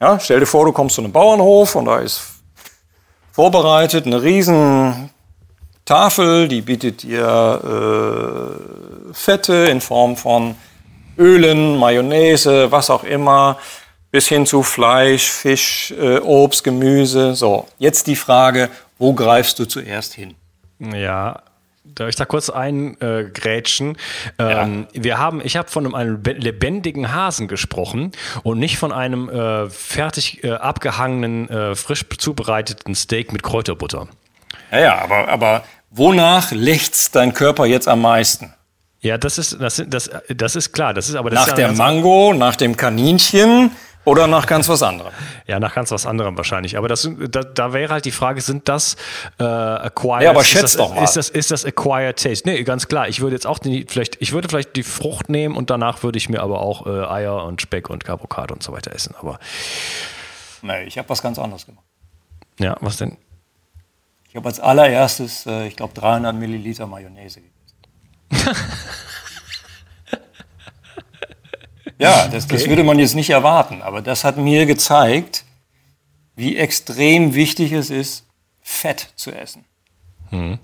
Ja, 0.00 0.20
stell 0.20 0.38
dir 0.38 0.46
vor, 0.46 0.64
du 0.64 0.72
kommst 0.72 0.94
zu 0.94 1.02
einem 1.02 1.10
Bauernhof 1.10 1.74
und 1.74 1.86
da 1.86 1.98
ist 1.98 2.22
vorbereitet 3.32 4.06
eine 4.06 4.22
riesen 4.22 5.10
Tafel, 5.88 6.48
die 6.48 6.60
bietet 6.60 7.02
dir 7.02 7.62
äh, 7.64 9.14
Fette 9.14 9.54
in 9.70 9.80
Form 9.80 10.18
von 10.18 10.54
Ölen, 11.16 11.78
Mayonnaise, 11.78 12.70
was 12.70 12.90
auch 12.90 13.04
immer, 13.04 13.58
bis 14.10 14.28
hin 14.28 14.44
zu 14.44 14.62
Fleisch, 14.62 15.30
Fisch, 15.30 15.94
äh, 15.98 16.18
Obst, 16.18 16.62
Gemüse. 16.62 17.34
So, 17.34 17.66
jetzt 17.78 18.06
die 18.06 18.16
Frage, 18.16 18.68
wo 18.98 19.14
greifst 19.14 19.58
du 19.60 19.64
zuerst 19.64 20.12
hin? 20.12 20.34
Ja, 20.78 21.40
Darf 21.84 22.10
ich 22.10 22.16
da 22.16 22.26
kurz 22.26 22.50
eingrätschen? 22.50 23.96
Äh, 24.38 24.42
ähm, 24.42 24.86
ja. 24.92 25.02
Wir 25.04 25.18
haben, 25.18 25.40
ich 25.42 25.56
habe 25.56 25.70
von 25.70 25.94
einem 25.94 26.22
lebendigen 26.22 27.14
Hasen 27.14 27.48
gesprochen 27.48 28.12
und 28.42 28.58
nicht 28.58 28.76
von 28.76 28.92
einem 28.92 29.30
äh, 29.30 29.70
fertig 29.70 30.44
äh, 30.44 30.52
abgehangenen, 30.52 31.48
äh, 31.48 31.74
frisch 31.74 32.04
zubereiteten 32.18 32.94
Steak 32.94 33.32
mit 33.32 33.42
Kräuterbutter. 33.42 34.06
Ja, 34.70 34.80
ja, 34.80 34.98
aber, 35.02 35.28
aber 35.28 35.64
wonach 35.90 36.52
lechzt 36.52 37.14
dein 37.14 37.34
Körper 37.34 37.66
jetzt 37.66 37.88
am 37.88 38.02
meisten? 38.02 38.54
Ja, 39.00 39.16
das 39.16 39.38
ist, 39.38 39.60
das, 39.60 39.82
das, 39.86 40.10
das 40.28 40.56
ist 40.56 40.72
klar. 40.72 40.92
Das 40.92 41.08
ist 41.08 41.14
aber 41.14 41.30
das 41.30 41.40
nach 41.40 41.46
ist 41.48 41.58
ja 41.58 41.68
der 41.68 41.76
Mango, 41.76 42.34
nach 42.34 42.56
dem 42.56 42.76
Kaninchen, 42.76 43.70
oder 44.08 44.26
nach 44.26 44.46
ganz 44.46 44.70
was 44.70 44.82
anderem? 44.82 45.12
Ja, 45.46 45.60
nach 45.60 45.74
ganz 45.74 45.90
was 45.90 46.06
anderem 46.06 46.36
wahrscheinlich. 46.38 46.78
Aber 46.78 46.88
das, 46.88 47.10
da, 47.30 47.42
da 47.42 47.72
wäre 47.74 47.92
halt 47.92 48.06
die 48.06 48.10
Frage, 48.10 48.40
sind 48.40 48.66
das 48.66 48.96
äh, 49.38 49.44
acquired? 49.44 50.22
Ja, 50.22 50.30
aber 50.30 50.44
schätzt 50.44 50.64
das, 50.64 50.76
doch 50.76 50.94
mal. 50.94 51.04
Ist 51.04 51.16
das, 51.16 51.28
ist 51.28 51.50
das 51.50 51.66
acquired 51.66 52.18
taste? 52.18 52.48
Nee, 52.48 52.62
ganz 52.64 52.88
klar. 52.88 53.08
Ich 53.08 53.20
würde 53.20 53.36
jetzt 53.36 53.46
auch 53.46 53.58
die, 53.58 53.84
vielleicht, 53.86 54.16
ich 54.22 54.32
würde 54.32 54.48
vielleicht 54.48 54.76
die 54.76 54.82
Frucht 54.82 55.28
nehmen 55.28 55.56
und 55.56 55.68
danach 55.68 56.02
würde 56.02 56.16
ich 56.16 56.30
mir 56.30 56.40
aber 56.40 56.62
auch 56.62 56.86
äh, 56.86 57.04
Eier 57.04 57.44
und 57.44 57.60
Speck 57.60 57.90
und 57.90 58.08
Avocado 58.08 58.54
und 58.54 58.62
so 58.62 58.72
weiter 58.72 58.92
essen. 58.92 59.14
Aber 59.20 59.38
nee, 60.62 60.84
ich 60.84 60.96
habe 60.96 61.08
was 61.10 61.20
ganz 61.20 61.38
anderes 61.38 61.66
gemacht. 61.66 61.84
Ja, 62.58 62.76
was 62.80 62.96
denn? 62.96 63.18
Ich 64.38 64.40
habe 64.40 64.50
als 64.50 64.60
allererstes, 64.60 65.46
äh, 65.46 65.66
ich 65.66 65.74
glaube, 65.74 65.94
300 65.94 66.32
Milliliter 66.32 66.86
Mayonnaise 66.86 67.40
gegessen. 68.30 68.56
Ja, 72.00 72.28
das, 72.28 72.46
das 72.46 72.68
würde 72.68 72.84
man 72.84 73.00
jetzt 73.00 73.16
nicht 73.16 73.30
erwarten, 73.30 73.82
aber 73.82 74.00
das 74.00 74.22
hat 74.22 74.36
mir 74.36 74.66
gezeigt, 74.66 75.44
wie 76.36 76.56
extrem 76.56 77.34
wichtig 77.34 77.72
es 77.72 77.90
ist, 77.90 78.24
Fett 78.62 79.08
zu 79.16 79.32
essen. 79.32 79.64
Hm. 80.30 80.60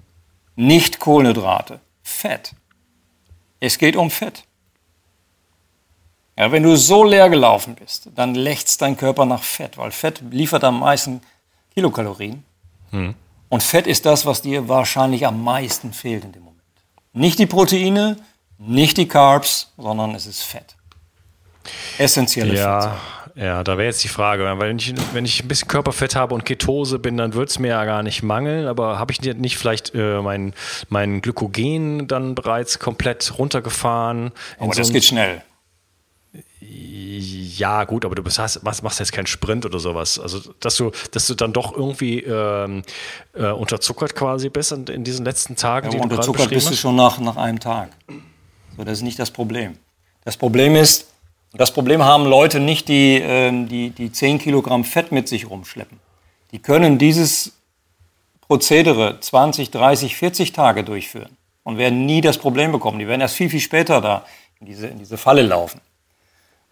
Nicht 0.54 1.00
Kohlenhydrate, 1.00 1.80
Fett. 2.04 2.54
Es 3.58 3.78
geht 3.78 3.96
um 3.96 4.12
Fett. 4.12 4.44
Ja, 6.38 6.52
wenn 6.52 6.62
du 6.62 6.76
so 6.76 7.02
leer 7.02 7.28
gelaufen 7.28 7.74
bist, 7.74 8.10
dann 8.14 8.36
lechzt 8.36 8.80
dein 8.80 8.96
Körper 8.96 9.26
nach 9.26 9.42
Fett, 9.42 9.76
weil 9.76 9.90
Fett 9.90 10.22
liefert 10.30 10.62
am 10.62 10.78
meisten 10.78 11.20
Kilokalorien. 11.74 12.44
Hm. 12.92 13.16
Und 13.48 13.62
Fett 13.62 13.86
ist 13.86 14.06
das, 14.06 14.26
was 14.26 14.42
dir 14.42 14.68
wahrscheinlich 14.68 15.26
am 15.26 15.42
meisten 15.42 15.92
fehlt 15.92 16.24
in 16.24 16.32
dem 16.32 16.42
Moment. 16.42 16.62
Nicht 17.12 17.38
die 17.38 17.46
Proteine, 17.46 18.16
nicht 18.58 18.96
die 18.96 19.06
Carbs, 19.06 19.72
sondern 19.76 20.14
es 20.14 20.26
ist 20.26 20.42
Fett. 20.42 20.76
Essentielle 21.98 22.54
ja, 22.54 22.80
Fette. 22.80 22.96
Ja, 23.36 23.64
da 23.64 23.76
wäre 23.76 23.86
jetzt 23.86 24.04
die 24.04 24.08
Frage, 24.08 24.44
weil 24.44 24.58
wenn 24.60 24.78
ich, 24.78 24.94
wenn 25.12 25.24
ich 25.24 25.42
ein 25.42 25.48
bisschen 25.48 25.66
Körperfett 25.66 26.14
habe 26.14 26.34
und 26.34 26.44
Ketose 26.44 27.00
bin, 27.00 27.16
dann 27.16 27.34
wird 27.34 27.50
es 27.50 27.58
mir 27.58 27.68
ja 27.68 27.84
gar 27.84 28.02
nicht 28.04 28.22
mangeln, 28.22 28.66
aber 28.66 28.98
habe 28.98 29.12
ich 29.12 29.20
nicht 29.20 29.58
vielleicht 29.58 29.92
äh, 29.94 30.20
mein, 30.20 30.54
mein 30.88 31.20
Glykogen 31.20 32.06
dann 32.06 32.36
bereits 32.36 32.78
komplett 32.78 33.36
runtergefahren? 33.38 34.30
Aber 34.58 34.72
so 34.72 34.80
das 34.80 34.92
geht 34.92 35.04
schnell. 35.04 35.42
Ja, 37.56 37.84
gut, 37.84 38.04
aber 38.04 38.14
du 38.14 38.22
bist, 38.22 38.38
hast, 38.38 38.62
machst, 38.62 38.98
jetzt 38.98 39.12
keinen 39.12 39.26
Sprint 39.26 39.66
oder 39.66 39.78
sowas. 39.78 40.18
Also, 40.18 40.40
dass 40.60 40.76
du, 40.76 40.90
dass 41.12 41.26
du 41.26 41.34
dann 41.34 41.52
doch 41.52 41.76
irgendwie 41.76 42.20
ähm, 42.20 42.82
äh, 43.34 43.50
unterzuckert 43.50 44.14
quasi 44.14 44.48
bist 44.48 44.72
in, 44.72 44.86
in 44.86 45.04
diesen 45.04 45.24
letzten 45.24 45.56
Tagen. 45.56 45.90
Ja, 45.90 45.98
die 45.98 46.02
unterzuckert 46.02 46.50
bist 46.50 46.70
du 46.70 46.74
schon 46.74 46.96
nach, 46.96 47.18
nach 47.18 47.36
einem 47.36 47.60
Tag. 47.60 47.90
So, 48.76 48.84
das 48.84 48.98
ist 48.98 49.02
nicht 49.02 49.18
das 49.18 49.30
Problem. 49.30 49.78
Das 50.24 50.36
Problem 50.36 50.74
ist, 50.74 51.08
das 51.52 51.72
Problem 51.72 52.02
haben 52.02 52.24
Leute 52.26 52.60
nicht, 52.60 52.88
die, 52.88 53.16
äh, 53.16 53.66
die, 53.66 53.90
die 53.90 54.10
10 54.10 54.38
Kilogramm 54.38 54.84
Fett 54.84 55.12
mit 55.12 55.28
sich 55.28 55.48
rumschleppen. 55.48 56.00
Die 56.52 56.58
können 56.58 56.98
dieses 56.98 57.52
Prozedere 58.40 59.20
20, 59.20 59.70
30, 59.70 60.16
40 60.16 60.52
Tage 60.52 60.84
durchführen. 60.84 61.36
und 61.64 61.78
werden 61.78 62.06
nie 62.06 62.20
das 62.20 62.38
Problem 62.38 62.72
bekommen. 62.72 62.98
Die 62.98 63.08
werden 63.08 63.20
erst 63.20 63.34
viel, 63.34 63.50
viel 63.50 63.60
später 63.60 64.00
da 64.00 64.24
in 64.60 64.66
diese, 64.66 64.86
in 64.86 64.98
diese 64.98 65.16
Falle 65.16 65.42
laufen. 65.42 65.80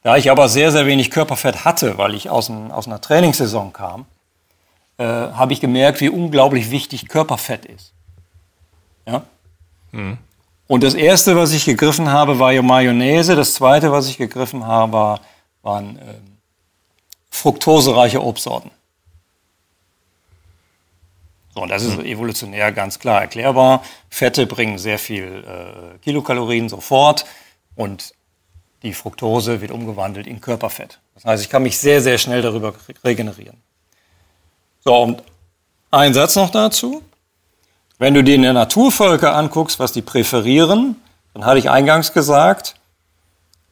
Da 0.02 0.16
ich 0.16 0.30
aber 0.30 0.48
sehr, 0.48 0.72
sehr 0.72 0.86
wenig 0.86 1.10
Körperfett 1.10 1.64
hatte, 1.64 1.96
weil 1.96 2.14
ich 2.14 2.28
aus, 2.28 2.48
ein, 2.48 2.72
aus 2.72 2.86
einer 2.86 3.00
Trainingssaison 3.00 3.72
kam, 3.72 4.06
äh, 4.98 5.04
habe 5.04 5.52
ich 5.52 5.60
gemerkt, 5.60 6.00
wie 6.00 6.08
unglaublich 6.08 6.70
wichtig 6.70 7.08
Körperfett 7.08 7.64
ist. 7.66 7.92
Ja? 9.06 9.24
Mhm. 9.92 10.18
Und 10.66 10.82
das 10.82 10.94
erste, 10.94 11.36
was 11.36 11.52
ich 11.52 11.64
gegriffen 11.64 12.10
habe, 12.10 12.38
war 12.38 12.52
Mayonnaise. 12.62 13.36
Das 13.36 13.54
zweite, 13.54 13.92
was 13.92 14.08
ich 14.08 14.18
gegriffen 14.18 14.66
habe, 14.66 14.92
war, 14.92 15.20
waren 15.62 15.96
äh, 15.98 16.14
fruktosereiche 17.30 18.22
Obstsorten. 18.22 18.70
So, 21.54 21.62
und 21.62 21.68
das 21.68 21.82
ist 21.82 21.98
mhm. 21.98 22.06
evolutionär 22.06 22.72
ganz 22.72 22.98
klar 22.98 23.20
erklärbar. 23.20 23.84
Fette 24.08 24.46
bringen 24.46 24.78
sehr 24.78 24.98
viel 24.98 25.44
äh, 25.46 25.98
Kilokalorien 25.98 26.68
sofort 26.68 27.26
und 27.76 28.14
die 28.82 28.92
Fructose 28.92 29.60
wird 29.60 29.70
umgewandelt 29.70 30.26
in 30.26 30.40
Körperfett. 30.40 30.98
Das 31.14 31.24
heißt, 31.24 31.42
ich 31.42 31.50
kann 31.50 31.62
mich 31.62 31.78
sehr, 31.78 32.00
sehr 32.00 32.18
schnell 32.18 32.42
darüber 32.42 32.74
regenerieren. 33.04 33.56
So, 34.84 34.96
und 34.96 35.22
ein 35.90 36.14
Satz 36.14 36.36
noch 36.36 36.50
dazu. 36.50 37.02
Wenn 37.98 38.14
du 38.14 38.24
dir 38.24 38.34
in 38.34 38.42
der 38.42 38.52
Naturvölker 38.52 39.36
anguckst, 39.36 39.78
was 39.78 39.92
die 39.92 40.02
präferieren, 40.02 40.96
dann 41.34 41.44
hatte 41.44 41.58
ich 41.58 41.70
eingangs 41.70 42.12
gesagt, 42.12 42.74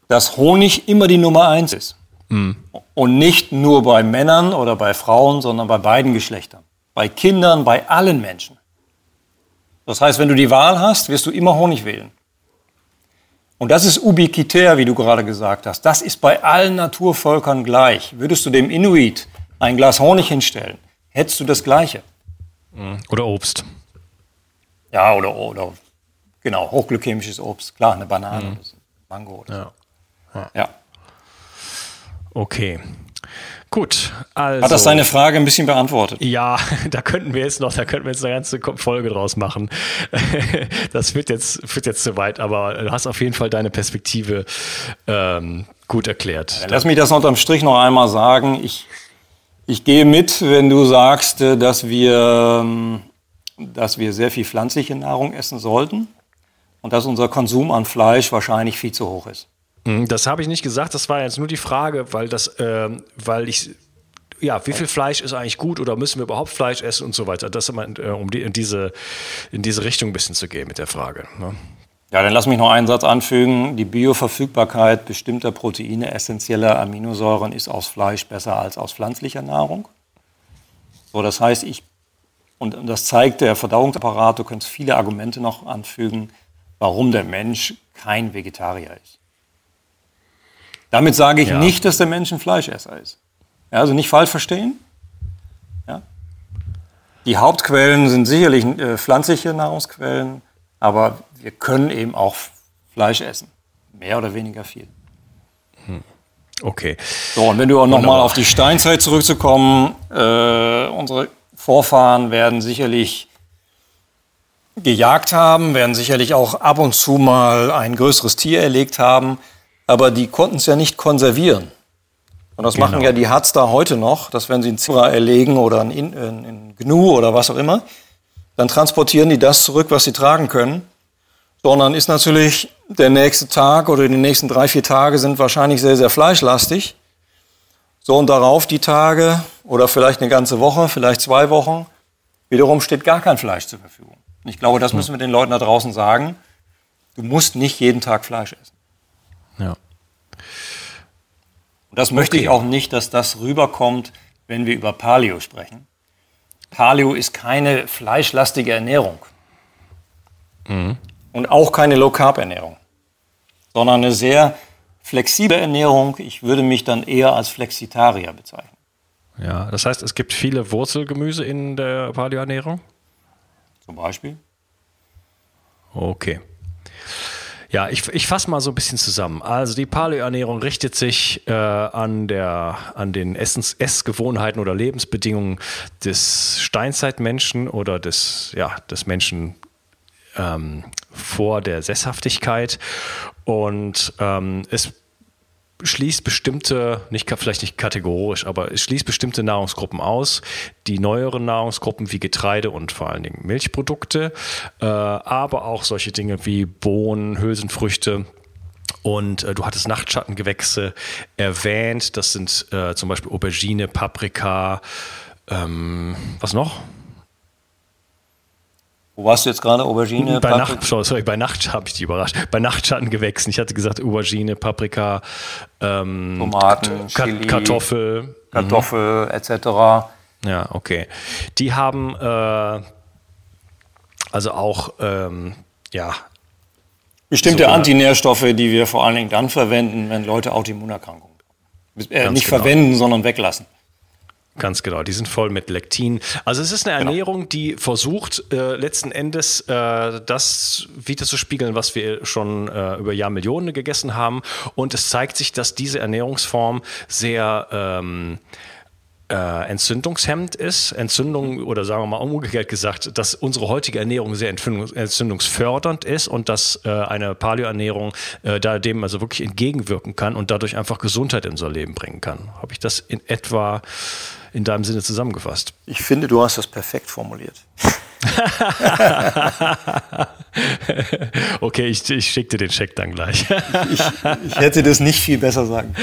dass 0.06 0.36
Honig 0.36 0.88
immer 0.88 1.08
die 1.08 1.18
Nummer 1.18 1.48
eins 1.48 1.72
ist. 1.72 1.96
Mhm. 2.28 2.56
Und 2.94 3.18
nicht 3.18 3.50
nur 3.50 3.82
bei 3.82 4.02
Männern 4.02 4.52
oder 4.52 4.76
bei 4.76 4.94
Frauen, 4.94 5.42
sondern 5.42 5.66
bei 5.66 5.78
beiden 5.78 6.14
Geschlechtern. 6.14 6.62
Bei 6.94 7.08
Kindern, 7.08 7.64
bei 7.64 7.88
allen 7.88 8.20
Menschen. 8.20 8.58
Das 9.86 10.00
heißt, 10.00 10.18
wenn 10.20 10.28
du 10.28 10.34
die 10.34 10.50
Wahl 10.50 10.78
hast, 10.78 11.08
wirst 11.08 11.26
du 11.26 11.30
immer 11.30 11.56
Honig 11.56 11.84
wählen. 11.84 12.12
Und 13.60 13.68
das 13.68 13.84
ist 13.84 13.98
ubiquitär, 13.98 14.78
wie 14.78 14.86
du 14.86 14.94
gerade 14.94 15.22
gesagt 15.22 15.66
hast. 15.66 15.82
Das 15.82 16.00
ist 16.00 16.22
bei 16.22 16.42
allen 16.42 16.76
Naturvölkern 16.76 17.62
gleich. 17.62 18.18
Würdest 18.18 18.46
du 18.46 18.50
dem 18.50 18.70
Inuit 18.70 19.28
ein 19.58 19.76
Glas 19.76 20.00
Honig 20.00 20.28
hinstellen, 20.28 20.78
hättest 21.10 21.40
du 21.40 21.44
das 21.44 21.62
Gleiche. 21.62 22.02
Mhm. 22.72 23.00
Oder 23.10 23.26
Obst. 23.26 23.62
Ja, 24.90 25.12
oder, 25.14 25.36
oder 25.36 25.74
genau, 26.40 26.70
hochglykämisches 26.70 27.38
Obst. 27.38 27.76
Klar, 27.76 27.92
eine 27.92 28.06
Banane 28.06 28.44
mhm. 28.44 28.52
oder 28.52 28.60
Mango 29.10 29.34
oder 29.34 29.54
ja. 29.54 29.72
so. 30.32 30.38
Ja. 30.38 30.50
ja. 30.54 30.68
Okay. 32.32 32.80
Gut, 33.72 34.12
also. 34.34 34.64
Hat 34.64 34.72
das 34.72 34.82
deine 34.82 35.04
Frage 35.04 35.36
ein 35.36 35.44
bisschen 35.44 35.66
beantwortet? 35.66 36.20
Ja, 36.20 36.58
da 36.90 37.02
könnten 37.02 37.34
wir 37.34 37.42
jetzt 37.42 37.60
noch, 37.60 37.72
da 37.72 37.84
könnten 37.84 38.04
wir 38.04 38.10
jetzt 38.10 38.24
eine 38.24 38.34
ganze 38.34 38.58
Folge 38.76 39.08
draus 39.10 39.36
machen. 39.36 39.70
Das 40.92 41.12
führt 41.12 41.30
jetzt, 41.30 41.60
führt 41.68 41.86
jetzt 41.86 42.02
zu 42.02 42.16
weit, 42.16 42.40
aber 42.40 42.74
du 42.74 42.90
hast 42.90 43.06
auf 43.06 43.20
jeden 43.20 43.32
Fall 43.32 43.48
deine 43.48 43.70
Perspektive 43.70 44.44
ähm, 45.06 45.66
gut 45.86 46.08
erklärt. 46.08 46.66
Lass 46.68 46.84
mich 46.84 46.96
das 46.96 47.12
unterm 47.12 47.36
Strich 47.36 47.62
noch 47.62 47.78
einmal 47.78 48.08
sagen. 48.08 48.60
Ich, 48.62 48.86
ich 49.66 49.84
gehe 49.84 50.04
mit, 50.04 50.42
wenn 50.42 50.68
du 50.68 50.84
sagst, 50.84 51.40
äh, 51.40 51.56
dass 51.56 51.88
wir, 51.88 52.60
ähm, 52.62 53.02
dass 53.56 53.98
wir 53.98 54.12
sehr 54.12 54.32
viel 54.32 54.44
pflanzliche 54.44 54.96
Nahrung 54.96 55.32
essen 55.32 55.60
sollten 55.60 56.08
und 56.80 56.92
dass 56.92 57.06
unser 57.06 57.28
Konsum 57.28 57.70
an 57.70 57.84
Fleisch 57.84 58.32
wahrscheinlich 58.32 58.78
viel 58.78 58.92
zu 58.92 59.06
hoch 59.08 59.26
ist. 59.28 59.46
Mhm, 59.90 60.08
das 60.08 60.26
habe 60.26 60.42
ich 60.42 60.48
nicht 60.48 60.62
gesagt, 60.62 60.94
das 60.94 61.08
war 61.08 61.22
jetzt 61.22 61.38
nur 61.38 61.46
die 61.46 61.56
Frage, 61.56 62.12
weil 62.12 62.28
das, 62.28 62.46
äh, 62.58 62.88
weil 63.16 63.48
ich 63.48 63.70
ja, 64.40 64.66
wie 64.66 64.72
viel 64.72 64.86
Fleisch 64.86 65.20
ist 65.20 65.34
eigentlich 65.34 65.58
gut 65.58 65.80
oder 65.80 65.96
müssen 65.96 66.18
wir 66.18 66.22
überhaupt 66.22 66.48
Fleisch 66.48 66.82
essen 66.82 67.04
und 67.04 67.14
so 67.14 67.26
weiter. 67.26 67.50
Das 67.50 67.68
immer, 67.68 67.86
äh, 67.98 68.10
um 68.10 68.30
die, 68.30 68.42
in, 68.42 68.52
diese, 68.52 68.92
in 69.52 69.62
diese 69.62 69.84
Richtung 69.84 70.10
ein 70.10 70.12
bisschen 70.12 70.34
zu 70.34 70.48
gehen 70.48 70.66
mit 70.66 70.78
der 70.78 70.86
Frage. 70.86 71.28
Ne? 71.38 71.54
Ja, 72.10 72.22
dann 72.22 72.32
lass 72.32 72.46
mich 72.46 72.58
noch 72.58 72.70
einen 72.70 72.86
Satz 72.86 73.04
anfügen. 73.04 73.76
Die 73.76 73.84
Bioverfügbarkeit 73.84 75.04
bestimmter 75.04 75.52
Proteine, 75.52 76.12
essentieller 76.12 76.78
Aminosäuren 76.80 77.52
ist 77.52 77.68
aus 77.68 77.86
Fleisch 77.86 78.26
besser 78.26 78.56
als 78.56 78.78
aus 78.78 78.92
pflanzlicher 78.92 79.42
Nahrung. 79.42 79.86
So, 81.12 81.22
das 81.22 81.40
heißt, 81.40 81.62
ich, 81.64 81.84
und 82.58 82.76
das 82.88 83.04
zeigt 83.04 83.42
der 83.42 83.56
Verdauungsapparat, 83.56 84.38
du 84.38 84.44
kannst 84.44 84.66
viele 84.66 84.96
Argumente 84.96 85.40
noch 85.40 85.66
anfügen, 85.66 86.30
warum 86.78 87.12
der 87.12 87.24
Mensch 87.24 87.74
kein 87.94 88.32
Vegetarier 88.32 88.96
ist. 89.04 89.19
Damit 90.90 91.14
sage 91.14 91.42
ich 91.42 91.50
ja. 91.50 91.58
nicht, 91.58 91.84
dass 91.84 91.96
der 91.96 92.06
Mensch 92.06 92.32
ein 92.32 92.40
Fleischesser 92.40 92.98
ist. 93.00 93.18
Ja, 93.70 93.78
also 93.78 93.94
nicht 93.94 94.08
falsch 94.08 94.30
verstehen. 94.30 94.78
Ja? 95.86 96.02
Die 97.24 97.36
Hauptquellen 97.36 98.08
sind 98.08 98.26
sicherlich 98.26 98.64
äh, 98.64 98.98
pflanzliche 98.98 99.54
Nahrungsquellen, 99.54 100.42
aber 100.80 101.18
wir 101.34 101.52
können 101.52 101.90
eben 101.90 102.14
auch 102.14 102.34
Fleisch 102.92 103.20
essen. 103.20 103.48
Mehr 103.92 104.18
oder 104.18 104.34
weniger 104.34 104.64
viel. 104.64 104.88
Hm. 105.86 106.02
Okay. 106.62 106.96
So, 107.34 107.44
und 107.44 107.58
wenn 107.58 107.68
du 107.68 107.80
auch 107.80 107.86
nochmal 107.86 108.20
auf 108.20 108.32
die 108.32 108.44
Steinzeit 108.44 109.00
zurückzukommen, 109.00 109.94
äh, 110.10 110.86
unsere 110.88 111.28
Vorfahren 111.54 112.30
werden 112.30 112.60
sicherlich 112.60 113.28
gejagt 114.76 115.32
haben, 115.32 115.74
werden 115.74 115.94
sicherlich 115.94 116.34
auch 116.34 116.54
ab 116.54 116.78
und 116.78 116.94
zu 116.94 117.18
mal 117.18 117.70
ein 117.70 117.96
größeres 117.96 118.36
Tier 118.36 118.62
erlegt 118.62 118.98
haben 118.98 119.38
aber 119.90 120.12
die 120.12 120.28
konnten 120.28 120.56
es 120.56 120.66
ja 120.66 120.76
nicht 120.76 120.96
konservieren. 120.96 121.68
Und 122.54 122.62
das 122.62 122.74
genau. 122.74 122.86
machen 122.86 123.00
ja 123.00 123.10
die 123.10 123.26
Harz 123.26 123.52
da 123.52 123.70
heute 123.70 123.96
noch, 123.96 124.30
dass 124.30 124.48
wenn 124.48 124.62
sie 124.62 124.68
einen 124.68 124.78
Zebra 124.78 125.08
erlegen 125.10 125.56
oder 125.56 125.80
einen, 125.80 126.16
einen 126.16 126.76
Gnu 126.76 127.10
oder 127.10 127.34
was 127.34 127.50
auch 127.50 127.56
immer, 127.56 127.82
dann 128.54 128.68
transportieren 128.68 129.30
die 129.30 129.38
das 129.38 129.64
zurück, 129.64 129.88
was 129.90 130.04
sie 130.04 130.12
tragen 130.12 130.46
können. 130.46 130.86
Sondern 131.64 131.94
ist 131.94 132.08
natürlich 132.08 132.72
der 132.88 133.10
nächste 133.10 133.48
Tag 133.48 133.88
oder 133.88 134.06
die 134.06 134.16
nächsten 134.16 134.46
drei, 134.46 134.68
vier 134.68 134.84
Tage 134.84 135.18
sind 135.18 135.40
wahrscheinlich 135.40 135.80
sehr, 135.80 135.96
sehr 135.96 136.08
fleischlastig. 136.08 136.94
So 138.00 138.16
und 138.16 138.28
darauf 138.28 138.68
die 138.68 138.78
Tage 138.78 139.42
oder 139.64 139.88
vielleicht 139.88 140.20
eine 140.20 140.30
ganze 140.30 140.60
Woche, 140.60 140.88
vielleicht 140.88 141.20
zwei 141.20 141.50
Wochen, 141.50 141.86
wiederum 142.48 142.80
steht 142.80 143.02
gar 143.02 143.20
kein 143.20 143.38
Fleisch 143.38 143.66
zur 143.66 143.80
Verfügung. 143.80 144.16
Ich 144.44 144.60
glaube, 144.60 144.78
das 144.78 144.92
hm. 144.92 144.98
müssen 144.98 145.14
wir 145.14 145.18
den 145.18 145.30
Leuten 145.30 145.50
da 145.50 145.58
draußen 145.58 145.92
sagen. 145.92 146.36
Du 147.16 147.24
musst 147.24 147.56
nicht 147.56 147.80
jeden 147.80 148.00
Tag 148.00 148.24
Fleisch 148.24 148.52
essen. 148.52 148.74
Ja. 149.60 149.76
Und 151.90 151.98
das 151.98 152.10
möchte 152.12 152.36
okay. 152.36 152.44
ich 152.44 152.48
auch 152.48 152.62
nicht, 152.62 152.92
dass 152.92 153.10
das 153.10 153.40
rüberkommt, 153.40 154.12
wenn 154.46 154.66
wir 154.66 154.74
über 154.74 154.92
Paleo 154.92 155.40
sprechen. 155.40 155.86
Paleo 156.70 157.14
ist 157.14 157.34
keine 157.34 157.88
fleischlastige 157.88 158.72
Ernährung. 158.72 159.18
Mhm. 160.68 160.96
Und 161.32 161.50
auch 161.50 161.72
keine 161.72 161.96
Low-Carb-Ernährung. 161.96 162.76
Sondern 163.72 164.02
eine 164.02 164.12
sehr 164.12 164.56
flexible 165.02 165.56
Ernährung. 165.56 166.16
Ich 166.18 166.42
würde 166.42 166.62
mich 166.62 166.84
dann 166.84 167.02
eher 167.02 167.32
als 167.34 167.48
Flexitarier 167.48 168.32
bezeichnen. 168.32 168.76
Ja, 169.38 169.70
das 169.70 169.86
heißt, 169.86 170.02
es 170.02 170.14
gibt 170.14 170.32
viele 170.32 170.70
Wurzelgemüse 170.70 171.44
in 171.44 171.76
der 171.76 172.12
Paleo-Ernährung? 172.12 172.80
Zum 173.84 173.96
Beispiel. 173.96 174.36
Okay. 175.94 176.40
Ja, 177.70 177.88
ich, 177.88 178.08
ich 178.08 178.26
fasse 178.26 178.50
mal 178.50 178.60
so 178.60 178.72
ein 178.72 178.74
bisschen 178.74 178.98
zusammen. 178.98 179.42
Also 179.42 179.74
die 179.74 179.86
Paleo-Ernährung 179.86 180.58
richtet 180.60 180.96
sich 180.96 181.46
äh, 181.46 181.52
an, 181.52 182.26
der, 182.26 182.76
an 182.96 183.12
den 183.12 183.36
Essens 183.36 183.74
Essgewohnheiten 183.74 184.60
oder 184.60 184.74
Lebensbedingungen 184.74 185.60
des 186.04 186.60
Steinzeitmenschen 186.60 187.68
oder 187.68 188.00
des, 188.00 188.52
ja, 188.56 188.76
des 188.90 189.06
Menschen 189.06 189.54
ähm, 190.36 190.84
vor 191.12 191.60
der 191.60 191.82
Sesshaftigkeit. 191.82 192.80
Und 193.44 194.14
ähm, 194.18 194.62
es 194.70 194.92
schließt 195.82 196.24
bestimmte, 196.24 197.02
nicht, 197.10 197.30
vielleicht 197.38 197.62
nicht 197.62 197.78
kategorisch, 197.78 198.46
aber 198.46 198.72
es 198.72 198.82
schließt 198.82 199.04
bestimmte 199.04 199.42
Nahrungsgruppen 199.42 200.00
aus. 200.00 200.42
Die 200.86 200.98
neueren 200.98 201.44
Nahrungsgruppen 201.44 202.12
wie 202.12 202.20
Getreide 202.20 202.70
und 202.70 202.92
vor 202.92 203.10
allen 203.10 203.22
Dingen 203.22 203.40
Milchprodukte, 203.42 204.32
äh, 204.80 204.86
aber 204.86 205.64
auch 205.64 205.84
solche 205.84 206.12
Dinge 206.12 206.44
wie 206.46 206.66
Bohnen, 206.66 207.40
Hülsenfrüchte. 207.40 208.26
Und 209.02 209.44
äh, 209.44 209.54
du 209.54 209.64
hattest 209.64 209.88
Nachtschattengewächse 209.88 210.94
erwähnt. 211.36 212.16
Das 212.16 212.32
sind 212.32 212.66
äh, 212.72 212.94
zum 212.94 213.08
Beispiel 213.08 213.32
Aubergine, 213.32 213.88
Paprika, 213.88 214.80
ähm, 215.48 216.16
was 216.40 216.52
noch? 216.52 216.80
Wo 219.16 219.24
warst 219.24 219.44
du 219.44 219.50
jetzt 219.50 219.60
gerade? 219.60 219.84
Aubergine? 219.84 220.40
Bei 220.40 220.56
Nacht, 220.56 220.82
sorry, 220.82 221.22
bei 221.22 221.36
Nacht 221.36 221.72
habe 221.72 221.86
ich 221.88 221.94
dich 221.94 222.02
überrascht. 222.02 222.36
Bei 222.50 222.58
Nachtschattengewächsen. 222.58 223.50
Ich 223.50 223.58
hatte 223.58 223.74
gesagt 223.74 224.02
Aubergine, 224.02 224.56
Paprika, 224.56 225.20
ähm, 225.80 226.36
Tomaten, 226.38 227.06
Ka 227.12 227.24
Chili, 227.24 227.46
Kartoffel. 227.46 228.34
Kartoffel 228.50 229.26
mhm. 229.26 229.30
etc. 229.32 229.66
Ja, 230.46 230.68
okay. 230.70 231.06
Die 231.58 231.74
haben 231.74 232.14
äh, 232.16 232.80
also 234.32 234.52
auch, 234.52 234.94
ähm, 235.00 235.54
ja. 235.92 236.14
Bestimmte 237.28 237.64
so 237.64 237.70
Antinährstoffe, 237.70 238.42
die 238.42 238.70
wir 238.72 238.86
vor 238.86 239.04
allen 239.04 239.16
Dingen 239.16 239.30
dann 239.30 239.48
verwenden, 239.50 240.10
wenn 240.10 240.24
Leute 240.24 240.52
Autoimmunerkrankungen 240.52 241.36
haben. 241.96 242.10
Äh, 242.10 242.30
nicht 242.30 242.46
genau. 242.46 242.58
verwenden, 242.58 242.94
sondern 242.96 243.24
weglassen. 243.24 243.66
Ganz 244.60 244.82
genau, 244.82 245.02
die 245.02 245.12
sind 245.12 245.26
voll 245.26 245.50
mit 245.50 245.70
Lektin. 245.70 246.20
Also 246.44 246.60
es 246.60 246.70
ist 246.70 246.86
eine 246.86 246.98
genau. 246.98 247.10
Ernährung, 247.10 247.48
die 247.48 247.76
versucht, 247.76 248.44
äh, 248.52 248.76
letzten 248.76 249.10
Endes 249.10 249.62
äh, 249.62 250.20
das 250.24 250.86
wieder 250.94 251.24
zu 251.24 251.36
spiegeln, 251.36 251.74
was 251.74 251.94
wir 251.94 252.24
schon 252.26 252.68
äh, 252.68 252.96
über 252.96 253.12
Jahrmillionen 253.12 253.72
gegessen 253.72 254.14
haben. 254.14 254.42
Und 254.74 254.92
es 254.94 255.08
zeigt 255.08 255.36
sich, 255.36 255.52
dass 255.52 255.74
diese 255.74 255.98
Ernährungsform 255.98 256.82
sehr 257.08 257.68
ähm, 257.72 258.38
äh, 259.30 259.70
entzündungshemmend 259.70 260.56
ist, 260.56 260.92
Entzündung 260.92 261.64
oder 261.64 261.84
sagen 261.84 262.02
wir 262.02 262.06
mal 262.08 262.16
umgekehrt 262.16 262.68
gesagt, 262.68 263.16
dass 263.16 263.34
unsere 263.34 263.68
heutige 263.68 264.00
Ernährung 264.00 264.34
sehr 264.34 264.50
entzündungsfördernd 264.50 266.04
ist 266.04 266.28
und 266.28 266.48
dass 266.48 266.80
äh, 266.84 266.90
eine 266.90 267.34
Paleoernährung 267.34 268.12
äh, 268.42 268.58
da 268.58 268.78
dem 268.78 269.04
also 269.04 269.20
wirklich 269.20 269.46
entgegenwirken 269.46 270.16
kann 270.16 270.34
und 270.34 270.50
dadurch 270.50 270.76
einfach 270.76 270.98
Gesundheit 270.98 271.44
in 271.44 271.52
unser 271.52 271.70
Leben 271.70 271.94
bringen 271.94 272.20
kann. 272.20 272.50
Habe 272.60 272.72
ich 272.72 272.80
das 272.80 272.98
in 272.98 273.20
etwa 273.28 273.82
in 274.52 274.64
deinem 274.64 274.84
Sinne 274.84 275.02
zusammengefasst? 275.02 275.74
Ich 275.86 276.02
finde, 276.02 276.28
du 276.28 276.42
hast 276.42 276.58
das 276.58 276.66
perfekt 276.66 277.08
formuliert. 277.08 277.64
okay, 281.60 281.86
ich, 281.86 282.08
ich 282.10 282.30
schicke 282.30 282.50
dir 282.50 282.58
den 282.58 282.70
Scheck 282.70 282.94
dann 282.96 283.12
gleich. 283.12 283.46
ich, 283.92 284.00
ich, 284.46 284.56
hätte 284.56 284.82
das 284.82 285.00
nicht 285.00 285.18
viel 285.18 285.38
besser 285.38 285.64
sagen. 285.66 285.94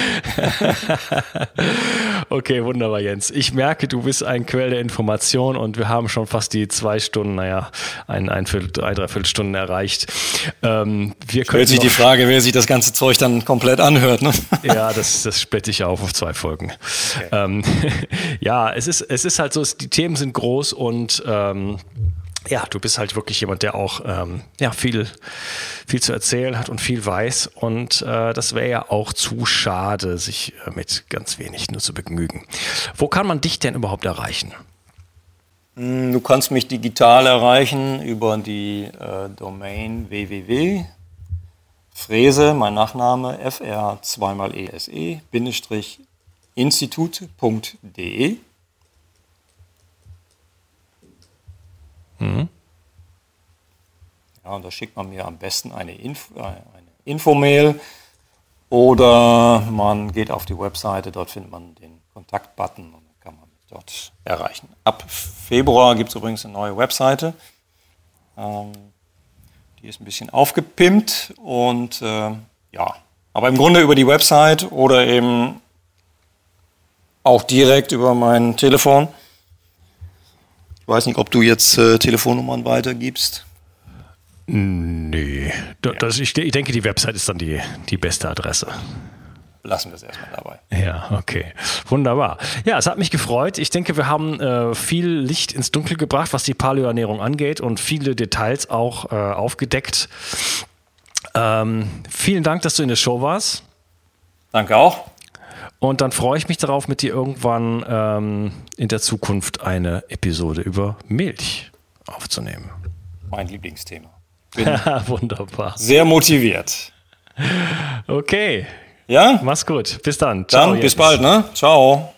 okay, 2.30 2.64
wunderbar, 2.64 3.00
Jens. 3.00 3.30
Ich 3.30 3.54
merke, 3.54 3.88
du 3.88 4.02
bist 4.04 4.24
ein 4.24 4.46
Quell 4.46 4.70
der 4.72 4.80
Information 4.80 5.58
und 5.58 5.78
wir 5.78 5.90
haben 5.90 6.10
schon 6.10 6.28
fast 6.28 6.54
die 6.54 6.68
zwei 6.68 7.00
Stunden, 7.00 7.36
naja, 7.36 7.72
ein, 8.08 8.30
ein, 8.30 8.48
Viertel, 8.48 8.72
drei, 8.72 8.94
dreiviertel 8.94 9.28
Stunden 9.28 9.56
erreicht. 9.56 10.08
Ähm, 10.64 11.14
wir 11.28 11.46
Stellt 11.46 11.68
sich 11.68 11.80
die 11.80 11.90
Frage, 11.90 12.28
wer 12.28 12.42
sich 12.42 12.52
das 12.52 12.68
ganze 12.68 12.94
Zeug 12.94 13.18
dann 13.18 13.46
komplett 13.46 13.80
anhört. 13.80 14.22
Ne? 14.22 14.32
ja, 14.64 14.94
das, 14.94 15.24
das 15.24 15.42
splitte 15.42 15.72
ich 15.72 15.84
auf 15.84 16.02
auf 16.02 16.14
zwei 16.14 16.34
Folgen. 16.34 16.72
Okay. 17.16 17.28
Ähm, 17.32 17.64
ja, 18.40 18.72
es 18.74 18.88
ist, 18.88 19.02
es 19.02 19.26
ist 19.26 19.40
halt 19.40 19.54
so, 19.54 19.64
die 19.64 19.90
Themen 19.90 20.16
sind 20.16 20.34
groß 20.34 20.74
und 20.74 21.24
ähm, 21.26 21.78
ja, 22.50 22.66
du 22.70 22.80
bist 22.80 22.98
halt 22.98 23.16
wirklich 23.16 23.40
jemand, 23.42 23.64
der 23.64 23.76
auch 23.76 24.02
ähm, 24.06 24.42
ja, 24.60 24.72
viel, 24.72 25.08
viel 25.86 26.02
zu 26.02 26.14
erzählen 26.14 26.58
hat 26.58 26.70
und 26.70 26.82
viel 26.82 27.06
weiß. 27.06 27.48
Und 27.56 28.02
äh, 28.02 28.34
das 28.34 28.56
wäre 28.56 28.70
ja 28.70 28.90
auch 28.90 29.14
zu 29.14 29.46
schade, 29.46 30.18
sich 30.18 30.54
äh, 30.66 30.72
mit 30.72 31.06
ganz 31.10 31.40
wenig 31.40 31.70
nur 31.72 31.82
zu 31.82 31.94
begnügen. 31.94 32.46
Wo 32.96 33.08
kann 33.08 33.28
man 33.28 33.42
dich 33.42 33.60
denn 33.60 33.76
überhaupt 33.76 34.06
erreichen? 34.06 34.54
Hm, 35.76 36.12
du 36.12 36.20
kannst 36.20 36.52
mich 36.52 36.68
digital 36.68 37.28
erreichen 37.28 38.02
über 38.02 38.38
die 38.38 38.86
äh, 38.86 39.30
Domain 39.36 40.10
www. 40.10 40.86
Frese, 41.94 42.54
mein 42.54 42.76
Nachname, 42.76 43.40
fr 43.52 43.98
2 44.02 44.34
mal 44.36 44.56
ese, 44.56 45.22
Bindestrich, 45.32 46.00
institut.de. 46.54 48.38
Ja, 54.48 54.54
und 54.54 54.64
da 54.64 54.72
schickt 54.72 54.96
man 54.96 55.10
mir 55.10 55.26
am 55.26 55.38
besten 55.38 55.74
eine, 55.74 55.94
Info, 55.94 56.34
äh, 56.36 56.44
eine 56.44 56.88
Infomail 57.04 57.78
oder 58.70 59.60
man 59.70 60.14
geht 60.14 60.32
auf 60.32 60.46
die 60.46 60.58
Webseite, 60.58 61.12
dort 61.12 61.32
findet 61.32 61.52
man 61.52 61.76
den 61.76 62.00
Kontaktbutton 62.14 62.86
und 62.86 62.94
dann 62.94 63.20
kann 63.20 63.36
man 63.36 63.50
mich 63.50 63.66
dort 63.70 64.14
erreichen. 64.24 64.70
Ab 64.86 65.04
Februar 65.06 65.96
gibt 65.96 66.10
es 66.10 66.16
übrigens 66.16 66.46
eine 66.46 66.54
neue 66.54 66.78
Webseite. 66.78 67.34
Ähm, 68.38 68.72
die 69.82 69.90
ist 69.90 70.00
ein 70.00 70.06
bisschen 70.06 70.30
aufgepimpt 70.30 71.34
und 71.44 72.02
äh, 72.02 72.32
ja, 72.72 72.96
aber 73.34 73.50
im 73.50 73.58
Grunde 73.58 73.82
über 73.82 73.96
die 73.96 74.08
Website 74.08 74.72
oder 74.72 75.06
eben 75.06 75.60
auch 77.24 77.44
direkt 77.44 77.92
über 77.92 78.16
mein 78.16 78.56
Telefon 78.56 79.10
ich 80.88 80.94
weiß 80.94 81.06
nicht, 81.08 81.18
ob 81.18 81.30
du 81.32 81.42
jetzt 81.42 81.78
äh, 81.78 82.00
Telefonnummern 82.00 82.64
weitergibst. 82.64 83.46
Nee, 84.50 85.52
das, 85.82 86.20
ich, 86.20 86.38
ich, 86.38 86.52
denke, 86.52 86.72
die 86.72 86.86
Website 86.86 87.16
ist 87.16 87.28
dann 87.28 87.38
die, 87.38 87.60
die 87.90 87.98
beste 87.98 88.30
Adresse. 88.30 88.68
Lassen 89.64 89.92
wir 89.92 89.96
es 89.96 90.04
erstmal 90.04 90.30
dabei. 90.34 90.60
Ja, 90.72 91.10
okay. 91.12 91.52
Wunderbar. 91.88 92.38
Ja, 92.64 92.78
es 92.78 92.88
hat 92.88 92.98
mich 92.98 93.12
gefreut. 93.12 93.58
Ich 93.58 93.70
denke, 93.70 93.98
wir 93.98 94.08
haben 94.08 94.40
äh, 94.40 94.74
viel 94.74 95.10
Licht 95.10 95.52
ins 95.52 95.72
Dunkel 95.72 95.98
gebracht, 95.98 96.32
was 96.32 96.44
die 96.44 96.54
Paleoernährung 96.54 97.20
angeht 97.20 97.60
und 97.60 97.82
viele 97.82 98.16
Details 98.16 98.70
auch 98.70 99.12
äh, 99.12 99.16
aufgedeckt. 99.16 100.08
Ähm, 101.36 101.90
vielen 102.10 102.44
Dank, 102.44 102.62
dass 102.62 102.78
du 102.78 102.84
in 102.84 102.90
der 102.90 102.96
Show 102.96 103.22
warst. 103.22 103.64
Danke 104.54 104.78
auch. 104.78 105.12
Und 105.80 106.00
dann 106.00 106.14
freue 106.14 106.38
ich 106.38 106.48
mich 106.48 106.58
darauf, 106.58 106.88
mit 106.88 107.02
dir 107.02 107.14
irgendwann 107.14 107.86
ähm, 107.88 108.52
in 108.78 108.88
der 108.88 109.02
Zukunft 109.02 109.62
eine 109.62 110.10
Episode 110.10 110.62
über 110.62 110.96
Milch 111.08 111.72
aufzunehmen. 112.06 112.70
Mein 113.30 113.50
Lieblingsthema. 113.50 114.17
Wunderbar. 115.08 115.74
Sehr 115.78 116.06
motiviert. 116.06 116.92
Okay. 118.08 118.66
Ja? 119.08 119.40
Mach's 119.44 119.66
gut. 119.66 120.00
Bis 120.04 120.18
dann. 120.18 120.48
Ciao. 120.48 120.72
Dann 120.72 120.80
bis 120.80 120.96
bald, 120.96 121.22
ne? 121.22 121.46
Ciao. 121.54 122.14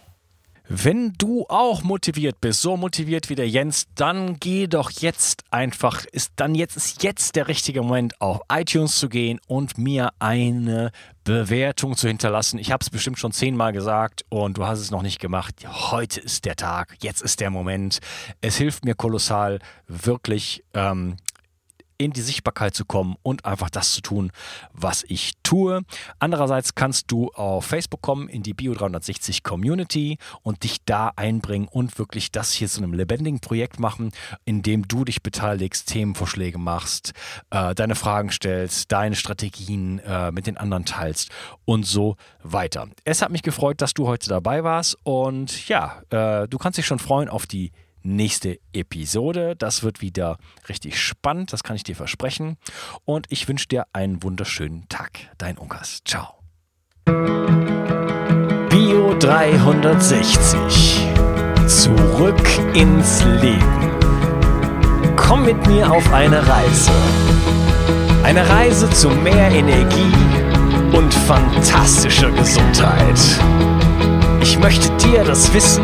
Wenn 0.72 1.14
du 1.18 1.48
auch 1.50 1.82
motiviert 1.82 2.40
bist, 2.42 2.62
so 2.62 2.78
motiviert 2.78 3.28
wie 3.30 3.34
der 3.34 3.50
Jens, 3.50 3.88
dann 3.96 4.40
geh 4.40 4.68
doch 4.68 4.92
jetzt 4.92 5.44
einfach, 5.50 6.06
ist 6.12 6.34
dann 6.36 6.54
jetzt 6.54 6.78
ist 6.78 7.02
jetzt 7.02 7.36
der 7.36 7.48
richtige 7.48 7.82
Moment, 7.82 8.22
auf 8.22 8.42
iTunes 8.54 9.00
zu 9.00 9.10
gehen 9.10 9.40
und 9.48 9.80
mir 9.80 10.12
eine 10.20 10.92
Bewertung 11.24 11.98
zu 11.98 12.08
hinterlassen. 12.08 12.60
Ich 12.60 12.72
habe 12.72 12.84
es 12.84 12.92
bestimmt 12.92 13.18
schon 13.18 13.32
zehnmal 13.32 13.74
gesagt 13.74 14.26
und 14.30 14.60
du 14.60 14.68
hast 14.68 14.80
es 14.80 14.92
noch 14.92 15.02
nicht 15.02 15.20
gemacht. 15.20 15.56
Heute 15.66 16.20
ist 16.20 16.46
der 16.46 16.56
Tag, 16.56 16.98
jetzt 17.02 17.24
ist 17.24 17.40
der 17.40 17.50
Moment. 17.50 17.98
Es 18.42 18.58
hilft 18.58 18.86
mir 18.86 18.94
kolossal, 18.94 19.58
wirklich 19.88 20.64
ähm, 20.76 21.18
in 22.00 22.12
die 22.12 22.22
Sichtbarkeit 22.22 22.74
zu 22.74 22.86
kommen 22.86 23.16
und 23.22 23.46
einfach 23.46 23.70
das 23.70 23.94
zu 23.94 24.02
tun, 24.02 24.32
was 24.74 25.04
ich 25.08 25.34
tue. 25.44 25.82
Andererseits 26.18 26.74
kannst 26.74 27.12
du 27.12 27.28
auf 27.34 27.66
Facebook 27.66 28.02
kommen, 28.02 28.30
in 28.30 28.42
die 28.42 28.54
Bio360 28.54 29.44
Community 29.44 30.18
und 30.42 30.64
dich 30.64 30.78
da 30.86 31.12
einbringen 31.18 31.68
und 31.68 32.00
wirklich 32.00 32.32
das 32.32 32.54
hier 32.54 32.70
zu 32.70 32.82
einem 32.82 32.94
lebendigen 32.94 33.42
Projekt 33.42 33.80
machen, 33.80 34.12
in 34.46 34.64
dem 34.64 34.88
du 34.88 35.04
dich 35.04 35.22
beteiligst, 35.22 35.90
Themenvorschläge 35.90 36.58
machst, 36.58 37.12
äh, 37.50 37.76
deine 37.76 37.96
Fragen 37.96 38.32
stellst, 38.32 38.92
deine 38.92 39.16
Strategien 39.16 40.00
äh, 40.00 40.32
mit 40.32 40.48
den 40.48 40.58
anderen 40.58 40.86
teilst 40.86 41.30
und 41.66 41.86
so 41.86 42.16
weiter. 42.42 42.88
Es 43.04 43.22
hat 43.22 43.30
mich 43.30 43.44
gefreut, 43.44 43.82
dass 43.82 43.94
du 43.94 44.08
heute 44.08 44.30
dabei 44.30 44.64
warst 44.64 44.98
und 45.04 45.68
ja, 45.68 46.02
äh, 46.12 46.48
du 46.48 46.58
kannst 46.58 46.78
dich 46.78 46.86
schon 46.86 47.00
freuen 47.00 47.28
auf 47.28 47.46
die 47.46 47.72
nächste 48.04 48.60
Episode. 48.74 49.56
Das 49.56 49.84
wird 49.84 50.02
wieder 50.02 50.38
richtig 50.68 51.00
spannend, 51.00 51.54
das 51.54 51.64
kann 51.64 51.76
ich 51.76 51.84
dir 51.84 51.96
versprechen. 51.96 52.58
Und 53.06 53.28
ich 53.30 53.48
wünsche 53.48 53.68
dir 53.68 53.86
einen 53.94 54.24
wunderschönen 54.24 54.88
Tag. 54.90 55.20
Dein 55.38 55.58
Unkas. 55.58 56.02
Ciao. 56.06 56.40
Bio 58.70 59.16
360. 59.20 61.08
Zurück 61.68 62.48
ins 62.74 63.24
Leben. 63.42 63.90
Komm 65.16 65.46
mit 65.46 65.68
mir 65.68 65.92
auf 65.92 66.12
eine 66.12 66.48
Reise. 66.48 66.92
Eine 68.24 68.48
Reise 68.50 68.90
zu 68.90 69.10
mehr 69.10 69.52
Energie 69.52 70.14
und 70.94 71.14
fantastischer 71.14 72.32
Gesundheit. 72.32 73.20
Ich 74.42 74.58
möchte 74.58 74.90
dir 74.98 75.24
das 75.24 75.54
Wissen 75.54 75.84